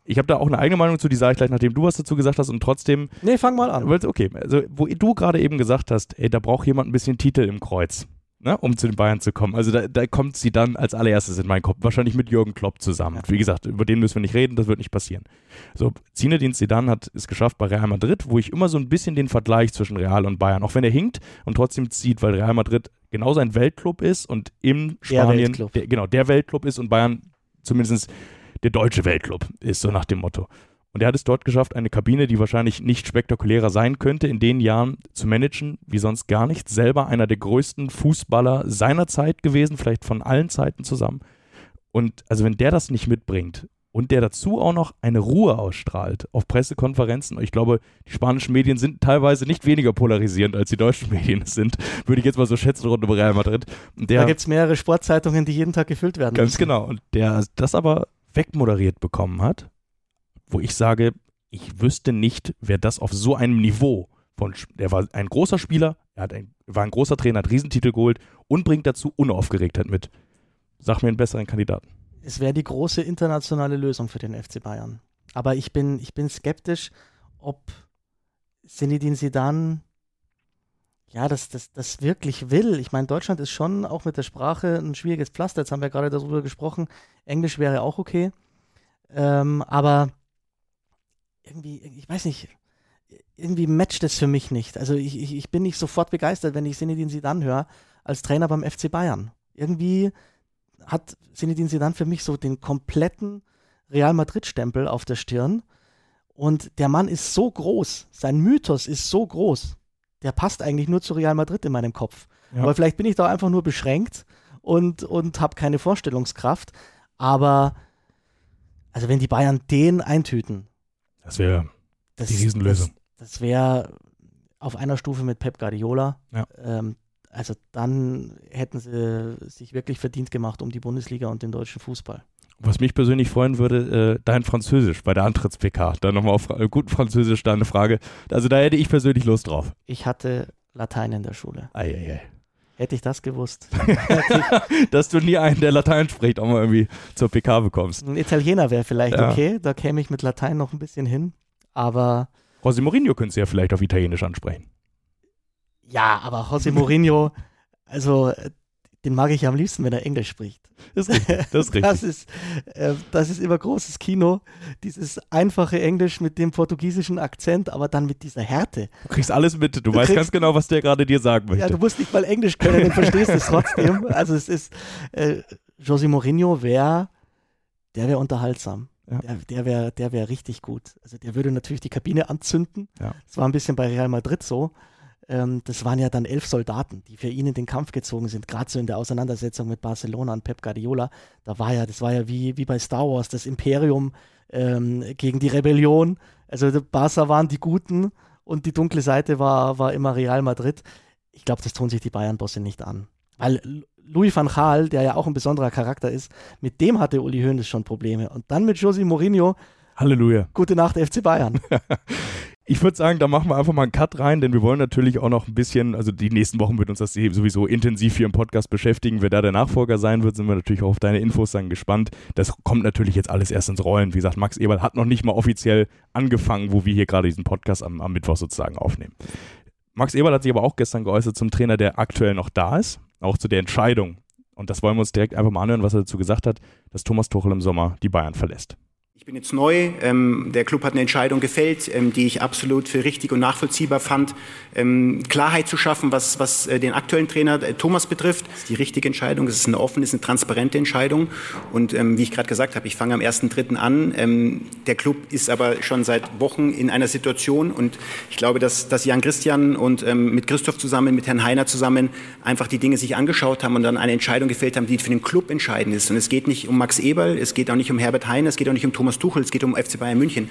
ich 0.04 0.18
habe 0.18 0.26
da 0.26 0.36
auch 0.36 0.46
eine 0.46 0.58
eigene 0.58 0.76
Meinung 0.76 0.98
zu, 0.98 1.08
die 1.08 1.16
sage 1.16 1.32
ich 1.32 1.36
gleich, 1.38 1.50
nachdem 1.50 1.74
du 1.74 1.84
was 1.84 1.96
dazu 1.96 2.16
gesagt 2.16 2.38
hast 2.38 2.48
und 2.48 2.60
trotzdem. 2.60 3.08
Nee, 3.22 3.38
fang 3.38 3.54
mal 3.54 3.70
an. 3.70 3.84
Okay, 3.84 4.30
also 4.34 4.62
wo 4.68 4.86
du 4.86 5.14
gerade 5.14 5.40
eben 5.40 5.58
gesagt 5.58 5.90
hast, 5.90 6.18
ey, 6.18 6.28
da 6.28 6.40
braucht 6.40 6.66
jemand 6.66 6.88
ein 6.88 6.92
bisschen 6.92 7.16
Titel 7.16 7.42
im 7.42 7.60
Kreuz 7.60 8.08
ne, 8.44 8.57
um 8.59 8.76
zu 8.76 8.87
den 8.87 8.96
Bayern 8.96 9.20
zu 9.20 9.33
kommen. 9.33 9.54
Also 9.54 9.72
da, 9.72 9.88
da, 9.88 10.07
kommt 10.07 10.37
sie 10.37 10.52
dann 10.52 10.76
als 10.76 10.94
allererstes 10.94 11.38
in 11.38 11.46
meinen 11.46 11.62
Kopf. 11.62 11.78
Wahrscheinlich 11.80 12.14
mit 12.14 12.30
Jürgen 12.30 12.54
Klopp 12.54 12.80
zusammen. 12.80 13.20
Wie 13.26 13.38
gesagt, 13.38 13.66
über 13.66 13.85
den 13.85 13.98
müssen 13.98 14.16
wir 14.16 14.22
nicht 14.22 14.35
reden, 14.35 14.54
das 14.57 14.66
wird 14.66 14.78
nicht 14.78 14.90
passieren. 14.90 15.24
So, 15.74 15.92
Zinedine 16.12 16.52
Zidane 16.54 16.90
hat 16.90 17.11
es 17.14 17.26
geschafft 17.26 17.59
bei 17.59 17.66
Real 17.66 17.87
Madrid, 17.87 18.24
wo 18.28 18.38
ich 18.38 18.52
immer 18.52 18.68
so 18.68 18.78
ein 18.78 18.88
bisschen 18.88 19.14
den 19.14 19.28
Vergleich 19.28 19.72
zwischen 19.72 19.96
Real 19.96 20.26
und 20.26 20.38
Bayern, 20.38 20.62
auch 20.62 20.74
wenn 20.74 20.85
er 20.85 20.90
hinkt 20.90 21.18
und 21.44 21.54
trotzdem 21.54 21.90
zieht, 21.90 22.22
weil 22.22 22.35
Real 22.35 22.54
Madrid 22.54 22.90
genauso 23.11 23.40
ein 23.40 23.54
Weltclub 23.54 24.02
ist 24.02 24.26
und 24.26 24.52
im 24.61 24.98
Spanien, 25.00 25.52
der 25.52 25.66
der, 25.68 25.87
genau, 25.87 26.07
der 26.07 26.28
Weltclub 26.28 26.64
ist 26.64 26.78
und 26.78 26.88
Bayern 26.88 27.22
zumindest 27.62 28.12
der 28.62 28.70
deutsche 28.70 29.04
Weltclub 29.04 29.46
ist, 29.61 29.80
so 29.80 29.90
nach 29.90 30.04
dem 30.04 30.18
Motto. 30.18 30.48
Und 30.94 31.00
er 31.00 31.09
hat 31.09 31.16
es 31.16 31.24
dort 31.24 31.44
geschafft, 31.44 31.74
eine 31.74 31.90
Kabine, 31.90 32.28
die 32.28 32.38
wahrscheinlich 32.38 32.80
nicht 32.80 33.09
spektakulärer 33.09 33.68
sein 33.68 33.98
könnte, 33.98 34.28
in 34.28 34.38
den 34.38 34.61
Jahren 34.61 34.98
zu 35.12 35.26
managen, 35.26 35.76
wie 35.85 35.98
sonst 35.98 36.28
gar 36.28 36.46
nichts. 36.46 36.72
Selber 36.72 37.09
einer 37.09 37.26
der 37.26 37.37
größten 37.37 37.90
Fußballer 37.90 38.62
seiner 38.70 39.09
Zeit 39.09 39.42
gewesen, 39.42 39.76
vielleicht 39.76 40.04
von 40.04 40.22
allen 40.22 40.50
Zeiten 40.50 40.85
zusammen. 40.85 41.20
Und 41.90 42.24
also 42.28 42.44
wenn 42.44 42.57
der 42.57 42.70
das 42.70 42.92
nicht 42.92 43.09
mitbringt 43.09 43.68
und 43.90 44.12
der 44.12 44.20
dazu 44.20 44.61
auch 44.61 44.72
noch 44.72 44.94
eine 45.00 45.18
Ruhe 45.18 45.59
ausstrahlt 45.59 46.28
auf 46.30 46.46
Pressekonferenzen, 46.46 47.40
ich 47.42 47.50
glaube, 47.50 47.80
die 48.07 48.12
spanischen 48.12 48.52
Medien 48.52 48.78
sind 48.78 49.00
teilweise 49.00 49.46
nicht 49.46 49.66
weniger 49.66 49.92
polarisierend, 49.92 50.54
als 50.54 50.70
die 50.70 50.76
deutschen 50.76 51.11
Medien 51.11 51.42
es 51.42 51.54
sind, 51.54 51.76
würde 52.07 52.20
ich 52.20 52.24
jetzt 52.24 52.38
mal 52.38 52.46
so 52.46 52.57
schätzen 52.57 52.87
rund 52.87 53.02
um 53.02 53.11
Real 53.11 53.35
Madrid. 53.35 53.66
Der, 53.96 54.20
da 54.20 54.26
gibt 54.26 54.38
es 54.38 54.46
mehrere 54.46 54.76
Sportzeitungen, 54.76 55.44
die 55.44 55.52
jeden 55.52 55.72
Tag 55.72 55.88
gefüllt 55.88 56.18
werden. 56.18 56.37
Ganz 56.37 56.52
müssen. 56.52 56.59
genau. 56.59 56.85
Und 56.85 57.00
der 57.14 57.42
das 57.57 57.74
aber 57.74 58.07
wegmoderiert 58.33 59.00
bekommen 59.00 59.42
hat 59.42 59.68
wo 60.46 60.61
ich 60.61 60.74
sage, 60.74 61.12
ich 61.50 61.80
wüsste 61.80 62.12
nicht, 62.12 62.54
wer 62.61 62.78
das 62.78 62.98
auf 62.98 63.12
so 63.12 63.37
einem 63.37 63.61
Niveau 63.61 64.09
von, 64.37 64.54
der 64.74 64.90
war 64.90 65.07
ein 65.12 65.26
großer 65.26 65.59
Spieler, 65.59 65.96
er 66.14 66.24
hat 66.24 66.33
ein, 66.33 66.54
war 66.66 66.83
ein 66.83 66.90
großer 66.90 67.16
Trainer, 67.16 67.38
hat 67.38 67.50
Riesentitel 67.50 67.92
geholt 67.92 68.18
und 68.48 68.64
bringt 68.64 68.87
dazu 68.87 69.12
Unaufgeregtheit 69.16 69.87
mit. 69.87 70.11
Sag 70.78 71.02
mir 71.02 71.09
einen 71.09 71.16
besseren 71.16 71.46
Kandidaten. 71.46 71.88
Es 72.22 72.40
wäre 72.40 72.54
die 72.54 72.64
große 72.64 73.02
internationale 73.02 73.76
Lösung 73.76 74.09
für 74.09 74.18
den 74.18 74.35
FC 74.35 74.62
Bayern. 74.62 75.00
Aber 75.35 75.54
ich 75.54 75.72
bin, 75.72 75.98
ich 76.00 76.14
bin 76.14 76.28
skeptisch, 76.28 76.90
ob 77.38 77.61
Zinedine 78.66 79.16
Zidane 79.16 79.80
ja, 81.14 81.28
das, 81.28 81.48
das, 81.48 81.70
das 81.70 82.02
wirklich 82.02 82.50
will. 82.50 82.80
Ich 82.80 82.90
meine, 82.90 83.07
Deutschland 83.07 83.38
ist 83.38 83.50
schon 83.50 83.85
auch 83.85 84.04
mit 84.04 84.16
der 84.16 84.24
Sprache 84.24 84.78
ein 84.78 84.96
schwieriges 84.96 85.28
Pflaster. 85.28 85.61
Jetzt 85.61 85.70
haben 85.70 85.80
wir 85.80 85.90
gerade 85.90 86.11
darüber 86.11 86.42
gesprochen. 86.42 86.88
Englisch 87.24 87.61
wäre 87.61 87.83
auch 87.83 87.98
okay. 87.98 88.33
Ähm, 89.11 89.62
aber 89.62 90.09
irgendwie, 91.44 91.78
ich 91.78 92.09
weiß 92.09 92.24
nicht, 92.24 92.48
irgendwie 93.37 93.66
matcht 93.66 94.02
es 94.02 94.18
für 94.18 94.26
mich 94.26 94.50
nicht. 94.50 94.78
Also 94.78 94.94
ich, 94.94 95.18
ich, 95.20 95.35
ich 95.35 95.50
bin 95.50 95.62
nicht 95.62 95.78
sofort 95.78 96.11
begeistert, 96.11 96.54
wenn 96.54 96.66
ich 96.66 96.78
Zinedine 96.78 97.11
Zidane 97.11 97.44
höre, 97.44 97.66
als 98.02 98.22
Trainer 98.22 98.48
beim 98.48 98.62
FC 98.62 98.90
Bayern. 98.90 99.30
Irgendwie 99.54 100.11
hat 100.85 101.16
Zinedine 101.33 101.68
Zidane 101.68 101.94
für 101.94 102.07
mich 102.07 102.24
so 102.24 102.37
den 102.37 102.61
kompletten 102.61 103.42
Real 103.90 104.14
Madrid-Stempel 104.14 104.88
auf 104.88 105.04
der 105.04 105.16
Stirn. 105.16 105.62
Und 106.35 106.78
der 106.78 106.88
Mann 106.88 107.09
ist 107.09 107.35
so 107.35 107.50
groß, 107.50 108.09
sein 108.11 108.38
Mythos 108.38 108.87
ist 108.87 109.09
so 109.09 109.24
groß, 109.24 109.76
der 110.22 110.33
passt 110.33 110.62
eigentlich 110.62 110.88
nur 110.88 111.00
zu 111.00 111.14
Real 111.14 111.35
Madrid 111.35 111.64
in 111.64 111.72
meinem 111.72 111.92
Kopf. 111.92 112.26
Ja. 112.54 112.62
Aber 112.62 112.74
vielleicht 112.74 112.96
bin 112.96 113.07
ich 113.07 113.14
da 113.14 113.26
einfach 113.26 113.50
nur 113.50 113.62
beschränkt 113.62 114.26
und, 114.61 115.04
und 115.04 115.40
habe 115.40 115.54
keine 115.54 115.78
Vorstellungskraft. 115.78 116.72
Aber 117.18 117.74
also 118.92 119.09
wenn 119.09 119.18
die 119.18 119.28
Bayern 119.28 119.61
den 119.70 120.00
eintüten, 120.00 120.66
das 121.24 121.38
wäre 121.38 121.68
die 122.18 122.34
Riesenlösung. 122.34 122.92
Das, 123.16 123.30
das 123.30 123.40
wäre 123.40 123.96
auf 124.58 124.76
einer 124.76 124.96
Stufe 124.96 125.24
mit 125.24 125.38
Pep 125.38 125.58
Guardiola. 125.58 126.20
Ja. 126.32 126.46
Ähm, 126.58 126.96
also 127.30 127.54
dann 127.72 128.38
hätten 128.50 128.78
sie 128.78 129.37
sich 129.40 129.72
wirklich 129.74 129.98
verdient 129.98 130.30
gemacht 130.30 130.62
um 130.62 130.70
die 130.70 130.80
Bundesliga 130.80 131.28
und 131.28 131.42
den 131.42 131.50
deutschen 131.50 131.80
Fußball. 131.80 132.24
Was 132.60 132.78
mich 132.78 132.94
persönlich 132.94 133.28
freuen 133.28 133.58
würde, 133.58 134.14
äh, 134.14 134.20
dein 134.24 134.44
Französisch 134.44 135.02
bei 135.02 135.12
der 135.12 135.24
Antritts-PK. 135.24 135.94
Dann 136.00 136.14
nochmal 136.14 136.34
auf 136.34 136.48
äh, 136.50 136.68
guten 136.68 136.88
Französisch 136.88 137.42
da 137.42 137.52
eine 137.52 137.64
Frage. 137.64 137.98
Also 138.30 138.48
da 138.48 138.58
hätte 138.58 138.76
ich 138.76 138.88
persönlich 138.88 139.24
Lust 139.24 139.48
drauf. 139.48 139.72
Ich 139.87 140.06
hatte 140.06 140.54
Latein 140.72 141.12
in 141.12 141.22
der 141.22 141.34
Schule. 141.34 141.70
Eieiei. 141.72 142.22
Hätte 142.76 142.96
ich 142.96 143.00
das 143.00 143.22
gewusst. 143.22 143.68
Dass 144.90 145.08
du 145.08 145.18
nie 145.18 145.38
einen, 145.38 145.60
der 145.60 145.70
Latein 145.70 146.08
spricht, 146.08 146.40
auch 146.40 146.46
mal 146.46 146.60
irgendwie 146.60 146.88
zur 147.14 147.28
PK 147.28 147.60
bekommst. 147.60 148.06
Ein 148.06 148.16
Italiener 148.16 148.70
wäre 148.70 148.82
vielleicht 148.82 149.16
ja. 149.16 149.30
okay, 149.30 149.60
da 149.62 149.74
käme 149.74 150.00
ich 150.00 150.10
mit 150.10 150.22
Latein 150.22 150.56
noch 150.56 150.72
ein 150.72 150.80
bisschen 150.80 151.06
hin, 151.06 151.34
aber. 151.72 152.28
José 152.62 152.82
Mourinho 152.82 153.14
könntest 153.14 153.37
du 153.37 153.40
ja 153.40 153.46
vielleicht 153.46 153.72
auf 153.72 153.82
Italienisch 153.82 154.22
ansprechen. 154.22 154.70
Ja, 155.87 156.20
aber 156.24 156.48
José 156.50 156.72
Mourinho, 156.72 157.30
also 157.84 158.32
den 159.04 159.14
mag 159.14 159.30
ich 159.30 159.46
am 159.46 159.54
liebsten, 159.54 159.84
wenn 159.84 159.92
er 159.92 160.04
Englisch 160.06 160.28
spricht. 160.28 160.62
Das 160.94 161.08
ist 161.08 161.14
richtig. 161.14 161.46
Das 161.50 161.66
ist, 161.66 161.74
richtig. 161.74 161.82
das 161.82 162.02
ist, 162.02 162.28
äh, 162.74 162.94
das 163.10 163.30
ist 163.30 163.40
immer 163.40 163.58
großes 163.58 163.98
Kino. 163.98 164.40
Dieses 164.82 165.20
einfache 165.30 165.80
Englisch 165.80 166.20
mit 166.20 166.38
dem 166.38 166.50
portugiesischen 166.50 167.18
Akzent, 167.18 167.70
aber 167.70 167.88
dann 167.88 168.06
mit 168.06 168.22
dieser 168.22 168.42
Härte. 168.42 168.88
Du 169.02 169.08
kriegst 169.08 169.30
alles 169.30 169.56
mit. 169.58 169.76
Du, 169.76 169.80
du 169.80 169.94
weißt 169.94 170.14
ganz 170.14 170.30
genau, 170.30 170.54
was 170.54 170.68
der 170.68 170.80
gerade 170.80 171.04
dir 171.04 171.20
sagen 171.20 171.46
möchte. 171.48 171.60
Ja, 171.62 171.68
du 171.68 171.78
musst 171.78 171.98
nicht 171.98 172.12
mal 172.12 172.24
Englisch 172.24 172.58
können, 172.58 172.82
dann 172.82 172.92
verstehst 172.92 173.28
du 173.28 173.34
es 173.34 173.46
trotzdem. 173.46 174.06
Also 174.06 174.34
es 174.34 174.48
ist, 174.48 174.72
äh, 175.12 175.42
José 175.80 176.08
Mourinho 176.08 176.62
wäre, 176.62 177.08
der 177.94 178.08
wäre 178.08 178.18
unterhaltsam. 178.18 178.88
Ja. 179.10 179.18
Der, 179.18 179.34
der 179.34 179.64
wäre 179.66 179.92
der 179.92 180.12
wär 180.12 180.28
richtig 180.30 180.62
gut. 180.62 180.94
Also 181.02 181.18
der 181.18 181.34
würde 181.34 181.52
natürlich 181.52 181.82
die 181.82 181.90
Kabine 181.90 182.30
anzünden. 182.30 182.88
Ja. 182.98 183.14
Das 183.26 183.36
war 183.36 183.46
ein 183.46 183.52
bisschen 183.52 183.76
bei 183.76 183.88
Real 183.88 184.08
Madrid 184.08 184.42
so 184.42 184.72
ähm, 185.28 185.62
das 185.64 185.84
waren 185.84 185.98
ja 185.98 186.10
dann 186.10 186.24
elf 186.24 186.46
Soldaten, 186.46 187.02
die 187.08 187.16
für 187.16 187.28
ihn 187.28 187.46
in 187.46 187.54
den 187.54 187.66
Kampf 187.66 187.92
gezogen 187.92 188.28
sind, 188.28 188.48
gerade 188.48 188.70
so 188.70 188.78
in 188.78 188.87
der 188.87 188.98
Auseinandersetzung 188.98 189.68
mit 189.68 189.80
Barcelona 189.80 190.32
und 190.32 190.44
Pep 190.44 190.62
Guardiola. 190.62 191.10
Da 191.44 191.58
war 191.58 191.72
ja, 191.72 191.87
das 191.87 192.00
war 192.00 192.12
ja 192.12 192.28
wie, 192.28 192.56
wie 192.56 192.64
bei 192.64 192.78
Star 192.78 193.06
Wars, 193.08 193.28
das 193.28 193.46
Imperium 193.46 194.12
ähm, 194.50 195.04
gegen 195.16 195.40
die 195.40 195.48
Rebellion. 195.48 196.18
Also 196.48 196.70
Barca 196.82 197.28
waren 197.28 197.48
die 197.48 197.58
Guten 197.58 198.12
und 198.44 198.66
die 198.66 198.72
dunkle 198.72 199.02
Seite 199.02 199.38
war, 199.38 199.78
war 199.78 199.92
immer 199.92 200.14
Real 200.14 200.42
Madrid. 200.42 200.82
Ich 201.32 201.44
glaube, 201.44 201.62
das 201.62 201.72
tun 201.72 201.88
sich 201.88 202.00
die 202.00 202.10
Bayern-Bosse 202.10 202.60
nicht 202.60 202.82
an. 202.82 203.08
Weil 203.38 203.84
Louis 204.06 204.37
van 204.37 204.48
Gaal, 204.48 204.88
der 204.88 205.02
ja 205.02 205.14
auch 205.16 205.26
ein 205.26 205.34
besonderer 205.34 205.70
Charakter 205.70 206.10
ist, 206.10 206.30
mit 206.60 206.80
dem 206.80 207.00
hatte 207.00 207.22
Uli 207.22 207.42
Hoeneß 207.42 207.66
schon 207.66 207.84
Probleme. 207.84 208.28
Und 208.28 208.44
dann 208.48 208.64
mit 208.64 208.76
José 208.76 209.04
Mourinho. 209.04 209.56
Halleluja. 209.96 210.48
Gute 210.52 210.76
Nacht, 210.76 210.96
FC 210.98 211.22
Bayern. 211.22 211.60
Ich 212.66 212.83
würde 212.83 212.96
sagen, 212.96 213.18
da 213.18 213.29
machen 213.29 213.50
wir 213.50 213.57
einfach 213.57 213.74
mal 213.74 213.83
einen 213.83 213.92
Cut 213.92 214.18
rein, 214.18 214.40
denn 214.40 214.55
wir 214.55 214.62
wollen 214.62 214.79
natürlich 214.79 215.18
auch 215.18 215.29
noch 215.29 215.48
ein 215.48 215.55
bisschen, 215.55 215.94
also 215.94 216.12
die 216.12 216.31
nächsten 216.31 216.59
Wochen 216.61 216.79
wird 216.79 216.88
uns 216.88 216.98
das 216.98 217.12
sowieso 217.12 217.66
intensiv 217.66 218.16
hier 218.16 218.24
im 218.24 218.33
Podcast 218.33 218.70
beschäftigen. 218.70 219.20
Wer 219.20 219.29
da 219.29 219.42
der 219.42 219.53
Nachfolger 219.53 219.98
sein 219.98 220.22
wird, 220.22 220.35
sind 220.35 220.48
wir 220.48 220.55
natürlich 220.55 220.83
auch 220.83 220.88
auf 220.88 220.98
deine 220.98 221.18
Infos 221.18 221.50
dann 221.50 221.68
gespannt. 221.68 222.11
Das 222.37 222.55
kommt 222.64 222.83
natürlich 222.83 223.16
jetzt 223.16 223.29
alles 223.29 223.50
erst 223.50 223.68
ins 223.68 223.85
Rollen. 223.85 224.14
Wie 224.14 224.18
gesagt, 224.18 224.38
Max 224.38 224.57
Eberl 224.57 224.81
hat 224.81 224.96
noch 224.96 225.05
nicht 225.05 225.27
mal 225.27 225.33
offiziell 225.33 225.88
angefangen, 226.14 226.72
wo 226.72 226.87
wir 226.87 226.94
hier 226.94 227.05
gerade 227.05 227.29
diesen 227.29 227.44
Podcast 227.44 227.83
am, 227.83 228.00
am 228.00 228.14
Mittwoch 228.14 228.38
sozusagen 228.38 228.79
aufnehmen. 228.79 229.12
Max 229.92 230.14
Eberl 230.14 230.33
hat 230.33 230.42
sich 230.42 230.50
aber 230.50 230.62
auch 230.62 230.77
gestern 230.77 231.05
geäußert 231.05 231.37
zum 231.37 231.50
Trainer, 231.50 231.77
der 231.77 231.98
aktuell 231.98 232.33
noch 232.33 232.48
da 232.48 232.79
ist, 232.79 232.98
auch 233.20 233.37
zu 233.37 233.46
der 233.46 233.59
Entscheidung. 233.59 234.16
Und 234.55 234.70
das 234.70 234.83
wollen 234.83 234.96
wir 234.96 235.00
uns 235.00 235.12
direkt 235.12 235.35
einfach 235.35 235.50
mal 235.50 235.64
anhören, 235.64 235.83
was 235.83 235.92
er 235.92 236.00
dazu 236.00 236.16
gesagt 236.16 236.46
hat, 236.46 236.61
dass 236.90 237.05
Thomas 237.05 237.29
Tuchel 237.29 237.53
im 237.53 237.61
Sommer 237.61 237.96
die 238.03 238.09
Bayern 238.09 238.33
verlässt. 238.33 238.79
Ich 239.24 239.26
bin 239.26 239.37
jetzt 239.37 239.54
neu. 239.54 239.88
Ähm, 240.02 240.50
der 240.52 240.66
Club 240.66 240.84
hat 240.84 240.92
eine 240.92 241.00
Entscheidung 241.00 241.40
gefällt, 241.40 241.90
ähm, 241.94 242.12
die 242.12 242.26
ich 242.26 242.42
absolut 242.42 242.90
für 242.90 243.04
richtig 243.04 243.32
und 243.32 243.40
nachvollziehbar 243.40 243.98
fand. 243.98 244.34
Ähm, 244.74 245.22
Klarheit 245.30 245.66
zu 245.66 245.78
schaffen, 245.78 246.12
was, 246.12 246.38
was 246.40 246.66
äh, 246.66 246.78
den 246.78 246.92
aktuellen 246.92 247.26
Trainer 247.26 247.62
äh, 247.62 247.72
Thomas 247.72 248.04
betrifft, 248.04 248.46
das 248.49 248.59
ist 248.59 248.68
die 248.68 248.74
richtige 248.74 249.09
Entscheidung. 249.09 249.49
Es 249.49 249.57
ist 249.57 249.66
eine 249.66 249.80
offene, 249.80 250.05
es 250.05 250.11
ist 250.11 250.16
eine 250.16 250.20
transparente 250.20 250.76
Entscheidung. 250.76 251.28
Und 251.72 251.94
wie 251.94 252.22
ich 252.22 252.32
gerade 252.32 252.49
gesagt 252.49 252.76
habe, 252.76 252.86
ich 252.86 252.96
fange 252.96 253.14
am 253.14 253.20
1.3. 253.20 253.76
an. 253.76 254.61
Der 254.86 254.94
Club 254.94 255.16
ist 255.30 255.49
aber 255.49 255.82
schon 255.82 256.05
seit 256.05 256.38
Wochen 256.38 256.70
in 256.70 256.90
einer 256.90 257.09
Situation 257.09 257.70
und 257.70 257.99
ich 258.30 258.36
glaube, 258.36 258.59
dass, 258.59 258.88
dass 258.88 259.05
Jan 259.05 259.20
Christian 259.20 259.76
und 259.76 260.05
mit 260.14 260.46
Christoph 260.46 260.78
zusammen, 260.78 261.14
mit 261.14 261.26
Herrn 261.26 261.44
Heiner 261.44 261.66
zusammen 261.66 262.11
einfach 262.42 262.66
die 262.66 262.78
Dinge 262.78 262.96
sich 262.96 263.16
angeschaut 263.16 263.64
haben 263.64 263.76
und 263.76 263.82
dann 263.84 263.96
eine 263.96 264.12
Entscheidung 264.12 264.49
gefällt 264.49 264.76
haben, 264.76 264.86
die 264.86 264.99
für 264.99 265.11
den 265.11 265.22
Club 265.22 265.51
entscheidend 265.51 265.94
ist. 265.94 266.11
Und 266.11 266.16
es 266.16 266.28
geht 266.28 266.49
nicht 266.49 266.68
um 266.68 266.76
Max 266.76 266.99
Eberl, 266.99 267.38
es 267.38 267.55
geht 267.55 267.70
auch 267.70 267.76
nicht 267.76 267.90
um 267.90 267.99
Herbert 267.99 268.26
Heiner, 268.26 268.49
es 268.49 268.57
geht 268.57 268.68
auch 268.68 268.72
nicht 268.72 268.86
um 268.86 268.92
Thomas 268.92 269.13
Thomas 269.14 269.18
Tuchel, 269.18 269.42
es 269.42 269.50
geht 269.50 269.64
um 269.64 269.74
FC 269.76 269.98
Bayern 269.98 270.18
München. 270.18 270.48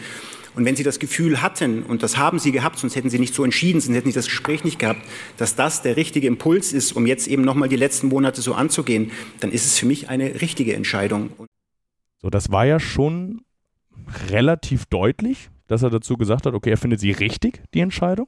Und 0.55 0.66
wenn 0.66 0.76
Sie 0.76 0.84
das 0.84 0.99
Gefühl 0.99 1.41
hatten, 1.41 1.84
und 1.84 2.03
das 2.03 2.18
haben 2.18 2.38
Sie 2.38 2.51
gehabt, 2.51 2.78
sonst 2.78 2.95
hätten 2.95 3.09
Sie 3.09 3.18
nicht 3.18 3.34
so 3.34 3.43
entschieden, 3.43 3.82
sonst 3.82 3.95
hätten 3.95 4.09
Sie 4.09 4.16
das 4.16 4.26
Gespräch 4.26 4.64
nicht 4.64 4.78
gehabt, 4.78 5.01
dass 5.38 5.55
das 5.55 5.82
der 5.82 5.97
richtige 5.97 6.28
Impuls 6.28 6.74
ist, 6.74 6.91
um 6.93 7.07
jetzt 7.07 7.28
eben 7.28 7.43
nochmal 7.43 7.70
die 7.70 7.76
letzten 7.76 8.07
Monate 8.07 8.41
so 8.41 8.53
anzugehen, 8.53 9.11
dann 9.39 9.51
ist 9.51 9.66
es 9.66 9.80
für 9.80 9.88
mich 9.88 10.09
eine 10.09 10.41
richtige 10.41 10.76
Entscheidung. 10.76 11.32
So, 12.22 12.30
das 12.30 12.51
war 12.51 12.66
ja 12.66 12.80
schon 12.80 13.41
relativ 14.30 14.86
deutlich, 14.86 15.49
dass 15.68 15.82
er 15.82 15.89
dazu 15.89 16.18
gesagt 16.18 16.45
hat, 16.45 16.53
okay, 16.53 16.70
er 16.70 16.78
findet 16.78 16.99
sie 16.99 17.11
richtig, 17.11 17.64
die 17.74 17.80
Entscheidung 17.80 18.28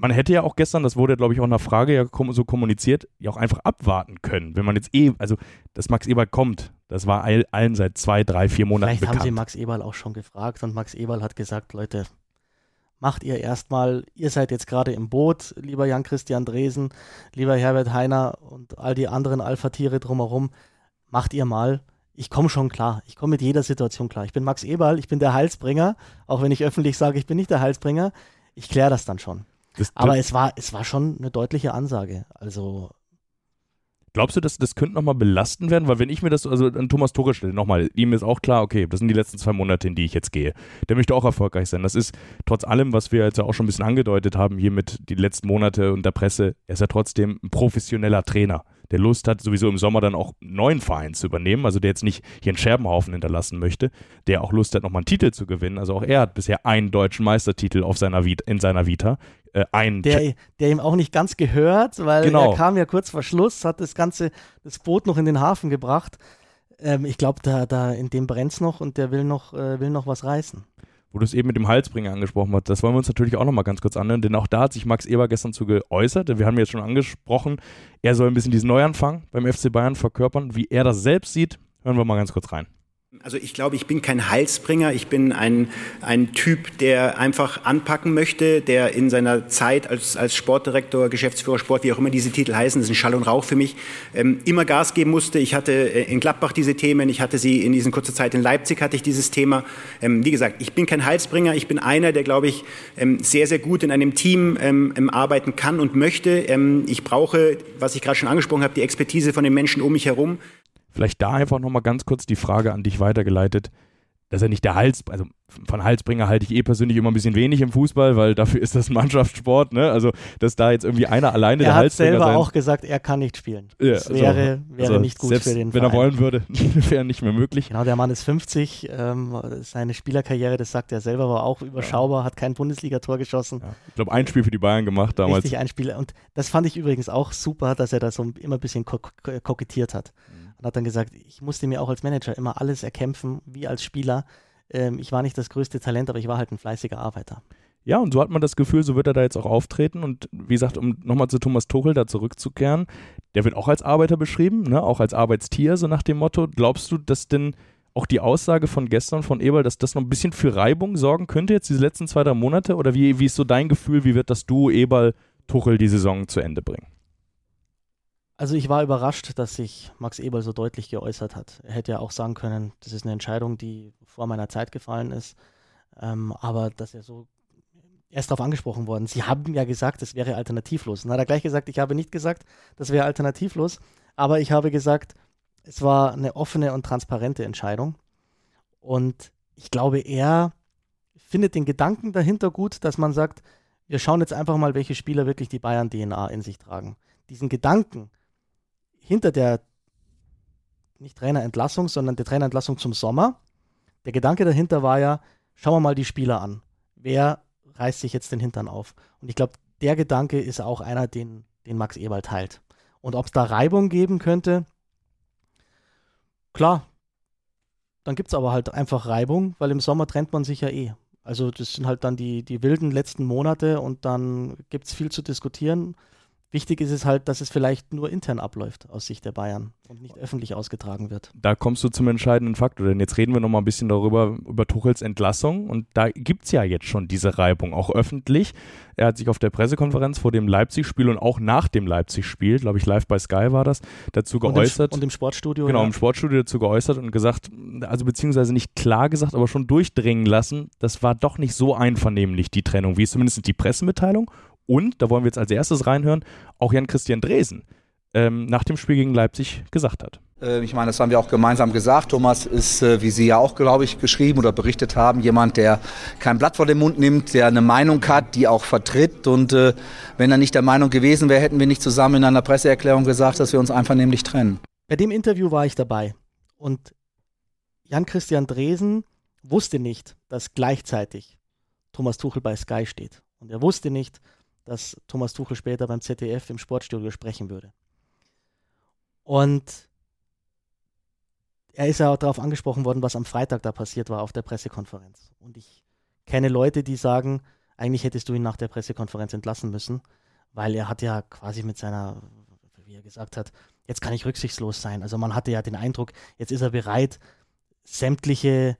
man 0.00 0.10
hätte 0.10 0.32
ja 0.32 0.42
auch 0.42 0.56
gestern, 0.56 0.82
das 0.82 0.96
wurde, 0.96 1.16
glaube 1.16 1.34
ich, 1.34 1.40
auch 1.40 1.48
der 1.48 1.58
Frage 1.58 1.94
ja 1.94 2.06
so 2.30 2.44
kommuniziert, 2.44 3.06
ja 3.18 3.30
auch 3.30 3.36
einfach 3.36 3.58
abwarten 3.58 4.22
können. 4.22 4.56
Wenn 4.56 4.64
man 4.64 4.74
jetzt 4.74 4.94
eh, 4.94 5.12
also, 5.18 5.36
dass 5.74 5.90
Max 5.90 6.06
Eberl 6.06 6.26
kommt, 6.26 6.72
das 6.90 7.06
war 7.06 7.22
all, 7.22 7.46
allen 7.52 7.76
seit 7.76 7.96
zwei, 7.96 8.24
drei, 8.24 8.48
vier 8.48 8.66
Monaten 8.66 8.88
Vielleicht 8.88 9.00
bekannt. 9.02 9.20
haben 9.20 9.24
sie 9.24 9.30
Max 9.30 9.54
Eberl 9.54 9.80
auch 9.80 9.94
schon 9.94 10.12
gefragt 10.12 10.60
und 10.64 10.74
Max 10.74 10.92
Eberl 10.94 11.22
hat 11.22 11.36
gesagt, 11.36 11.72
Leute, 11.72 12.04
macht 12.98 13.22
ihr 13.22 13.38
erstmal, 13.38 14.04
ihr 14.16 14.28
seid 14.28 14.50
jetzt 14.50 14.66
gerade 14.66 14.90
im 14.90 15.08
Boot, 15.08 15.54
lieber 15.56 15.86
Jan-Christian 15.86 16.44
Dresen, 16.44 16.88
lieber 17.32 17.56
Herbert 17.56 17.92
Heiner 17.92 18.38
und 18.40 18.76
all 18.76 18.96
die 18.96 19.06
anderen 19.06 19.40
Alpha-Tiere 19.40 20.00
drumherum, 20.00 20.50
macht 21.10 21.32
ihr 21.32 21.44
mal. 21.44 21.80
Ich 22.14 22.28
komme 22.28 22.48
schon 22.48 22.68
klar. 22.68 23.02
Ich 23.06 23.14
komme 23.14 23.30
mit 23.30 23.40
jeder 23.40 23.62
Situation 23.62 24.08
klar. 24.08 24.24
Ich 24.24 24.32
bin 24.32 24.42
Max 24.42 24.64
Eberl, 24.64 24.98
ich 24.98 25.06
bin 25.06 25.20
der 25.20 25.32
Heilsbringer, 25.32 25.96
auch 26.26 26.42
wenn 26.42 26.50
ich 26.50 26.64
öffentlich 26.64 26.98
sage, 26.98 27.20
ich 27.20 27.26
bin 27.26 27.36
nicht 27.36 27.50
der 27.50 27.60
Heilsbringer. 27.60 28.12
Ich 28.56 28.68
kläre 28.68 28.90
das 28.90 29.04
dann 29.04 29.20
schon. 29.20 29.46
Das, 29.76 29.92
Aber 29.94 30.18
es 30.18 30.32
war, 30.32 30.52
es 30.56 30.72
war 30.72 30.84
schon 30.84 31.18
eine 31.20 31.30
deutliche 31.30 31.72
Ansage. 31.72 32.26
Also. 32.34 32.90
Glaubst 34.12 34.36
du, 34.36 34.40
dass 34.40 34.58
das 34.58 34.74
könnte 34.74 34.94
nochmal 34.94 35.14
belasten 35.14 35.70
werden? 35.70 35.88
Weil 35.88 35.98
wenn 35.98 36.08
ich 36.08 36.22
mir 36.22 36.30
das, 36.30 36.46
also 36.46 36.66
an 36.66 36.88
Thomas 36.88 37.12
Tuchel 37.12 37.34
stelle, 37.34 37.52
nochmal, 37.52 37.90
ihm 37.94 38.12
ist 38.12 38.22
auch 38.22 38.42
klar, 38.42 38.62
okay, 38.62 38.86
das 38.88 38.98
sind 38.98 39.08
die 39.08 39.14
letzten 39.14 39.38
zwei 39.38 39.52
Monate, 39.52 39.88
in 39.88 39.94
die 39.94 40.04
ich 40.04 40.14
jetzt 40.14 40.32
gehe. 40.32 40.52
Der 40.88 40.96
möchte 40.96 41.14
auch 41.14 41.24
erfolgreich 41.24 41.68
sein. 41.68 41.82
Das 41.82 41.94
ist 41.94 42.16
trotz 42.46 42.64
allem, 42.64 42.92
was 42.92 43.12
wir 43.12 43.24
jetzt 43.24 43.38
ja 43.38 43.44
auch 43.44 43.54
schon 43.54 43.64
ein 43.64 43.68
bisschen 43.68 43.84
angedeutet 43.84 44.36
haben, 44.36 44.58
hier 44.58 44.70
mit 44.70 45.10
den 45.10 45.18
letzten 45.18 45.48
Monate 45.48 45.92
und 45.92 46.04
der 46.04 46.10
Presse, 46.10 46.56
er 46.66 46.74
ist 46.74 46.80
ja 46.80 46.86
trotzdem 46.86 47.38
ein 47.42 47.50
professioneller 47.50 48.22
Trainer 48.24 48.64
der 48.90 48.98
Lust 48.98 49.28
hat, 49.28 49.40
sowieso 49.40 49.68
im 49.68 49.78
Sommer 49.78 50.00
dann 50.00 50.14
auch 50.14 50.32
einen 50.40 50.54
neuen 50.54 50.80
Verein 50.80 51.14
zu 51.14 51.26
übernehmen, 51.26 51.64
also 51.64 51.78
der 51.78 51.90
jetzt 51.90 52.02
nicht 52.02 52.24
hier 52.42 52.50
einen 52.50 52.58
Scherbenhaufen 52.58 53.12
hinterlassen 53.12 53.58
möchte, 53.58 53.90
der 54.26 54.42
auch 54.42 54.52
Lust 54.52 54.74
hat, 54.74 54.82
nochmal 54.82 55.00
einen 55.00 55.06
Titel 55.06 55.30
zu 55.30 55.46
gewinnen. 55.46 55.78
Also 55.78 55.94
auch 55.94 56.02
er 56.02 56.20
hat 56.20 56.34
bisher 56.34 56.66
einen 56.66 56.90
deutschen 56.90 57.24
Meistertitel 57.24 57.82
auf 57.82 57.98
seiner 57.98 58.24
Vita, 58.24 58.44
in 58.46 58.58
seiner 58.58 58.86
Vita. 58.86 59.18
Äh, 59.52 59.64
ein 59.72 60.02
der, 60.02 60.34
der 60.58 60.70
ihm 60.70 60.80
auch 60.80 60.96
nicht 60.96 61.12
ganz 61.12 61.36
gehört, 61.36 62.04
weil 62.04 62.24
genau. 62.24 62.50
er 62.50 62.56
kam 62.56 62.76
ja 62.76 62.84
kurz 62.84 63.10
vor 63.10 63.22
Schluss, 63.22 63.64
hat 63.64 63.80
das 63.80 63.94
ganze, 63.94 64.30
das 64.64 64.78
Boot 64.78 65.06
noch 65.06 65.18
in 65.18 65.24
den 65.24 65.40
Hafen 65.40 65.70
gebracht. 65.70 66.18
Ähm, 66.78 67.04
ich 67.04 67.18
glaube, 67.18 67.40
da, 67.42 67.66
da 67.66 67.92
in 67.92 68.10
dem 68.10 68.26
brennt 68.26 68.52
es 68.52 68.60
noch 68.60 68.80
und 68.80 68.96
der 68.96 69.10
will 69.10 69.24
noch, 69.24 69.52
äh, 69.54 69.80
will 69.80 69.90
noch 69.90 70.06
was 70.06 70.24
reißen 70.24 70.64
wo 71.12 71.18
du 71.18 71.24
es 71.24 71.34
eben 71.34 71.48
mit 71.48 71.56
dem 71.56 71.66
Halsbringer 71.66 72.12
angesprochen 72.12 72.54
hast, 72.54 72.68
das 72.68 72.82
wollen 72.82 72.94
wir 72.94 72.98
uns 72.98 73.08
natürlich 73.08 73.36
auch 73.36 73.44
nochmal 73.44 73.64
ganz 73.64 73.80
kurz 73.80 73.96
anhören, 73.96 74.22
denn 74.22 74.34
auch 74.34 74.46
da 74.46 74.60
hat 74.60 74.72
sich 74.72 74.86
Max 74.86 75.06
Eber 75.06 75.28
gestern 75.28 75.52
zu 75.52 75.66
geäußert. 75.66 76.38
Wir 76.38 76.46
haben 76.46 76.58
jetzt 76.58 76.70
schon 76.70 76.82
angesprochen, 76.82 77.60
er 78.02 78.14
soll 78.14 78.28
ein 78.28 78.34
bisschen 78.34 78.52
diesen 78.52 78.68
Neuanfang 78.68 79.24
beim 79.32 79.50
FC 79.50 79.72
Bayern 79.72 79.96
verkörpern. 79.96 80.54
Wie 80.54 80.68
er 80.70 80.84
das 80.84 81.02
selbst 81.02 81.32
sieht, 81.32 81.58
hören 81.82 81.96
wir 81.96 82.04
mal 82.04 82.16
ganz 82.16 82.32
kurz 82.32 82.52
rein. 82.52 82.66
Also 83.24 83.38
ich 83.38 83.54
glaube, 83.54 83.74
ich 83.74 83.86
bin 83.86 84.02
kein 84.02 84.30
Heilsbringer, 84.30 84.92
ich 84.92 85.08
bin 85.08 85.32
ein, 85.32 85.68
ein 86.00 86.32
Typ, 86.32 86.78
der 86.78 87.18
einfach 87.18 87.64
anpacken 87.64 88.14
möchte, 88.14 88.60
der 88.60 88.94
in 88.94 89.10
seiner 89.10 89.48
Zeit 89.48 89.90
als, 89.90 90.16
als 90.16 90.36
Sportdirektor, 90.36 91.08
Geschäftsführer 91.08 91.58
Sport, 91.58 91.82
wie 91.82 91.92
auch 91.92 91.98
immer 91.98 92.10
diese 92.10 92.30
Titel 92.30 92.54
heißen, 92.54 92.80
das 92.80 92.86
ist 92.86 92.92
ein 92.92 92.94
Schall 92.94 93.16
und 93.16 93.24
Rauch 93.24 93.42
für 93.42 93.56
mich, 93.56 93.74
ähm, 94.14 94.38
immer 94.44 94.64
Gas 94.64 94.94
geben 94.94 95.10
musste. 95.10 95.40
Ich 95.40 95.54
hatte 95.54 95.72
äh, 95.72 96.04
in 96.04 96.20
Gladbach 96.20 96.52
diese 96.52 96.76
Themen, 96.76 97.08
ich 97.08 97.20
hatte 97.20 97.38
sie 97.38 97.64
in 97.64 97.72
diesen 97.72 97.90
kurzer 97.90 98.14
Zeit 98.14 98.32
in 98.32 98.42
Leipzig 98.42 98.80
hatte 98.80 98.94
ich 98.94 99.02
dieses 99.02 99.32
Thema. 99.32 99.64
Ähm, 100.00 100.24
wie 100.24 100.30
gesagt, 100.30 100.62
ich 100.62 100.72
bin 100.74 100.86
kein 100.86 101.04
Heilsbringer, 101.04 101.56
ich 101.56 101.66
bin 101.66 101.80
einer, 101.80 102.12
der, 102.12 102.22
glaube 102.22 102.46
ich, 102.46 102.62
ähm, 102.96 103.18
sehr, 103.24 103.48
sehr 103.48 103.58
gut 103.58 103.82
in 103.82 103.90
einem 103.90 104.14
Team 104.14 104.56
ähm, 104.60 104.94
ähm, 104.96 105.10
arbeiten 105.10 105.56
kann 105.56 105.80
und 105.80 105.96
möchte. 105.96 106.30
Ähm, 106.30 106.84
ich 106.86 107.02
brauche, 107.02 107.58
was 107.80 107.96
ich 107.96 108.02
gerade 108.02 108.16
schon 108.16 108.28
angesprochen 108.28 108.62
habe, 108.62 108.74
die 108.74 108.82
Expertise 108.82 109.32
von 109.32 109.42
den 109.42 109.52
Menschen 109.52 109.82
um 109.82 109.94
mich 109.94 110.06
herum. 110.06 110.38
Vielleicht 110.92 111.20
da 111.22 111.32
einfach 111.32 111.58
nochmal 111.58 111.82
ganz 111.82 112.04
kurz 112.04 112.26
die 112.26 112.36
Frage 112.36 112.72
an 112.72 112.82
dich 112.82 113.00
weitergeleitet 113.00 113.70
dass 114.30 114.42
er 114.42 114.48
nicht 114.48 114.64
der 114.64 114.76
Hals, 114.76 115.02
also 115.10 115.24
von 115.68 115.82
Halsbringer 115.82 116.28
halte 116.28 116.44
ich 116.44 116.52
eh 116.52 116.62
persönlich 116.62 116.96
immer 116.96 117.10
ein 117.10 117.14
bisschen 117.14 117.34
wenig 117.34 117.60
im 117.60 117.72
Fußball, 117.72 118.16
weil 118.16 118.36
dafür 118.36 118.62
ist 118.62 118.76
das 118.76 118.88
Mannschaftssport, 118.88 119.72
ne? 119.72 119.90
Also, 119.90 120.12
dass 120.38 120.54
da 120.54 120.70
jetzt 120.70 120.84
irgendwie 120.84 121.08
einer 121.08 121.32
alleine 121.32 121.64
er 121.64 121.70
der 121.70 121.74
Halsbringer 121.74 122.10
Er 122.10 122.14
hat 122.20 122.26
selber 122.26 122.38
auch 122.38 122.52
gesagt, 122.52 122.84
er 122.84 123.00
kann 123.00 123.18
nicht 123.18 123.36
spielen. 123.36 123.70
Ja, 123.80 123.94
das 123.94 124.08
wäre, 124.08 124.60
so. 124.68 124.76
wäre 124.76 124.88
also 124.88 125.00
nicht 125.00 125.18
gut 125.18 125.34
für 125.34 125.52
den 125.52 125.74
Wenn 125.74 125.82
er 125.82 125.92
wollen 125.92 126.18
würde, 126.18 126.42
wäre 126.48 127.04
nicht 127.04 127.22
mehr 127.22 127.32
möglich. 127.32 127.68
Genau, 127.68 127.82
der 127.82 127.96
Mann 127.96 128.10
ist 128.10 128.22
50, 128.22 128.88
ähm, 128.96 129.36
seine 129.62 129.94
Spielerkarriere, 129.94 130.56
das 130.56 130.70
sagt 130.70 130.92
er 130.92 131.00
selber, 131.00 131.28
war 131.28 131.42
auch 131.42 131.60
überschaubar, 131.60 132.20
ja. 132.20 132.24
hat 132.24 132.36
kein 132.36 132.54
Bundesligator 132.54 133.18
geschossen. 133.18 133.60
Ja. 133.64 133.74
Ich 133.88 133.94
glaube, 133.96 134.12
ein 134.12 134.28
Spiel 134.28 134.44
für 134.44 134.52
die 134.52 134.58
Bayern 134.58 134.84
gemacht 134.84 135.18
damals. 135.18 135.42
Richtig, 135.42 135.58
ein 135.58 135.66
Spiel. 135.66 135.90
Und 135.90 136.14
das 136.34 136.48
fand 136.48 136.68
ich 136.68 136.76
übrigens 136.76 137.08
auch 137.08 137.32
super, 137.32 137.74
dass 137.74 137.92
er 137.92 137.98
da 137.98 138.12
so 138.12 138.32
immer 138.38 138.58
ein 138.58 138.60
bisschen 138.60 138.84
ko 138.84 139.00
kokettiert 139.42 139.92
hat. 139.92 140.12
Mhm. 140.28 140.39
Und 140.60 140.66
hat 140.66 140.76
dann 140.76 140.84
gesagt, 140.84 141.14
ich 141.14 141.42
musste 141.42 141.66
mir 141.66 141.82
auch 141.82 141.88
als 141.88 142.02
Manager 142.02 142.36
immer 142.36 142.60
alles 142.60 142.82
erkämpfen, 142.82 143.42
wie 143.46 143.66
als 143.66 143.82
Spieler 143.82 144.24
ähm, 144.70 144.98
ich 144.98 145.12
war 145.12 145.22
nicht 145.22 145.36
das 145.36 145.50
größte 145.50 145.80
Talent, 145.80 146.08
aber 146.08 146.18
ich 146.18 146.28
war 146.28 146.38
halt 146.38 146.52
ein 146.52 146.58
fleißiger 146.58 146.98
Arbeiter. 146.98 147.42
Ja, 147.84 147.98
und 147.98 148.12
so 148.12 148.20
hat 148.20 148.30
man 148.30 148.42
das 148.42 148.56
Gefühl, 148.56 148.82
so 148.82 148.94
wird 148.94 149.06
er 149.06 149.14
da 149.14 149.22
jetzt 149.22 149.36
auch 149.36 149.46
auftreten. 149.46 150.04
Und 150.04 150.28
wie 150.32 150.54
gesagt, 150.54 150.76
um 150.76 150.98
nochmal 151.02 151.28
zu 151.28 151.38
Thomas 151.38 151.66
Tuchel 151.66 151.94
da 151.94 152.06
zurückzukehren, 152.06 152.86
der 153.34 153.44
wird 153.44 153.56
auch 153.56 153.68
als 153.68 153.82
Arbeiter 153.82 154.16
beschrieben, 154.16 154.62
ne? 154.62 154.82
auch 154.82 155.00
als 155.00 155.14
Arbeitstier, 155.14 155.76
so 155.76 155.86
nach 155.86 156.02
dem 156.02 156.18
Motto. 156.18 156.46
Glaubst 156.46 156.92
du, 156.92 156.98
dass 156.98 157.26
denn 157.26 157.56
auch 157.94 158.06
die 158.06 158.20
Aussage 158.20 158.66
von 158.66 158.88
gestern 158.88 159.22
von 159.22 159.40
Eberl, 159.40 159.62
dass 159.62 159.78
das 159.78 159.94
noch 159.94 160.02
ein 160.02 160.08
bisschen 160.08 160.32
für 160.32 160.54
Reibung 160.54 160.96
sorgen 160.96 161.26
könnte, 161.26 161.54
jetzt 161.54 161.70
diese 161.70 161.80
letzten 161.80 162.06
zwei, 162.06 162.22
drei 162.22 162.34
Monate? 162.34 162.76
Oder 162.76 162.94
wie, 162.94 163.18
wie 163.18 163.26
ist 163.26 163.34
so 163.34 163.44
dein 163.44 163.68
Gefühl, 163.68 164.04
wie 164.04 164.14
wird 164.14 164.30
das 164.30 164.44
du, 164.44 164.70
Eberl, 164.70 165.14
Tuchel 165.46 165.78
die 165.78 165.88
Saison 165.88 166.28
zu 166.28 166.40
Ende 166.40 166.62
bringen? 166.62 166.86
Also 168.40 168.54
ich 168.54 168.70
war 168.70 168.82
überrascht, 168.82 169.38
dass 169.38 169.56
sich 169.56 169.92
Max 169.98 170.18
Eberl 170.18 170.40
so 170.40 170.54
deutlich 170.54 170.88
geäußert 170.88 171.36
hat. 171.36 171.60
Er 171.62 171.74
hätte 171.74 171.92
ja 171.92 171.98
auch 171.98 172.10
sagen 172.10 172.32
können, 172.32 172.72
das 172.80 172.94
ist 172.94 173.04
eine 173.04 173.12
Entscheidung, 173.12 173.58
die 173.58 173.92
vor 174.02 174.26
meiner 174.26 174.48
Zeit 174.48 174.72
gefallen 174.72 175.10
ist. 175.10 175.36
Ähm, 176.00 176.32
aber 176.32 176.70
dass 176.70 176.94
er 176.94 177.02
so 177.02 177.26
er 178.08 178.20
ist 178.20 178.30
darauf 178.30 178.42
angesprochen 178.42 178.86
worden. 178.86 179.06
Sie 179.06 179.24
haben 179.24 179.52
ja 179.52 179.64
gesagt, 179.64 180.00
es 180.00 180.14
wäre 180.14 180.36
alternativlos. 180.36 181.02
Dann 181.02 181.12
hat 181.12 181.18
er 181.18 181.26
gleich 181.26 181.42
gesagt, 181.42 181.68
ich 181.68 181.78
habe 181.78 181.94
nicht 181.94 182.10
gesagt, 182.10 182.44
das 182.76 182.88
wäre 182.88 183.04
alternativlos, 183.04 183.78
aber 184.16 184.40
ich 184.40 184.52
habe 184.52 184.70
gesagt, 184.70 185.12
es 185.62 185.82
war 185.82 186.14
eine 186.14 186.34
offene 186.34 186.72
und 186.72 186.86
transparente 186.86 187.44
Entscheidung. 187.44 187.96
Und 188.80 189.32
ich 189.54 189.70
glaube, 189.70 189.98
er 189.98 190.54
findet 191.14 191.54
den 191.54 191.66
Gedanken 191.66 192.12
dahinter 192.12 192.50
gut, 192.50 192.84
dass 192.84 192.96
man 192.96 193.12
sagt, 193.12 193.42
wir 193.86 193.98
schauen 193.98 194.20
jetzt 194.20 194.32
einfach 194.32 194.56
mal, 194.56 194.72
welche 194.72 194.94
Spieler 194.94 195.26
wirklich 195.26 195.50
die 195.50 195.58
Bayern-DNA 195.58 196.28
in 196.28 196.40
sich 196.40 196.56
tragen. 196.56 196.96
Diesen 197.28 197.50
Gedanken, 197.50 198.10
hinter 199.00 199.32
der 199.32 199.60
nicht 201.00 201.16
Trainerentlassung, 201.18 201.88
sondern 201.88 202.16
der 202.16 202.26
Trainerentlassung 202.26 202.78
zum 202.78 202.92
Sommer. 202.92 203.40
Der 204.04 204.12
Gedanke 204.12 204.44
dahinter 204.44 204.82
war 204.82 204.98
ja, 204.98 205.20
schauen 205.54 205.74
wir 205.74 205.80
mal 205.80 205.94
die 205.94 206.04
Spieler 206.04 206.40
an. 206.40 206.62
Wer 206.94 207.42
reißt 207.74 208.00
sich 208.00 208.12
jetzt 208.12 208.32
den 208.32 208.40
Hintern 208.40 208.68
auf? 208.68 208.94
Und 209.20 209.28
ich 209.28 209.34
glaube, 209.34 209.54
der 209.80 209.96
Gedanke 209.96 210.40
ist 210.40 210.60
auch 210.60 210.80
einer, 210.80 211.08
den, 211.08 211.44
den 211.66 211.78
Max 211.78 211.96
Eberl 211.96 212.22
teilt. 212.22 212.60
Und 213.00 213.14
ob 213.14 213.26
es 213.26 213.32
da 213.32 213.44
Reibung 213.44 213.88
geben 213.88 214.18
könnte, 214.18 214.66
klar, 216.52 216.86
dann 218.04 218.14
gibt 218.14 218.28
es 218.28 218.34
aber 218.34 218.52
halt 218.52 218.72
einfach 218.72 219.06
Reibung, 219.06 219.54
weil 219.58 219.70
im 219.70 219.80
Sommer 219.80 220.06
trennt 220.06 220.32
man 220.32 220.44
sich 220.44 220.60
ja 220.60 220.68
eh. 220.68 220.92
Also 221.22 221.50
das 221.50 221.74
sind 221.74 221.86
halt 221.86 222.04
dann 222.04 222.16
die, 222.16 222.42
die 222.42 222.62
wilden 222.62 222.90
letzten 222.90 223.24
Monate 223.24 223.80
und 223.80 224.04
dann 224.04 224.56
gibt 224.70 224.86
es 224.86 224.94
viel 224.94 225.10
zu 225.10 225.22
diskutieren 225.22 225.94
Wichtig 226.52 226.80
ist 226.80 226.90
es 226.90 227.04
halt, 227.04 227.28
dass 227.28 227.40
es 227.40 227.48
vielleicht 227.48 227.92
nur 227.92 228.10
intern 228.10 228.40
abläuft 228.40 228.90
aus 228.90 229.06
Sicht 229.06 229.24
der 229.24 229.30
Bayern 229.30 229.72
und 229.86 230.02
nicht 230.02 230.18
öffentlich 230.18 230.54
ausgetragen 230.54 231.08
wird. 231.08 231.30
Da 231.34 231.54
kommst 231.54 231.84
du 231.84 231.88
zum 231.90 232.08
entscheidenden 232.08 232.56
Faktor, 232.56 232.88
denn 232.88 232.98
jetzt 232.98 233.18
reden 233.18 233.32
wir 233.32 233.40
noch 233.40 233.48
mal 233.48 233.58
ein 233.58 233.64
bisschen 233.64 233.88
darüber, 233.88 234.36
über 234.44 234.66
Tuchels 234.66 235.00
Entlassung 235.00 235.70
und 235.70 235.86
da 235.94 236.10
gibt 236.10 236.46
es 236.46 236.50
ja 236.50 236.64
jetzt 236.64 236.86
schon 236.86 237.06
diese 237.06 237.38
Reibung, 237.38 237.72
auch 237.72 237.90
öffentlich. 237.90 238.52
Er 238.96 239.06
hat 239.06 239.16
sich 239.16 239.28
auf 239.28 239.38
der 239.38 239.50
Pressekonferenz 239.50 240.18
vor 240.18 240.32
dem 240.32 240.48
Leipzig-Spiel 240.48 241.08
und 241.08 241.18
auch 241.18 241.38
nach 241.38 241.68
dem 241.68 241.86
Leipzig-Spiel, 241.86 242.58
glaube 242.58 242.78
ich, 242.78 242.84
live 242.84 243.06
bei 243.06 243.18
Sky 243.18 243.52
war 243.52 243.62
das, 243.62 243.80
dazu 244.12 244.40
geäußert. 244.40 244.92
Und 244.92 244.96
im, 244.96 244.98
und 244.98 245.04
im 245.04 245.10
Sportstudio. 245.10 245.66
Genau, 245.66 245.80
ja. 245.80 245.86
im 245.86 245.92
Sportstudio 245.92 246.38
dazu 246.38 246.58
geäußert 246.58 246.98
und 246.98 247.12
gesagt, 247.12 247.48
also 247.82 248.04
beziehungsweise 248.04 248.52
nicht 248.52 248.74
klar 248.74 249.08
gesagt, 249.08 249.34
aber 249.34 249.46
schon 249.46 249.68
durchdringen 249.68 250.26
lassen, 250.26 250.70
das 250.80 251.02
war 251.02 251.14
doch 251.14 251.38
nicht 251.38 251.54
so 251.54 251.74
einvernehmlich, 251.74 252.50
die 252.50 252.62
Trennung, 252.62 252.96
wie 252.96 253.04
es 253.04 253.12
zumindest 253.12 253.46
die 253.46 253.52
Pressemitteilung 253.52 254.30
und, 254.70 255.02
da 255.02 255.10
wollen 255.10 255.24
wir 255.24 255.28
jetzt 255.28 255.38
als 255.38 255.50
erstes 255.50 255.86
reinhören, 255.86 256.24
auch 256.58 256.72
Jan-Christian 256.72 257.20
Dresen 257.20 257.64
ähm, 258.14 258.46
nach 258.46 258.62
dem 258.62 258.76
Spiel 258.76 258.96
gegen 258.96 259.14
Leipzig 259.14 259.64
gesagt 259.72 260.04
hat. 260.04 260.20
Äh, 260.40 260.62
ich 260.64 260.74
meine, 260.74 260.86
das 260.86 261.00
haben 261.00 261.10
wir 261.10 261.18
auch 261.18 261.28
gemeinsam 261.28 261.72
gesagt. 261.72 262.10
Thomas 262.10 262.46
ist, 262.46 262.80
äh, 262.82 263.02
wie 263.02 263.10
Sie 263.10 263.26
ja 263.26 263.38
auch, 263.38 263.54
glaube 263.56 263.84
ich, 263.84 263.98
geschrieben 263.98 264.38
oder 264.38 264.52
berichtet 264.52 264.94
haben, 264.94 265.20
jemand, 265.20 265.56
der 265.56 265.80
kein 266.20 266.38
Blatt 266.38 266.56
vor 266.56 266.66
den 266.66 266.78
Mund 266.78 266.98
nimmt, 266.98 267.34
der 267.34 267.46
eine 267.46 267.60
Meinung 267.60 268.06
hat, 268.06 268.36
die 268.36 268.46
auch 268.46 268.64
vertritt. 268.64 269.26
Und 269.26 269.52
äh, 269.52 269.74
wenn 270.16 270.30
er 270.30 270.38
nicht 270.38 270.54
der 270.54 270.62
Meinung 270.62 270.90
gewesen 270.90 271.28
wäre, 271.28 271.40
hätten 271.40 271.58
wir 271.58 271.66
nicht 271.66 271.82
zusammen 271.82 272.16
in 272.16 272.24
einer 272.24 272.42
Presseerklärung 272.42 273.04
gesagt, 273.04 273.40
dass 273.40 273.52
wir 273.52 273.60
uns 273.60 273.70
einvernehmlich 273.70 274.22
trennen. 274.22 274.60
Bei 274.86 274.96
dem 274.96 275.10
Interview 275.10 275.50
war 275.50 275.66
ich 275.66 275.74
dabei. 275.74 276.14
Und 276.56 276.94
Jan-Christian 277.84 278.46
Dresen 278.46 279.04
wusste 279.42 279.78
nicht, 279.78 280.16
dass 280.28 280.54
gleichzeitig 280.54 281.38
Thomas 281.92 282.18
Tuchel 282.18 282.42
bei 282.42 282.54
Sky 282.56 282.86
steht. 282.86 283.22
Und 283.38 283.50
er 283.50 283.62
wusste 283.62 283.90
nicht, 283.90 284.20
dass 284.70 284.96
Thomas 285.08 285.32
Tuchel 285.32 285.56
später 285.56 285.88
beim 285.88 286.00
ZDF 286.00 286.48
im 286.48 286.56
Sportstudio 286.56 287.10
sprechen 287.10 287.50
würde. 287.50 287.72
Und 289.24 289.88
er 291.72 291.88
ist 291.88 291.98
ja 291.98 292.08
auch 292.08 292.16
darauf 292.16 292.38
angesprochen 292.38 292.84
worden, 292.84 293.02
was 293.02 293.16
am 293.16 293.24
Freitag 293.24 293.62
da 293.62 293.72
passiert 293.72 294.10
war 294.10 294.22
auf 294.22 294.32
der 294.32 294.42
Pressekonferenz. 294.42 295.32
Und 295.40 295.56
ich 295.56 295.82
kenne 296.24 296.46
Leute, 296.46 296.84
die 296.84 296.94
sagen, 296.94 297.42
eigentlich 297.76 298.04
hättest 298.04 298.28
du 298.28 298.34
ihn 298.34 298.44
nach 298.44 298.56
der 298.56 298.68
Pressekonferenz 298.68 299.32
entlassen 299.32 299.72
müssen, 299.72 300.02
weil 300.52 300.76
er 300.76 300.88
hat 300.88 301.02
ja 301.02 301.22
quasi 301.22 301.64
mit 301.64 301.76
seiner, 301.76 302.22
wie 302.84 302.94
er 302.94 303.02
gesagt 303.02 303.36
hat, 303.36 303.50
jetzt 303.88 304.00
kann 304.00 304.12
ich 304.12 304.24
rücksichtslos 304.24 304.80
sein. 304.80 305.02
Also 305.02 305.18
man 305.18 305.34
hatte 305.34 305.50
ja 305.50 305.62
den 305.62 305.74
Eindruck, 305.74 306.12
jetzt 306.38 306.52
ist 306.52 306.60
er 306.60 306.70
bereit, 306.70 307.18
sämtliche 307.82 308.78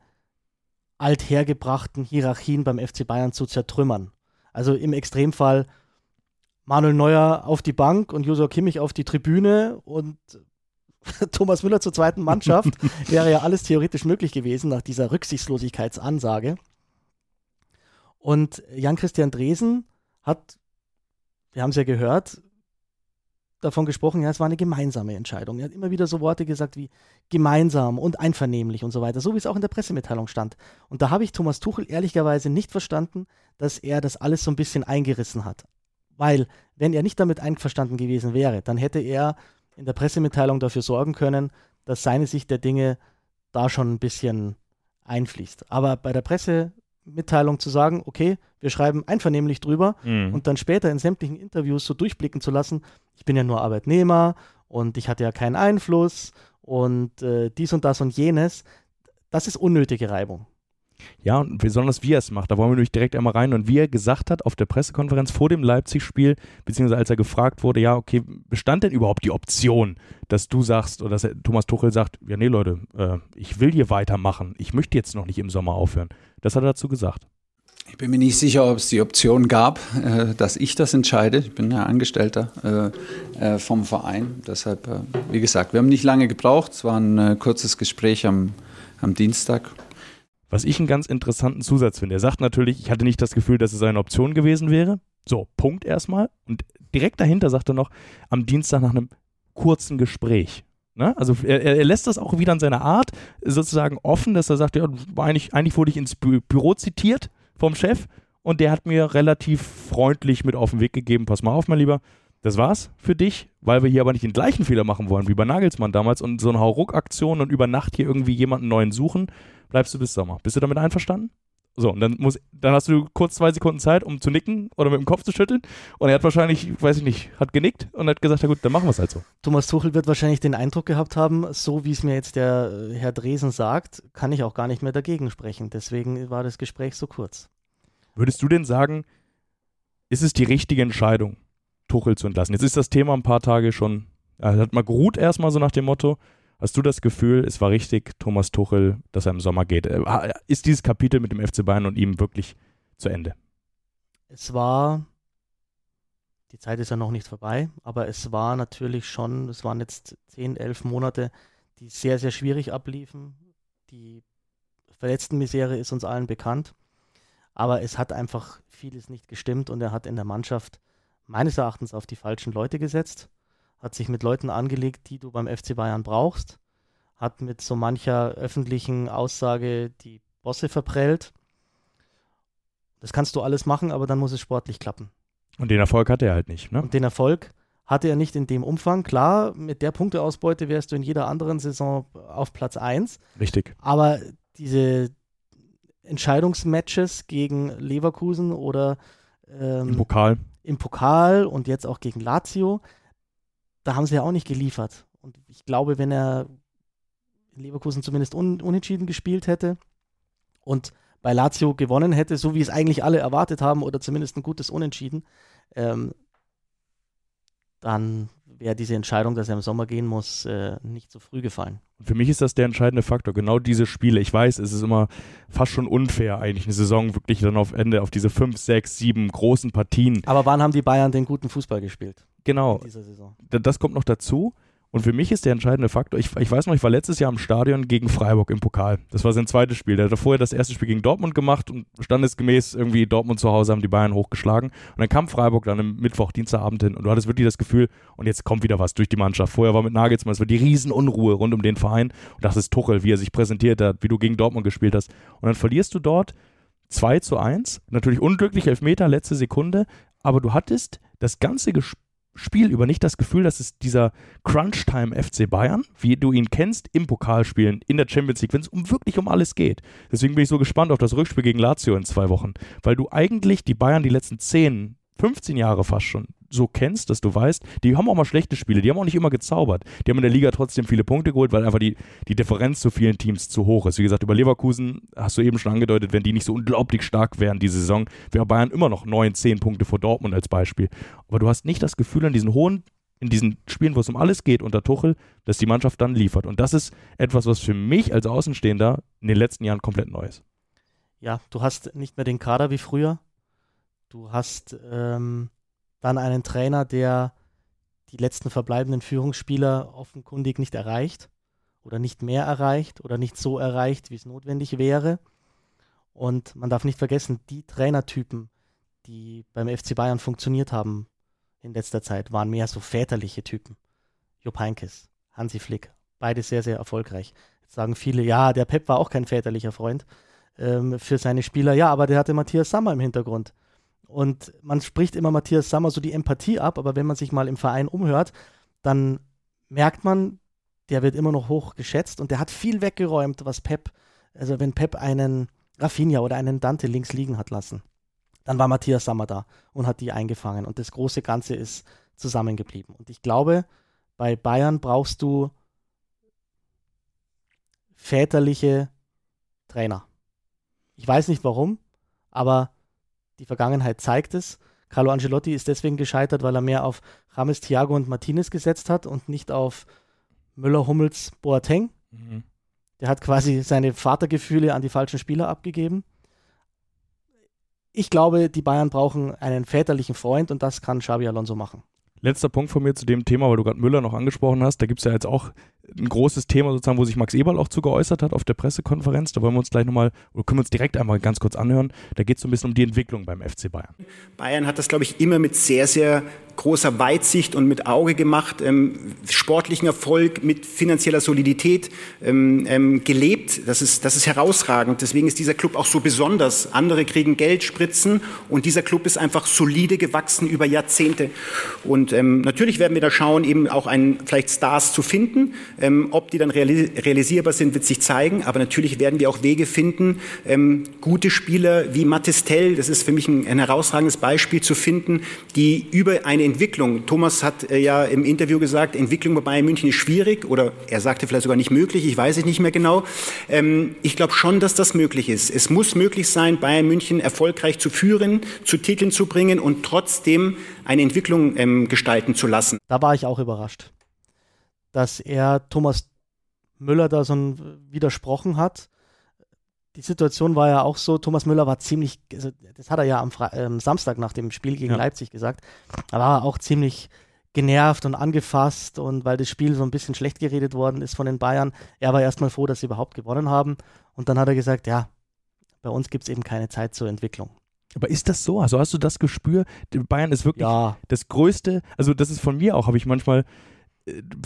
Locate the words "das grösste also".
471.09-472.15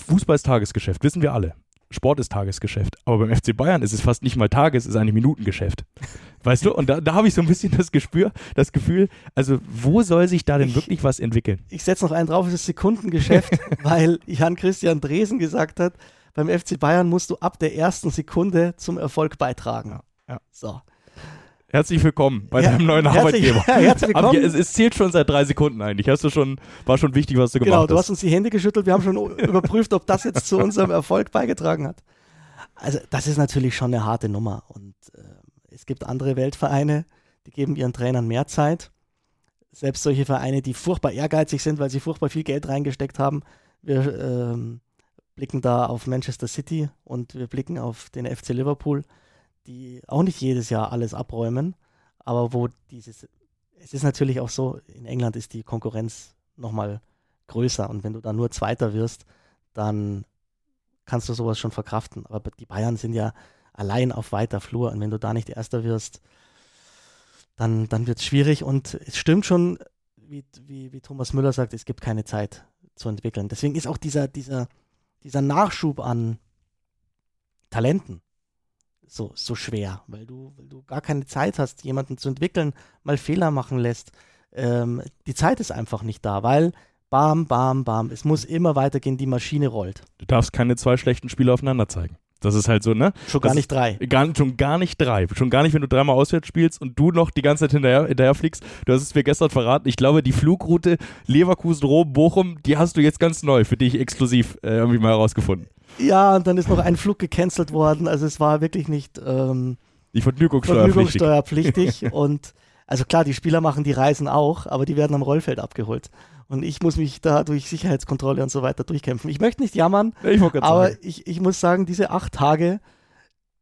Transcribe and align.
Fußball 0.07 0.35
ist 0.35 0.47
Tagesgeschäft, 0.47 1.03
wissen 1.05 1.23
wir 1.23 1.33
alle. 1.33 1.55
Sport 1.91 2.21
ist 2.21 2.33
Tagesgeschäft. 2.33 2.97
Aber 3.05 3.19
beim 3.19 3.35
FC 3.35 3.57
Bayern 3.57 3.83
ist 3.83 3.93
es 3.93 4.01
fast 4.01 4.23
nicht 4.23 4.37
mal 4.37 4.49
Tages, 4.49 4.85
es 4.85 4.91
ist 4.91 4.97
eigentlich 4.97 5.15
Minutengeschäft. 5.15 5.85
Weißt 6.43 6.65
du? 6.65 6.75
Und 6.75 6.89
da, 6.89 7.01
da 7.01 7.15
habe 7.15 7.29
ich 7.29 7.35
so 7.35 7.41
ein 7.41 7.47
bisschen 7.47 7.75
das 7.77 7.93
Gespür, 7.93 8.33
das 8.55 8.73
Gefühl, 8.73 9.09
also 9.35 9.59
wo 9.67 10.03
soll 10.03 10.29
sich 10.29 10.45
da 10.45 10.59
denn 10.59 10.69
ich, 10.69 10.75
wirklich 10.75 11.03
was 11.05 11.21
entwickeln? 11.21 11.61
Ich 11.71 11.85
setze 11.85 12.05
noch 12.05 12.13
einen 12.13 12.27
drauf, 12.27 12.47
es 12.47 12.55
ist 12.55 12.67
Sekundengeschäft, 12.67 13.59
weil 13.83 14.19
Jan 14.27 14.57
Christian 14.57 15.01
Dresen 15.01 15.39
gesagt 15.39 15.81
hat, 15.81 15.95
beim 16.35 16.49
FC 16.49 16.79
Bayern 16.79 17.09
musst 17.09 17.31
du 17.31 17.37
ab 17.37 17.59
der 17.59 17.77
ersten 17.77 18.11
Sekunde 18.11 18.75
zum 18.77 18.99
Erfolg 18.99 19.39
beitragen. 19.39 19.91
Ja, 19.91 20.35
ja. 20.35 20.41
So. 20.51 20.81
Herzlich 21.75 22.05
willkommen 22.05 22.47
bei 22.51 22.63
ja, 22.63 22.71
deinem 22.71 22.87
neuen 22.87 23.11
herzlich, 23.11 23.51
Arbeitgeber. 23.51 23.65
Ja, 23.67 23.89
herzlich 23.89 24.15
willkommen. 24.15 24.45
es, 24.45 24.55
es, 24.55 24.73
zählt 24.75 24.95
schon 24.95 25.11
seit 25.11 25.29
drei 25.29 25.45
Sekunden 25.45 25.83
eigentlich. 25.83 26.09
Hast 26.09 26.23
du 26.23 26.31
schon, 26.31 26.61
war 26.87 26.99
schon 26.99 27.17
wichtig, 27.17 27.37
was 27.37 27.51
du 27.51 27.59
genau, 27.59 27.65
gemacht 27.65 27.81
hast. 27.81 27.87
Genau, 27.89 27.97
du 27.97 27.99
hast 27.99 28.11
uns 28.11 28.21
die 28.21 28.29
Hände 28.29 28.49
geschüttelt. 28.49 28.87
Wir 28.87 28.93
haben 28.93 29.03
schon 29.03 29.17
überprüft, 29.41 29.93
ob 29.93 30.07
das 30.07 30.23
jetzt 30.23 30.47
zu 30.47 30.59
unserem 30.59 30.93
Erfolg 30.93 31.33
beigetragen 31.33 31.89
hat. 31.89 32.05
Also, 32.77 33.01
das 33.11 33.27
ist 33.27 33.39
natürlich 33.39 33.77
schon 33.77 33.93
eine 33.93 34.05
harte 34.05 34.29
Nummer. 34.29 34.63
Und 34.69 34.95
äh, 35.15 35.23
es 35.73 35.85
gibt 35.85 36.05
andere 36.05 36.37
Weltvereine, 36.37 37.07
die 37.49 37.51
geben 37.51 37.75
ihren 37.75 37.93
Trainern 37.93 38.29
mehr 38.29 38.47
Zeit. 38.47 38.93
selbst 39.73 40.05
solche 40.05 40.27
Vereine, 40.27 40.63
die 40.63 40.75
furchtbar 40.75 41.11
ehrgeizig 41.11 41.61
sind, 41.61 41.81
weil 41.81 41.91
sie 41.91 41.99
furchtbar 41.99 42.29
viel 42.29 42.45
Geld 42.45 42.69
reingesteckt 42.69 43.19
haben, 43.19 43.43
wir 43.83 44.17
ähm, 44.17 44.81
blicken 45.35 45.61
da 45.61 45.87
auf 45.87 46.07
Manchester 46.07 46.47
City 46.47 46.89
und 47.03 47.35
wir 47.35 47.49
blicken 47.49 47.81
auf 47.81 48.11
den 48.11 48.27
FC 48.27 48.51
Liverpool, 48.51 49.03
die 49.67 50.03
auch 50.07 50.23
nicht 50.23 50.41
jedes 50.41 50.71
Jahr 50.71 50.93
alles 50.93 51.15
abräumen, 51.15 51.75
aber 52.19 52.53
wo 52.53 52.69
dieses, 52.91 53.29
es 53.79 53.95
ist 53.95 54.03
natürlich 54.03 54.41
auch 54.41 54.49
so, 54.49 54.81
in 54.87 55.07
England 55.07 55.37
ist 55.37 55.53
die 55.53 55.63
Konkurrenz 55.63 56.35
nochmal 56.57 57.01
größer 57.47 57.89
und 57.89 58.05
wenn 58.05 58.13
du 58.13 58.21
da 58.21 58.33
nur 58.33 58.51
Zweiter 58.51 58.95
wirst, 58.95 59.27
dann 59.73 60.25
kannst 61.05 61.29
du 61.29 61.35
sowas 61.35 61.59
schon 61.59 61.71
verkraften. 61.71 62.25
Aber 62.27 62.51
die 62.59 62.67
Bayern 62.67 62.97
sind 62.97 63.13
ja 63.13 63.35
allein 63.73 64.13
auf 64.13 64.33
weiter 64.33 64.61
Flur 64.61 64.93
und 64.93 65.01
wenn 65.01 65.11
du 65.11 65.19
da 65.19 65.35
nicht 65.35 65.51
Erster 65.51 65.85
wirst, 65.85 66.21
dann, 67.57 67.89
dann 67.89 68.07
wird 68.07 68.19
es 68.19 68.25
schwierig 68.25 68.65
und 68.65 68.95
es 69.07 69.17
stimmt 69.17 69.47
schon, 69.47 69.79
wie, 70.17 70.45
wie, 70.63 70.93
wie 70.93 71.01
Thomas 71.01 71.33
Müller 71.33 71.53
sagt, 71.53 71.75
es 71.75 71.85
gibt 71.85 72.01
keine 72.01 72.25
Zeit 72.25 72.65
zu 72.95 73.09
entwickeln. 73.09 73.49
Deswegen 73.49 73.75
ist 73.75 73.87
auch 73.87 73.99
dieser, 73.99 74.29
dieser, 74.29 74.69
dieser 75.23 75.43
Nachschub 75.43 76.01
an 76.01 76.39
Talenten 77.71 78.23
so, 79.07 79.33
so 79.35 79.55
schwer, 79.55 80.03
weil 80.07 80.27
du, 80.27 80.53
weil 80.57 80.67
du 80.67 80.83
gar 80.83 81.01
keine 81.01 81.27
Zeit 81.27 81.59
hast, 81.59 81.85
jemanden 81.85 82.19
zu 82.19 82.29
entwickeln, 82.29 82.73
mal 83.03 83.17
Fehler 83.17 83.51
machen 83.51 83.79
lässt. 83.79 84.13
Ähm, 84.53 85.03
die 85.27 85.35
Zeit 85.35 85.61
ist 85.61 85.73
einfach 85.73 86.03
nicht 86.03 86.25
da, 86.25 86.43
weil 86.43 86.73
bam, 87.11 87.47
bam, 87.47 87.85
bam, 87.85 88.11
es 88.11 88.25
muss 88.25 88.45
immer 88.45 88.77
weitergehen, 88.77 89.17
die 89.17 89.27
Maschine 89.27 89.69
rollt. 89.69 90.03
Du 90.19 90.27
darfst 90.27 90.53
keine 90.53 90.77
zwei 90.77 90.97
schlechten 90.97 91.29
Spiele 91.29 91.53
aufeinander 91.53 91.89
zeigen. 91.89 92.17
Das 92.45 92.55
ist 92.55 92.69
halt 92.69 92.83
so, 92.83 92.93
ne? 92.93 93.13
Schon 93.29 93.41
gar 93.41 93.51
das 93.51 93.57
nicht 93.57 93.73
drei. 93.73 93.95
Gar, 93.95 94.37
schon 94.37 94.57
gar 94.57 94.79
nicht 94.79 95.01
drei. 95.01 95.27
Schon 95.35 95.49
gar 95.49 95.63
nicht, 95.63 95.73
wenn 95.73 95.81
du 95.81 95.89
dreimal 95.89 96.15
auswärts 96.15 96.47
spielst 96.47 96.81
und 96.81 96.99
du 96.99 97.11
noch 97.11 97.31
die 97.31 97.41
ganze 97.41 97.65
Zeit 97.65 97.73
hinterher, 97.73 98.07
hinterher 98.07 98.35
fliegst. 98.35 98.63
Du 98.85 98.93
hast 98.93 99.03
es 99.03 99.15
mir 99.15 99.25
gestern 99.25 99.49
verraten. 99.49 99.89
Ich 99.89 99.97
glaube, 99.97 100.23
die 100.23 100.33
Flugroute 100.33 100.99
Leverkusen, 101.27 101.87
Rom, 101.87 102.13
Bochum, 102.13 102.63
die 102.63 102.77
hast 102.77 102.97
du 102.97 103.01
jetzt 103.01 103.19
ganz 103.19 103.43
neu 103.43 103.65
für 103.65 103.79
dich 103.79 103.99
exklusiv 103.99 104.59
äh, 104.63 104.77
irgendwie 104.77 104.99
mal 104.99 105.13
herausgefunden. 105.13 105.69
Ja, 105.99 106.37
und 106.37 106.47
dann 106.47 106.57
ist 106.57 106.69
noch 106.69 106.79
ein 106.79 106.97
Flug 106.97 107.19
gecancelt 107.19 107.73
worden. 107.73 108.09
Also 108.09 108.27
es 108.27 108.41
war 108.41 108.61
wirklich 108.61 108.89
nicht 108.89 109.21
ähm, 109.25 109.77
die 110.13 110.21
Vergnügungssteuerpflichtig. 110.21 111.19
Vergnügungssteuerpflichtig. 111.19 112.13
und 112.13 112.55
also 112.87 113.05
klar, 113.05 113.25
die 113.25 113.35
Spieler 113.35 113.61
machen 113.61 113.85
die 113.85 113.93
Reisen 113.93 114.29
auch, 114.29 114.67
aber 114.67 114.85
die 114.85 114.97
werden 114.97 115.15
am 115.15 115.23
Rollfeld 115.23 115.59
abgeholt. 115.59 116.11
Und 116.49 116.63
ich 116.63 116.83
muss 116.83 116.97
mich 116.97 117.21
da 117.21 117.43
durch 117.43 117.69
Sicherheitskontrolle 117.69 118.43
und 118.43 118.51
so 118.51 118.63
weiter 118.63 118.85
durchkämpfen. 118.85 119.31
Ich 119.31 119.41
möchte 119.41 119.63
nicht 119.63 119.75
jammern, 119.75 120.15
ich 120.23 120.43
aber 120.43 120.91
ich, 121.03 121.27
ich 121.27 121.41
muss 121.41 121.59
sagen, 121.59 121.87
diese 121.87 122.11
acht 122.11 122.35
Tage, 122.35 122.81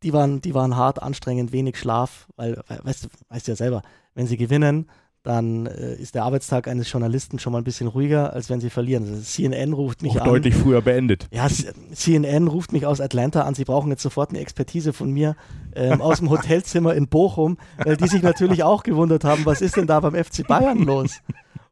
die 0.02 0.12
waren, 0.12 0.40
die 0.40 0.54
waren 0.54 0.76
hart, 0.76 1.00
anstrengend, 1.00 1.52
wenig 1.52 1.78
Schlaf, 1.78 2.26
weil, 2.36 2.60
weißt 2.82 3.04
du, 3.04 3.08
weißt 3.28 3.46
ja 3.46 3.54
selber, 3.54 3.82
wenn 4.14 4.26
sie 4.26 4.36
gewinnen, 4.36 4.90
dann 5.22 5.66
äh, 5.66 5.94
ist 5.94 6.14
der 6.14 6.24
Arbeitstag 6.24 6.66
eines 6.66 6.90
Journalisten 6.90 7.38
schon 7.38 7.52
mal 7.52 7.58
ein 7.58 7.64
bisschen 7.64 7.86
ruhiger, 7.86 8.32
als 8.32 8.50
wenn 8.50 8.60
sie 8.60 8.70
verlieren. 8.70 9.04
Also 9.08 9.22
CNN 9.22 9.72
ruft 9.72 10.02
mich 10.02 10.12
Auch 10.12 10.22
an. 10.22 10.28
deutlich 10.28 10.54
früher 10.54 10.82
beendet. 10.82 11.28
Ja, 11.30 11.46
CNN 11.92 12.48
ruft 12.48 12.72
mich 12.72 12.86
aus 12.86 13.00
Atlanta 13.00 13.42
an. 13.42 13.54
Sie 13.54 13.64
brauchen 13.64 13.90
jetzt 13.90 14.02
sofort 14.02 14.30
eine 14.30 14.40
Expertise 14.40 14.92
von 14.92 15.10
mir 15.12 15.36
ähm, 15.74 16.00
aus 16.00 16.18
dem 16.18 16.30
Hotelzimmer 16.30 16.94
in 16.94 17.06
Bochum, 17.08 17.56
weil 17.78 17.96
die 17.96 18.08
sich 18.08 18.22
natürlich 18.22 18.64
auch 18.64 18.82
gewundert 18.82 19.24
haben, 19.24 19.46
was 19.46 19.60
ist 19.60 19.76
denn 19.76 19.86
da 19.86 20.00
beim 20.00 20.14
FC 20.14 20.46
Bayern 20.46 20.78
los? 20.82 21.20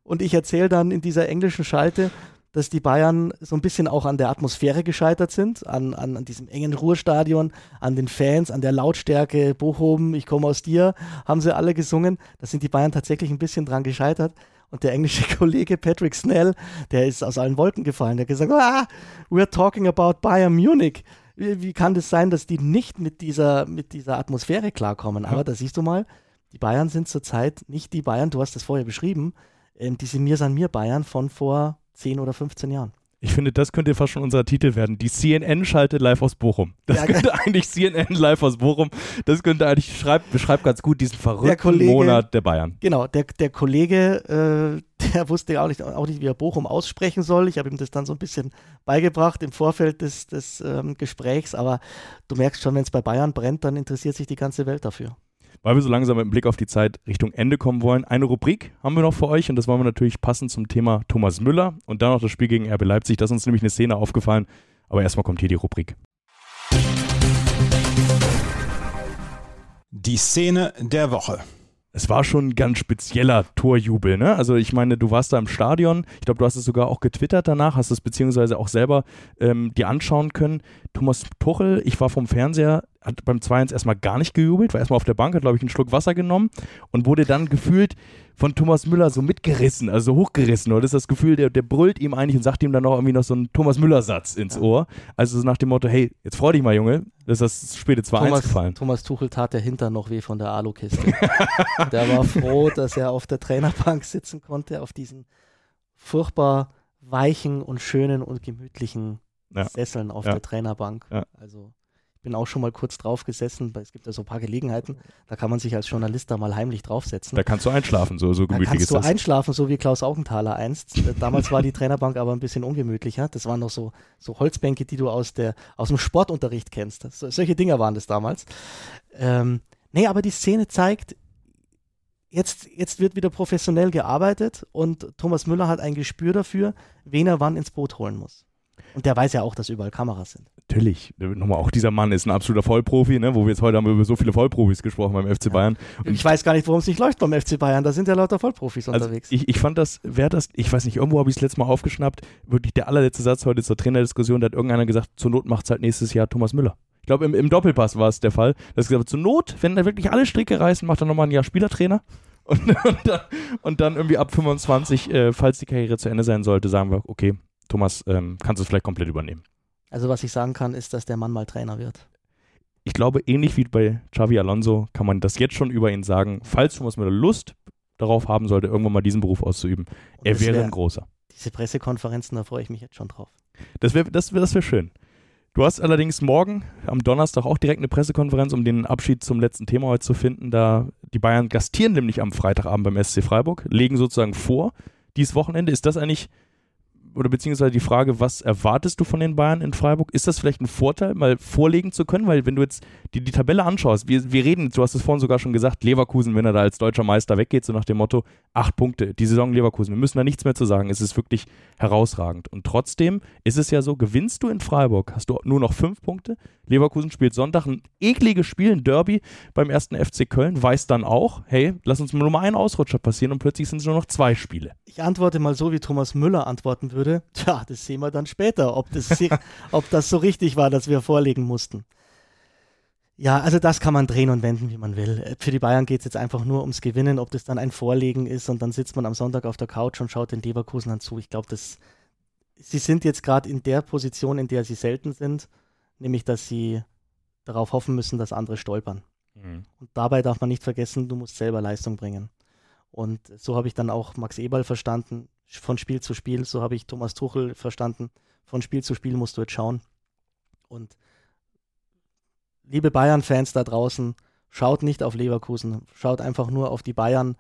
Und 0.05 0.23
ich 0.23 0.35
erzähle 0.35 0.69
dann 0.69 0.91
in 0.91 1.01
dieser 1.01 1.29
englischen 1.29 1.65
Schalte, 1.65 2.11
dass 2.53 2.69
die 2.69 2.81
Bayern 2.81 3.33
so 3.41 3.55
ein 3.55 3.61
bisschen 3.61 3.87
auch 3.87 4.07
an 4.07 4.17
der 4.17 4.29
Atmosphäre 4.29 4.83
gescheitert 4.83 5.31
sind, 5.31 5.67
an, 5.67 5.95
an, 5.95 6.17
an 6.17 6.25
diesem 6.25 6.49
engen 6.49 6.75
Ruhrstadion, 6.75 7.53
an 7.81 7.97
den 7.97 8.09
Fans, 8.09 8.51
an 8.51 8.61
der 8.61 8.73
Lautstärke, 8.73 9.55
Bochum, 9.55 10.15
ich 10.15 10.27
komme 10.27 10.49
aus 10.49 10.63
dir, 10.63 10.95
haben 11.27 11.41
sie 11.41 11.55
alle 11.55 11.75
gesungen. 11.75 12.19
Da 12.39 12.47
sind 12.47 12.63
die 12.63 12.69
Bayern 12.69 12.93
tatsächlich 12.93 13.31
ein 13.31 13.39
bisschen 13.39 13.67
dran 13.67 13.83
gescheitert. 13.83 14.35
Und 14.71 14.83
der 14.83 14.93
englische 14.93 15.25
Kollege 15.37 15.77
Patrick 15.77 16.15
Snell, 16.15 16.55
der 16.91 17.07
ist 17.07 17.23
aus 17.23 17.39
allen 17.39 17.57
Wolken 17.57 17.85
gefallen. 17.85 18.17
Der 18.17 18.25
hat 18.25 18.29
gesagt, 18.29 18.53
ah, 18.53 18.87
we're 19.31 19.51
talking 19.51 19.87
about 19.87 20.21
Bayern 20.21 20.55
Munich. 20.55 21.05
Wie, 21.37 21.63
wie, 21.63 21.73
kann 21.73 21.95
das 21.95 22.11
sein, 22.11 22.31
dass 22.31 22.47
die 22.47 22.59
nicht 22.59 22.99
mit 22.99 23.21
dieser, 23.21 23.67
mit 23.67 23.93
dieser 23.93 24.19
Atmosphäre 24.19 24.73
klarkommen? 24.73 25.25
Aber 25.25 25.45
da 25.45 25.55
siehst 25.55 25.77
du 25.77 25.83
mal, 25.83 26.07
die 26.53 26.59
Bayern 26.59 26.89
sind 26.89 27.09
zurzeit 27.09 27.63
nicht 27.69 27.93
die 27.93 28.03
Bayern, 28.03 28.31
du 28.31 28.41
hast 28.41 28.57
das 28.57 28.65
vorher 28.65 28.85
beschrieben, 28.85 29.35
ähm, 29.79 29.97
diese 29.97 30.19
Mir 30.19 30.37
san 30.37 30.53
mir 30.53 30.69
Bayern 30.69 31.05
von 31.05 31.31
vor 31.31 31.80
10 32.01 32.19
oder 32.19 32.33
15 32.33 32.71
Jahren. 32.71 32.93
Ich 33.23 33.35
finde, 33.35 33.53
das 33.53 33.73
könnte 33.73 33.95
fast 33.95 34.15
schon 34.15 34.23
unser 34.23 34.47
Titel 34.47 34.75
werden. 34.75 34.97
Die 34.97 35.11
CNN 35.11 35.67
schaltet 35.67 36.01
live 36.01 36.23
aus 36.23 36.35
Bochum. 36.35 36.73
Das 36.87 36.97
ja, 36.97 37.07
könnte 37.07 37.35
eigentlich 37.45 37.69
CNN 37.69 38.15
live 38.15 38.43
aus 38.43 38.57
Bochum. 38.57 38.89
Das 39.27 39.43
könnte 39.43 39.67
eigentlich 39.67 39.99
schreibt, 39.99 40.31
beschreibt 40.33 40.65
ganz 40.65 40.81
gut 40.81 41.03
diesen 41.03 41.19
verrückten 41.19 41.59
Kollege, 41.59 41.91
Monat 41.91 42.33
der 42.33 42.41
Bayern. 42.41 42.79
Genau, 42.81 43.07
der, 43.07 43.25
der 43.39 43.51
Kollege, 43.51 44.81
äh, 44.99 45.09
der 45.15 45.29
wusste 45.29 45.61
auch 45.61 45.69
nicht, 45.69 45.83
auch 45.83 46.07
nicht, 46.07 46.23
wie 46.23 46.27
er 46.27 46.35
Bochum 46.35 46.67
aussprechen 46.67 47.23
soll. 47.23 47.49
Ich 47.49 47.59
habe 47.59 47.69
ihm 47.69 47.77
das 47.77 47.91
dann 47.91 48.07
so 48.07 48.15
ein 48.15 48.19
bisschen 48.19 48.53
beigebracht 48.87 49.43
im 49.43 49.53
Vorfeld 49.53 50.01
des, 50.01 50.27
des 50.27 50.63
ähm, 50.63 50.97
Gesprächs. 50.97 51.55
Aber 51.55 51.81
du 52.27 52.37
merkst 52.37 52.63
schon, 52.63 52.75
wenn 52.75 52.85
es 52.85 52.91
bei 52.91 53.03
Bayern 53.03 53.35
brennt, 53.35 53.65
dann 53.65 53.77
interessiert 53.77 54.17
sich 54.17 54.29
die 54.29 54.37
ganze 54.37 54.65
Welt 54.65 54.87
dafür 54.87 55.15
weil 55.63 55.75
wir 55.75 55.83
so 55.83 55.89
langsam 55.89 56.17
mit 56.17 56.25
dem 56.25 56.31
Blick 56.31 56.47
auf 56.47 56.57
die 56.57 56.67
Zeit 56.67 56.99
Richtung 57.07 57.33
Ende 57.33 57.59
kommen 57.59 57.83
wollen. 57.83 58.05
Eine 58.05 58.25
Rubrik 58.25 58.73
haben 58.83 58.95
wir 58.95 59.03
noch 59.03 59.15
für 59.15 59.29
euch 59.29 59.51
und 59.51 59.57
das 59.57 59.69
wollen 59.69 59.81
wir 59.81 59.85
natürlich 59.85 60.21
passend 60.21 60.51
zum 60.51 60.69
Thema 60.69 61.03
Thomas 61.09 61.41
Müller 61.41 61.75
und 61.87 62.03
dann 62.03 62.13
noch 62.13 62.21
das 62.21 62.31
Spiel 62.31 62.49
gegen 62.49 62.71
RB 62.73 62.85
Leipzig. 62.85 63.17
Da 63.19 63.25
ist 63.25 63.31
uns 63.31 63.47
nämlich 63.47 63.63
eine 63.63 63.71
Szene 63.71 63.97
aufgefallen. 63.97 64.47
Aber 64.89 65.03
erstmal 65.03 65.23
kommt 65.23 65.41
hier 65.41 65.49
die 65.49 65.55
Rubrik. 65.55 65.97
Die 69.93 70.17
Szene 70.17 70.73
der 70.81 71.11
Woche 71.11 71.41
es 71.93 72.09
war 72.09 72.23
schon 72.23 72.49
ein 72.49 72.55
ganz 72.55 72.79
spezieller 72.79 73.45
Torjubel, 73.57 74.17
ne? 74.17 74.37
Also 74.37 74.55
ich 74.55 74.73
meine, 74.73 74.97
du 74.97 75.11
warst 75.11 75.33
da 75.33 75.39
im 75.39 75.49
Stadion, 75.49 76.07
ich 76.15 76.21
glaube, 76.21 76.39
du 76.39 76.45
hast 76.45 76.57
es 76.57 76.65
sogar 76.65 76.87
auch 76.87 77.01
getwittert 77.01 77.49
danach, 77.49 77.77
hast 77.77 77.91
es 77.91 78.01
beziehungsweise 78.01 78.59
auch 78.59 78.69
selber 78.69 79.05
ähm, 79.41 79.73
dir 79.75 79.89
anschauen 79.89 80.33
können. 80.33 80.63
Thomas 80.93 81.25
Tuchel, 81.41 81.83
ich 81.85 82.01
war 82.01 82.09
vom 82.09 82.27
Fernseher, 82.27 82.85
hat 83.03 83.25
beim 83.25 83.39
2-1 83.39 83.73
erstmal 83.73 83.97
gar 83.97 84.19
nicht 84.19 84.35
gejubelt, 84.35 84.75
war 84.75 84.81
erstmal 84.81 84.97
auf 84.97 85.05
der 85.05 85.15
Bank, 85.15 85.35
hat, 85.35 85.43
glaube 85.43 85.57
ich, 85.57 85.63
einen 85.63 85.71
Schluck 85.71 85.91
Wasser 85.91 86.15
genommen 86.15 86.51
und 86.91 87.07
wurde 87.07 87.25
dann 87.25 87.49
gefühlt 87.49 87.95
von 88.35 88.55
Thomas 88.55 88.87
Müller 88.87 89.11
so 89.11 89.23
mitgerissen, 89.23 89.89
also 89.91 90.15
hochgerissen. 90.15 90.73
Oder 90.73 90.83
das 90.83 90.91
ist 90.91 91.03
das 91.03 91.09
Gefühl, 91.09 91.37
der, 91.37 91.51
der 91.51 91.63
brüllt 91.63 91.99
ihm 91.99 92.15
eigentlich 92.15 92.37
und 92.37 92.43
sagt 92.43 92.63
ihm 92.63 92.73
dann 92.73 92.83
noch 92.83 92.95
irgendwie 92.95 93.13
noch 93.13 93.23
so 93.23 93.35
einen 93.35 93.53
Thomas 93.53 93.79
Müller-Satz 93.79 94.37
ins 94.37 94.59
Ohr. 94.59 94.87
Also 95.17 95.39
so 95.39 95.47
nach 95.47 95.57
dem 95.57 95.71
Motto, 95.71 95.89
hey, 95.89 96.11
jetzt 96.25 96.37
freu 96.37 96.53
dich 96.53 96.63
mal, 96.63 96.75
Junge, 96.75 97.05
das 97.27 97.41
ist 97.41 97.63
das 97.63 97.77
späte 97.77 98.03
2-1 98.03 98.43
gefallen. 98.43 98.75
Thomas 98.75 99.03
Tuchel 99.03 99.29
tat 99.29 99.53
der 99.53 99.61
Hintern 99.61 99.93
noch 99.93 100.11
weh 100.11 100.21
von 100.21 100.39
der 100.39 100.51
Alukiste. 100.51 100.99
der 101.93 102.09
war 102.09 102.25
froh, 102.25 102.71
dass 102.71 102.97
er 102.97 103.11
auf 103.11 103.27
der 103.27 103.41
Trainerbank 103.41 104.05
sitzen 104.05 104.41
konnte, 104.41 104.83
auf 104.83 104.93
diesen 104.93 105.27
furchtbar 105.97 106.71
weichen 107.01 107.63
und 107.63 107.81
schönen 107.81 108.23
und 108.23 108.43
gemütlichen 108.43 109.21
ja. 109.55 109.69
Sesseln 109.69 110.11
auf 110.11 110.25
ja. 110.25 110.33
der 110.33 110.43
Trainerbank. 110.43 111.07
Ja. 111.11 111.25
Also 111.39 111.73
bin 112.23 112.35
auch 112.35 112.47
schon 112.47 112.63
mal 112.63 112.73
kurz 112.73 112.99
drauf 112.99 113.25
gesessen. 113.25 113.73
Es 113.81 113.93
gibt 113.93 114.07
ja 114.07 114.13
so 114.13 114.23
ein 114.23 114.27
paar 114.27 114.41
Gelegenheiten, 114.41 114.99
da 115.27 115.37
kann 115.37 115.51
man 115.51 115.59
sich 115.59 115.75
als 115.75 115.89
Journalist 115.89 116.31
da 116.31 116.37
mal 116.37 116.55
heimlich 116.55 116.83
draufsetzen. 116.83 117.37
Da 117.37 117.43
kannst 117.43 117.67
du 117.67 117.71
einschlafen, 117.71 118.19
so, 118.19 118.33
so 118.33 118.47
gemütlich 118.47 118.69
da 118.69 118.73
kannst 118.73 118.83
ist 118.83 118.91
du 118.91 118.95
das. 118.97 119.07
einschlafen, 119.07 119.55
so 119.55 119.69
wie 119.69 119.79
Klaus 119.79 120.03
Augenthaler 120.03 120.57
einst. 120.57 120.99
Äh, 120.99 121.15
damals 121.19 121.51
war 121.51 121.63
die 121.63 121.73
Trainerbank 121.73 122.17
aber 122.17 122.33
ein 122.33 122.41
bisschen 122.41 122.65
ungemütlicher. 122.65 123.29
Das 123.29 123.47
waren 123.47 123.61
noch 123.61 123.71
so, 123.71 123.93
so 124.19 124.39
Holzbänke, 124.39 124.85
die 124.85 124.97
du 124.97 125.09
aus, 125.09 125.33
der, 125.35 125.55
aus 125.77 125.89
dem 125.89 125.99
Sportunterricht 125.99 126.71
kennst. 126.71 127.11
So, 127.13 127.31
solche 127.31 127.55
Dinger 127.55 127.79
waren 127.79 127.95
das 127.95 128.07
damals. 128.07 128.45
Ähm, 129.15 129.61
nee, 129.93 130.07
aber 130.07 130.21
die 130.23 130.31
Szene 130.31 130.69
zeigt, 130.69 131.17
jetzt, 132.29 132.69
jetzt 132.75 133.01
wird 133.01 133.17
wieder 133.17 133.31
professionell 133.31 133.91
gearbeitet 133.91 134.67
und 134.73 135.17
Thomas 135.17 135.47
Müller 135.47 135.69
hat 135.69 135.81
ein 135.81 135.95
Gespür 135.95 136.33
dafür, 136.33 136.75
wen 137.05 137.27
er 137.27 137.41
wann 137.41 137.57
ins 137.57 137.71
Boot 137.71 137.99
holen 137.99 138.17
muss. 138.17 138.45
Und 138.95 139.07
der 139.07 139.17
weiß 139.17 139.33
ja 139.33 139.43
auch, 139.43 139.55
dass 139.55 139.69
überall 139.69 139.91
Kameras 139.91 140.33
sind. 140.33 140.49
Natürlich. 140.69 141.15
Nochmal, 141.19 141.59
auch 141.59 141.71
dieser 141.71 141.91
Mann 141.91 142.13
ist 142.13 142.27
ein 142.27 142.31
absoluter 142.31 142.63
Vollprofi, 142.63 143.19
ne? 143.19 143.35
wo 143.35 143.45
wir 143.45 143.51
jetzt 143.51 143.63
heute 143.63 143.77
haben 143.77 143.87
über 143.87 144.05
so 144.05 144.17
viele 144.17 144.33
Vollprofis 144.33 144.83
gesprochen 144.83 145.15
beim 145.15 145.35
FC 145.35 145.53
Bayern. 145.53 145.77
Und 146.05 146.13
ich 146.13 146.25
weiß 146.25 146.45
gar 146.45 146.53
nicht, 146.53 146.67
warum 146.67 146.79
es 146.79 146.87
nicht 146.87 147.01
läuft 147.01 147.19
beim 147.19 147.33
FC 147.33 147.59
Bayern. 147.59 147.83
Da 147.83 147.93
sind 147.93 148.07
ja 148.09 148.15
lauter 148.15 148.39
Vollprofis 148.39 148.89
also 148.89 149.05
unterwegs. 149.05 149.33
Ich, 149.33 149.49
ich 149.49 149.59
fand 149.59 149.79
das, 149.79 150.01
wer 150.03 150.29
das, 150.29 150.49
ich 150.55 150.73
weiß 150.73 150.85
nicht, 150.85 150.97
irgendwo 150.97 151.19
habe 151.19 151.29
ich 151.29 151.37
es 151.37 151.43
letztes 151.43 151.59
Mal 151.59 151.65
aufgeschnappt, 151.65 152.21
wirklich 152.47 152.73
der 152.75 152.89
allerletzte 152.89 153.23
Satz 153.23 153.47
heute 153.47 153.63
zur 153.63 153.77
Trainerdiskussion, 153.77 154.41
da 154.41 154.47
hat 154.47 154.55
irgendeiner 154.55 154.87
gesagt, 154.87 155.11
zur 155.17 155.31
Not 155.31 155.47
macht 155.47 155.65
es 155.65 155.71
halt 155.71 155.81
nächstes 155.81 156.15
Jahr 156.15 156.29
Thomas 156.29 156.53
Müller. 156.53 156.77
Ich 157.01 157.07
glaube, 157.07 157.25
im, 157.25 157.35
im, 157.35 157.49
Doppelpass 157.49 157.97
war 157.97 158.09
es 158.09 158.21
der 158.21 158.31
Fall. 158.31 158.55
Das 158.77 158.89
gesagt, 158.89 159.09
zur 159.09 159.19
Not, 159.19 159.57
wenn 159.61 159.75
da 159.75 159.85
wirklich 159.85 160.13
alle 160.13 160.27
Stricke 160.27 160.61
reißen, 160.61 160.87
macht 160.87 161.01
er 161.01 161.07
nochmal 161.07 161.27
ein 161.27 161.33
Jahr 161.33 161.45
Spielertrainer. 161.45 162.03
Und, 162.45 162.61
und, 162.85 162.99
dann, 163.05 163.21
und, 163.63 163.81
dann, 163.81 163.97
irgendwie 163.97 164.19
ab 164.19 164.33
25, 164.33 165.11
äh, 165.11 165.33
falls 165.33 165.59
die 165.59 165.67
Karriere 165.67 165.99
zu 165.99 166.09
Ende 166.09 166.25
sein 166.25 166.45
sollte, 166.45 166.69
sagen 166.69 166.91
wir, 166.91 167.03
okay, 167.07 167.35
Thomas, 167.71 168.05
ähm, 168.07 168.37
kannst 168.43 168.61
du 168.61 168.63
es 168.63 168.69
vielleicht 168.69 168.85
komplett 168.85 169.09
übernehmen. 169.09 169.43
Also 169.91 170.09
was 170.09 170.23
ich 170.23 170.33
sagen 170.33 170.53
kann, 170.53 170.75
ist, 170.75 170.93
dass 170.93 171.05
der 171.05 171.17
Mann 171.17 171.31
mal 171.31 171.47
Trainer 171.47 171.79
wird. 171.79 172.07
Ich 172.85 172.93
glaube, 172.93 173.21
ähnlich 173.27 173.57
wie 173.57 173.65
bei 173.65 174.01
Xavi 174.13 174.39
Alonso 174.39 174.89
kann 174.93 175.07
man 175.07 175.21
das 175.21 175.39
jetzt 175.39 175.55
schon 175.55 175.71
über 175.71 175.91
ihn 175.91 176.03
sagen. 176.03 176.41
Falls 176.45 176.75
Thomas 176.75 176.97
Müller 176.97 177.11
Lust 177.11 177.55
darauf 177.99 178.29
haben 178.29 178.49
sollte, 178.49 178.69
irgendwann 178.69 178.93
mal 178.93 179.03
diesen 179.03 179.21
Beruf 179.21 179.43
auszuüben, 179.43 179.87
Und 180.19 180.27
er 180.27 180.41
wäre 180.41 180.57
wär, 180.57 180.65
ein 180.65 180.71
großer. 180.71 181.07
Diese 181.33 181.51
Pressekonferenzen, 181.51 182.37
da 182.37 182.45
freue 182.45 182.63
ich 182.63 182.71
mich 182.71 182.81
jetzt 182.81 182.95
schon 182.95 183.09
drauf. 183.09 183.29
Das 183.81 183.95
wäre 183.95 184.11
das 184.11 184.33
wär, 184.33 184.41
das 184.41 184.55
wär 184.55 184.63
schön. 184.63 184.91
Du 185.53 185.65
hast 185.65 185.81
allerdings 185.81 186.23
morgen 186.23 186.65
am 186.87 187.01
Donnerstag 187.01 187.45
auch 187.45 187.59
direkt 187.59 187.81
eine 187.81 187.89
Pressekonferenz, 187.89 188.53
um 188.53 188.65
den 188.65 188.87
Abschied 188.87 189.25
zum 189.25 189.41
letzten 189.41 189.67
Thema 189.67 189.89
heute 189.89 190.05
zu 190.05 190.15
finden. 190.15 190.51
Da 190.51 190.89
die 191.13 191.19
Bayern 191.19 191.49
gastieren 191.49 191.93
nämlich 191.93 192.23
am 192.23 192.31
Freitagabend 192.33 192.85
beim 192.85 193.03
SC 193.03 193.23
Freiburg, 193.23 193.67
legen 193.69 193.97
sozusagen 193.97 194.33
vor. 194.33 194.73
Dieses 195.17 195.35
Wochenende 195.35 195.73
ist 195.73 195.87
das 195.87 195.97
eigentlich 195.97 196.29
oder 197.15 197.29
beziehungsweise 197.29 197.71
die 197.71 197.81
Frage, 197.81 198.21
was 198.21 198.41
erwartest 198.41 199.01
du 199.01 199.05
von 199.05 199.21
den 199.21 199.37
Bayern 199.37 199.61
in 199.61 199.73
Freiburg? 199.73 200.13
Ist 200.13 200.27
das 200.27 200.39
vielleicht 200.39 200.61
ein 200.61 200.67
Vorteil, 200.67 201.15
mal 201.15 201.37
vorlegen 201.39 201.93
zu 201.93 202.05
können? 202.05 202.27
Weil 202.27 202.47
wenn 202.47 202.57
du 202.57 202.63
jetzt 202.63 202.85
die, 203.15 203.23
die 203.23 203.33
Tabelle 203.33 203.65
anschaust, 203.65 204.09
wir, 204.09 204.33
wir 204.33 204.45
reden, 204.45 204.71
du 204.71 204.83
hast 204.83 204.95
es 204.95 205.03
vorhin 205.03 205.21
sogar 205.21 205.39
schon 205.39 205.53
gesagt, 205.53 205.85
Leverkusen, 205.85 206.35
wenn 206.35 206.45
er 206.45 206.53
da 206.53 206.61
als 206.61 206.79
deutscher 206.79 207.05
Meister 207.05 207.37
weggeht, 207.37 207.65
so 207.65 207.73
nach 207.73 207.85
dem 207.85 207.97
Motto, 207.97 208.25
acht 208.53 208.77
Punkte, 208.77 209.15
die 209.15 209.27
Saison 209.27 209.53
Leverkusen, 209.53 209.95
wir 209.95 209.99
müssen 209.99 210.19
da 210.19 210.25
nichts 210.25 210.45
mehr 210.45 210.55
zu 210.55 210.65
sagen, 210.65 210.91
es 210.91 211.01
ist 211.01 211.17
wirklich 211.17 211.47
herausragend. 211.79 212.49
Und 212.49 212.65
trotzdem 212.65 213.21
ist 213.45 213.59
es 213.59 213.71
ja 213.71 213.83
so, 213.83 213.97
gewinnst 213.97 214.43
du 214.43 214.49
in 214.49 214.61
Freiburg, 214.61 215.13
hast 215.15 215.31
du 215.31 215.39
nur 215.45 215.61
noch 215.61 215.73
fünf 215.73 216.01
Punkte, 216.03 216.37
Leverkusen 216.67 217.11
spielt 217.11 217.35
Sonntag 217.35 217.67
ein 217.67 217.83
ekliges 218.01 218.47
Spiel, 218.47 218.73
ein 218.73 218.85
Derby 218.85 219.23
beim 219.55 219.71
ersten 219.71 219.97
FC 219.97 220.29
Köln, 220.31 220.63
weiß 220.63 220.87
dann 220.87 221.03
auch, 221.03 221.43
hey, 221.47 221.75
lass 221.85 222.01
uns 222.01 222.13
nur 222.13 222.31
mal 222.31 222.41
einen 222.41 222.55
Ausrutscher 222.55 222.99
passieren 222.99 223.33
und 223.33 223.41
plötzlich 223.41 223.69
sind 223.69 223.81
es 223.81 223.87
nur 223.87 223.97
noch 223.97 224.07
zwei 224.07 224.37
Spiele. 224.37 224.73
Ich 224.85 225.03
antworte 225.03 225.41
mal 225.41 225.55
so, 225.55 225.73
wie 225.73 225.81
Thomas 225.81 226.15
Müller 226.15 226.47
antworten 226.47 226.93
würde. 226.93 227.00
Tja, 227.33 227.65
das 227.67 227.87
sehen 227.87 228.01
wir 228.01 228.11
dann 228.11 228.27
später, 228.27 228.77
ob 228.77 228.91
das, 228.93 229.11
ob 229.73 229.89
das 229.91 230.09
so 230.09 230.17
richtig 230.19 230.57
war, 230.57 230.71
dass 230.71 230.89
wir 230.89 231.03
vorlegen 231.03 231.43
mussten. 231.43 231.85
Ja, 233.17 233.41
also 233.41 233.59
das 233.59 233.81
kann 233.81 233.93
man 233.93 234.07
drehen 234.07 234.31
und 234.31 234.43
wenden, 234.43 234.71
wie 234.71 234.79
man 234.79 234.97
will. 234.97 235.37
Für 235.39 235.51
die 235.51 235.59
Bayern 235.59 235.85
geht 235.85 236.01
es 236.01 236.07
jetzt 236.07 236.17
einfach 236.17 236.45
nur 236.45 236.63
ums 236.63 236.81
Gewinnen, 236.81 237.19
ob 237.19 237.31
das 237.31 237.45
dann 237.45 237.59
ein 237.59 237.71
Vorlegen 237.71 238.27
ist 238.27 238.49
und 238.49 238.63
dann 238.63 238.73
sitzt 238.73 238.97
man 238.97 239.05
am 239.05 239.13
Sonntag 239.13 239.45
auf 239.45 239.59
der 239.59 239.67
Couch 239.67 240.01
und 240.01 240.11
schaut 240.11 240.33
den 240.33 240.41
Leverkusen 240.41 240.89
dann 240.89 241.01
zu. 241.01 241.19
Ich 241.19 241.29
glaube, 241.29 241.55
sie 241.55 242.79
sind 242.79 243.05
jetzt 243.05 243.23
gerade 243.23 243.49
in 243.49 243.63
der 243.63 243.83
Position, 243.83 244.39
in 244.39 244.49
der 244.49 244.65
sie 244.65 244.75
selten 244.75 245.13
sind 245.13 245.49
nämlich 246.01 246.25
dass 246.25 246.49
sie 246.49 246.83
darauf 247.45 247.73
hoffen 247.73 247.95
müssen, 247.95 248.19
dass 248.19 248.33
andere 248.33 248.57
stolpern. 248.57 249.03
Mhm. 249.35 249.65
Und 249.79 249.91
dabei 249.95 250.23
darf 250.23 250.41
man 250.41 250.49
nicht 250.49 250.65
vergessen, 250.65 251.09
du 251.09 251.15
musst 251.15 251.37
selber 251.37 251.61
Leistung 251.61 251.97
bringen. 251.97 252.31
Und 252.91 253.21
so 253.37 253.55
habe 253.55 253.69
ich 253.69 253.75
dann 253.75 253.91
auch 253.91 254.17
Max 254.17 254.39
Eberl 254.39 254.65
verstanden, 254.65 255.29
von 255.59 255.79
Spiel 255.79 256.01
zu 256.01 256.15
Spiel. 256.15 256.45
So 256.45 256.63
habe 256.63 256.75
ich 256.75 256.87
Thomas 256.87 257.15
Tuchel 257.15 257.55
verstanden, 257.55 258.11
von 258.45 258.63
Spiel 258.63 258.83
zu 258.83 258.95
Spiel 258.95 259.17
musst 259.17 259.37
du 259.37 259.43
jetzt 259.43 259.53
schauen. 259.53 259.81
Und 260.69 260.97
liebe 262.65 262.91
Bayern-Fans 262.91 263.53
da 263.53 263.65
draußen, 263.65 264.15
schaut 264.49 264.83
nicht 264.83 265.03
auf 265.03 265.15
Leverkusen, 265.15 265.87
schaut 265.95 266.21
einfach 266.21 266.51
nur 266.51 266.71
auf 266.71 266.83
die 266.83 266.93
Bayern 266.93 267.37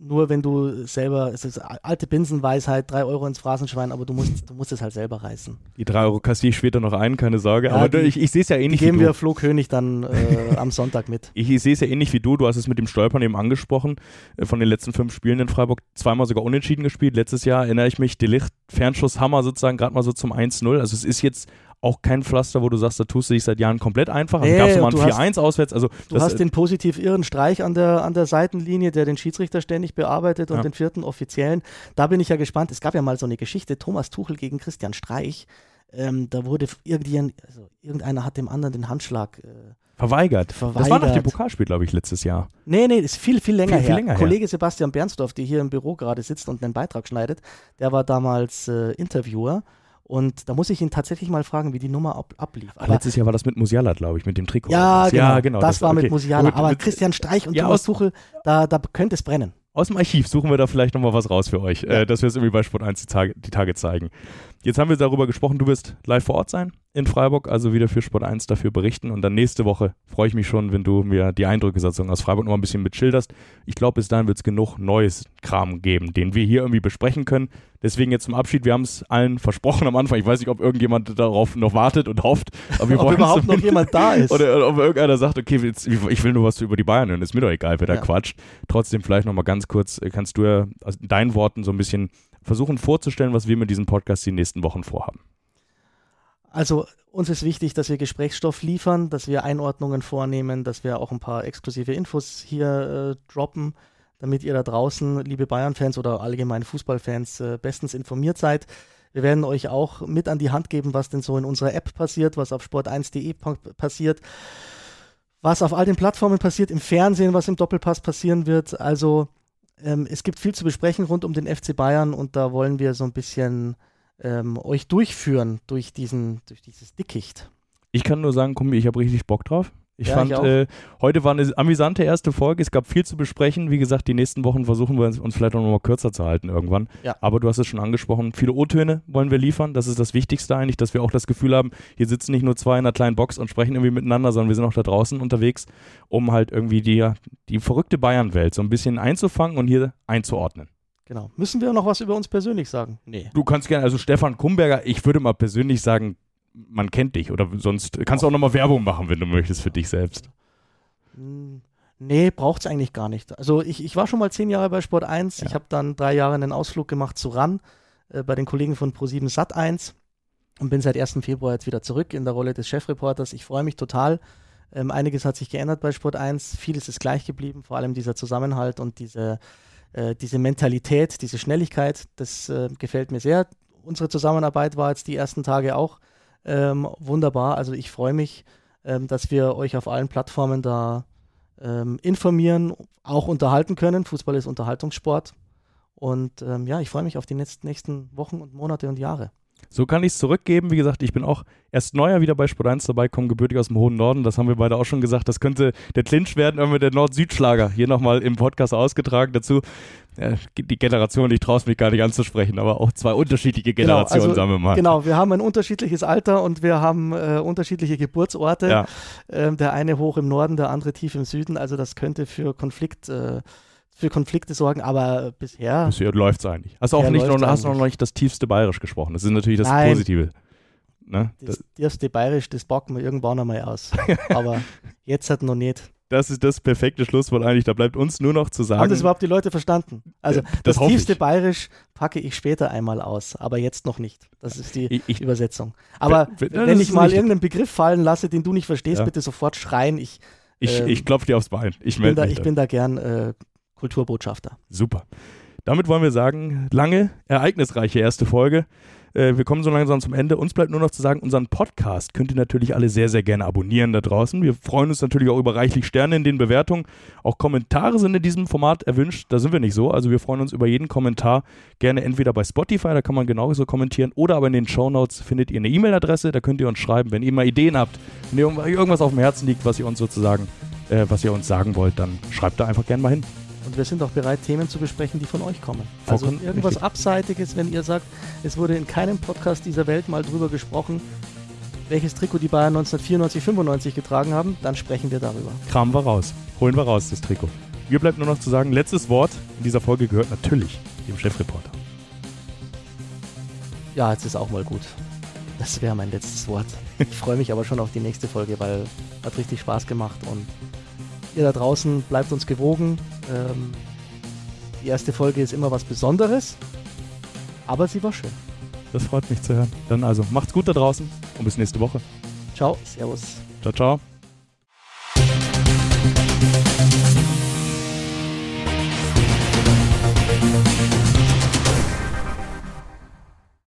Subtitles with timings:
[0.00, 4.48] nur wenn du selber, es ist alte Binsenweisheit, drei Euro ins Phrasenschwein, aber du musst,
[4.48, 5.58] du musst es halt selber reißen.
[5.76, 7.68] Die drei Euro kassiere ich später noch ein, keine Sorge.
[7.68, 9.08] Ja, aber die, ich, ich sehe es ja ähnlich die geben wie du.
[9.08, 11.30] wir Flo König dann äh, am Sonntag mit.
[11.40, 12.36] Ich, ich sehe es ja ähnlich wie du.
[12.36, 13.96] Du hast es mit dem Stolpern eben angesprochen.
[14.36, 17.16] Äh, von den letzten fünf Spielen in Freiburg zweimal sogar unentschieden gespielt.
[17.16, 20.78] Letztes Jahr erinnere ich mich, Delicht, Fernschusshammer sozusagen gerade mal so zum 1-0.
[20.78, 21.48] Also es ist jetzt
[21.82, 24.42] auch kein Pflaster, wo du sagst, da tust du dich seit Jahren komplett einfach.
[24.42, 25.72] Also nee, gab es mal ein 4-1 auswärts.
[25.72, 29.60] Also du hast den positiv irren Streich an der, an der Seitenlinie, der den Schiedsrichter
[29.62, 30.62] ständig bearbeitet und ja.
[30.62, 31.62] den vierten Offiziellen.
[31.96, 32.70] Da bin ich ja gespannt.
[32.70, 35.46] Es gab ja mal so eine Geschichte, Thomas Tuchel gegen Christian Streich.
[35.92, 39.48] Ähm, da wurde also irgendeiner hat dem anderen den Handschlag äh,
[39.96, 40.52] Verweigert.
[40.52, 40.80] Verweigert.
[40.80, 42.48] Das war nach dem Pokalspiel, glaube ich, letztes Jahr.
[42.64, 43.96] Nee, nee, ist viel, viel länger viel, her.
[43.96, 44.48] Viel länger Kollege her.
[44.48, 47.42] Sebastian Bernsdorf, der hier im Büro gerade sitzt und einen Beitrag schneidet,
[47.80, 49.62] der war damals äh, Interviewer
[50.10, 52.72] und da muss ich ihn tatsächlich mal fragen, wie die Nummer ab, ablief.
[52.74, 54.72] Aber letztes Jahr war das mit Musiala, glaube ich, mit dem Trikot.
[54.72, 55.22] Ja, genau.
[55.22, 56.02] Ja, genau das, das, war okay.
[56.02, 56.52] mit Musiala.
[56.52, 59.52] Aber Christian Streich und ja, Thomas Tuchel, da, da könnte es brennen.
[59.72, 62.00] Aus dem Archiv suchen wir da vielleicht nochmal was raus für euch, ja.
[62.00, 64.10] äh, dass wir es irgendwie bei Sport 1 die Tage, die Tage zeigen.
[64.64, 67.86] Jetzt haben wir darüber gesprochen, du wirst live vor Ort sein in Freiburg, also wieder
[67.86, 69.12] für Sport 1 dafür berichten.
[69.12, 72.20] Und dann nächste Woche freue ich mich schon, wenn du mir die Eindrücke sozusagen aus
[72.20, 73.32] Freiburg noch ein bisschen mitschilderst.
[73.64, 77.24] Ich glaube, bis dahin wird es genug neues Kram geben, den wir hier irgendwie besprechen
[77.24, 77.48] können.
[77.82, 80.18] Deswegen jetzt zum Abschied, wir haben es allen versprochen am Anfang.
[80.18, 82.50] Ich weiß nicht, ob irgendjemand darauf noch wartet und hofft.
[82.78, 84.30] Aber wir ob überhaupt noch jemand da ist.
[84.30, 87.22] Oder ob irgendeiner sagt, okay, jetzt, ich will nur was über die Bayern hören.
[87.22, 88.38] Ist mir doch egal, wer da quatscht.
[88.68, 90.66] Trotzdem vielleicht nochmal ganz kurz, äh, kannst du ja
[91.00, 92.10] in deinen Worten so ein bisschen
[92.42, 95.20] versuchen vorzustellen, was wir mit diesem Podcast die nächsten Wochen vorhaben.
[96.50, 101.12] Also uns ist wichtig, dass wir Gesprächsstoff liefern, dass wir Einordnungen vornehmen, dass wir auch
[101.12, 103.74] ein paar exklusive Infos hier äh, droppen,
[104.20, 108.66] damit ihr da draußen, liebe Bayern-Fans oder allgemein Fußballfans, äh, bestens informiert seid.
[109.12, 111.92] Wir werden euch auch mit an die Hand geben, was denn so in unserer App
[111.94, 113.34] passiert, was auf sport1.de
[113.76, 114.20] passiert,
[115.42, 118.80] was auf all den Plattformen passiert, im Fernsehen, was im Doppelpass passieren wird.
[118.80, 119.28] Also
[119.82, 122.94] ähm, es gibt viel zu besprechen rund um den FC Bayern und da wollen wir
[122.94, 123.74] so ein bisschen
[124.22, 127.50] ähm, euch durchführen durch, diesen, durch dieses Dickicht.
[127.90, 129.72] Ich kann nur sagen, komm, ich habe richtig Bock drauf.
[130.00, 130.66] Ich ja, fand, ich äh,
[131.02, 132.62] heute war eine amüsante erste Folge.
[132.62, 133.70] Es gab viel zu besprechen.
[133.70, 136.48] Wie gesagt, die nächsten Wochen versuchen wir uns vielleicht auch noch mal kürzer zu halten
[136.48, 136.88] irgendwann.
[137.02, 137.16] Ja.
[137.20, 138.32] Aber du hast es schon angesprochen.
[138.32, 139.74] Viele O-Töne wollen wir liefern.
[139.74, 142.56] Das ist das Wichtigste eigentlich, dass wir auch das Gefühl haben, hier sitzen nicht nur
[142.56, 145.20] zwei in einer kleinen Box und sprechen irgendwie miteinander, sondern wir sind auch da draußen
[145.20, 145.66] unterwegs,
[146.08, 147.06] um halt irgendwie die,
[147.50, 150.70] die verrückte Bayern-Welt so ein bisschen einzufangen und hier einzuordnen.
[151.04, 151.30] Genau.
[151.36, 153.00] Müssen wir noch was über uns persönlich sagen?
[153.04, 153.28] Nee.
[153.34, 156.16] Du kannst gerne, also Stefan Kumberger, ich würde mal persönlich sagen,
[156.52, 159.70] man kennt dich oder sonst kannst du auch nochmal Werbung machen, wenn du möchtest für
[159.70, 160.30] dich selbst.
[161.14, 161.62] Hm,
[161.98, 163.36] nee, braucht es eigentlich gar nicht.
[163.38, 165.40] Also ich, ich war schon mal zehn Jahre bei Sport 1.
[165.40, 165.46] Ja.
[165.46, 167.60] Ich habe dann drei Jahre einen Ausflug gemacht zu RAN
[168.08, 169.94] äh, bei den Kollegen von Pro7 Sat 1
[170.58, 171.18] und bin seit 1.
[171.22, 173.32] Februar jetzt wieder zurück in der Rolle des Chefreporters.
[173.32, 174.20] Ich freue mich total.
[174.72, 176.56] Ähm, einiges hat sich geändert bei Sport 1.
[176.56, 179.38] Vieles ist gleich geblieben, vor allem dieser Zusammenhalt und diese,
[179.92, 182.08] äh, diese Mentalität, diese Schnelligkeit.
[182.16, 183.46] Das äh, gefällt mir sehr.
[183.82, 185.98] Unsere Zusammenarbeit war jetzt die ersten Tage auch
[186.44, 187.56] ähm, wunderbar.
[187.56, 188.44] Also ich freue mich,
[188.84, 191.04] ähm, dass wir euch auf allen Plattformen da
[191.60, 194.04] ähm, informieren, auch unterhalten können.
[194.04, 195.34] Fußball ist Unterhaltungssport.
[195.94, 199.32] Und ähm, ja, ich freue mich auf die nächsten Wochen und Monate und Jahre.
[199.68, 200.70] So kann ich es zurückgeben.
[200.70, 203.68] Wie gesagt, ich bin auch erst neuer wieder bei Sport 1 dabei, komme gebürtig aus
[203.68, 204.22] dem hohen Norden.
[204.22, 205.28] Das haben wir beide auch schon gesagt.
[205.28, 209.32] Das könnte der Clinch werden, wenn wir der Nord-Süd-Schlager hier nochmal im Podcast ausgetragen.
[209.32, 209.60] Dazu
[210.18, 214.22] ja, die Generation, ich traue es mich gar nicht anzusprechen, aber auch zwei unterschiedliche Generationen,
[214.22, 214.74] genau, also, sagen wir mal.
[214.74, 218.68] Genau, wir haben ein unterschiedliches Alter und wir haben äh, unterschiedliche Geburtsorte.
[218.68, 218.86] Ja.
[219.30, 221.56] Ähm, der eine hoch im Norden, der andere tief im Süden.
[221.56, 223.08] Also das könnte für Konflikt.
[223.08, 223.40] Äh,
[224.00, 225.86] für Konflikte sorgen, aber bisher.
[225.86, 226.76] Bisher läuft es eigentlich.
[226.80, 229.12] Hast du auch nicht noch, hast noch nicht das tiefste Bayerisch gesprochen.
[229.12, 229.90] Das ist natürlich das Nein.
[229.92, 230.30] Positive.
[231.06, 231.30] Ne?
[231.40, 233.90] Das tiefste Bayerisch, das backen wir irgendwann einmal aus.
[234.30, 234.60] aber
[235.04, 235.90] jetzt hat noch nicht.
[236.08, 237.62] Das ist das perfekte Schlusswort eigentlich.
[237.64, 238.80] Da bleibt uns nur noch zu sagen.
[238.80, 240.02] Haben das überhaupt die Leute verstanden?
[240.22, 241.18] Also das das, tiefste ich.
[241.20, 244.28] Bayerisch packe ich später einmal aus, aber jetzt noch nicht.
[244.40, 245.72] Das ist die Ich- ich- Übersetzung.
[246.00, 247.16] Aber Wenn- das ich mal richtig.
[247.16, 249.04] irgendeinen Begriff fallen lasse, den du nicht verstehst, Ja.
[249.04, 249.98] bitte sofort schreien.
[249.98, 250.18] Ich,
[250.58, 251.74] ich, ähm, ich klopfe dir aufs Bein.
[251.80, 253.34] Ich bin da, ich bin da gern äh,
[253.80, 254.58] Kulturbotschafter.
[254.68, 255.04] Super.
[255.64, 258.64] Damit wollen wir sagen, lange, ereignisreiche erste Folge.
[259.12, 260.36] Äh, wir kommen so langsam zum Ende.
[260.38, 263.44] Uns bleibt nur noch zu sagen, unseren Podcast könnt ihr natürlich alle sehr, sehr gerne
[263.44, 264.40] abonnieren da draußen.
[264.42, 266.84] Wir freuen uns natürlich auch über reichlich Sterne in den Bewertungen.
[267.22, 269.26] Auch Kommentare sind in diesem Format erwünscht.
[269.30, 269.90] Da sind wir nicht so.
[269.90, 271.42] Also wir freuen uns über jeden Kommentar.
[271.78, 275.50] Gerne entweder bei Spotify, da kann man genauso kommentieren, oder aber in den Shownotes findet
[275.50, 276.30] ihr eine E-Mail-Adresse.
[276.32, 277.98] Da könnt ihr uns schreiben, wenn ihr mal Ideen habt,
[278.30, 280.48] wenn ihr irgend- irgendwas auf dem Herzen liegt, was ihr uns sozusagen,
[280.88, 283.24] äh, was ihr uns sagen wollt, dann schreibt da einfach gerne mal hin.
[283.66, 285.82] Und wir sind auch bereit, Themen zu besprechen, die von euch kommen.
[286.06, 286.82] Also Vollkommen irgendwas richtig.
[286.82, 288.06] Abseitiges, wenn ihr sagt,
[288.42, 291.00] es wurde in keinem Podcast dieser Welt mal drüber gesprochen,
[291.88, 295.50] welches Trikot die Bayern 1994, 95 getragen haben, dann sprechen wir darüber.
[295.70, 296.32] kramen wir raus.
[296.60, 297.48] Holen wir raus, das Trikot.
[297.88, 301.70] Mir bleibt nur noch zu sagen, letztes Wort in dieser Folge gehört natürlich dem Chefreporter.
[303.96, 304.82] Ja, jetzt ist auch mal gut.
[305.58, 306.66] Das wäre mein letztes Wort.
[306.98, 308.84] Ich freue mich aber schon auf die nächste Folge, weil
[309.24, 310.46] hat richtig Spaß gemacht und
[311.36, 312.98] ihr da draußen bleibt uns gewogen.
[313.30, 313.72] Ähm,
[314.82, 316.56] die erste Folge ist immer was Besonderes,
[317.66, 318.30] aber sie war schön.
[318.92, 319.70] Das freut mich zu hören.
[319.88, 321.08] Dann also, macht's gut da draußen
[321.38, 322.00] und bis nächste Woche.
[322.54, 323.22] Ciao, Servus.
[323.62, 324.00] Ciao, ciao.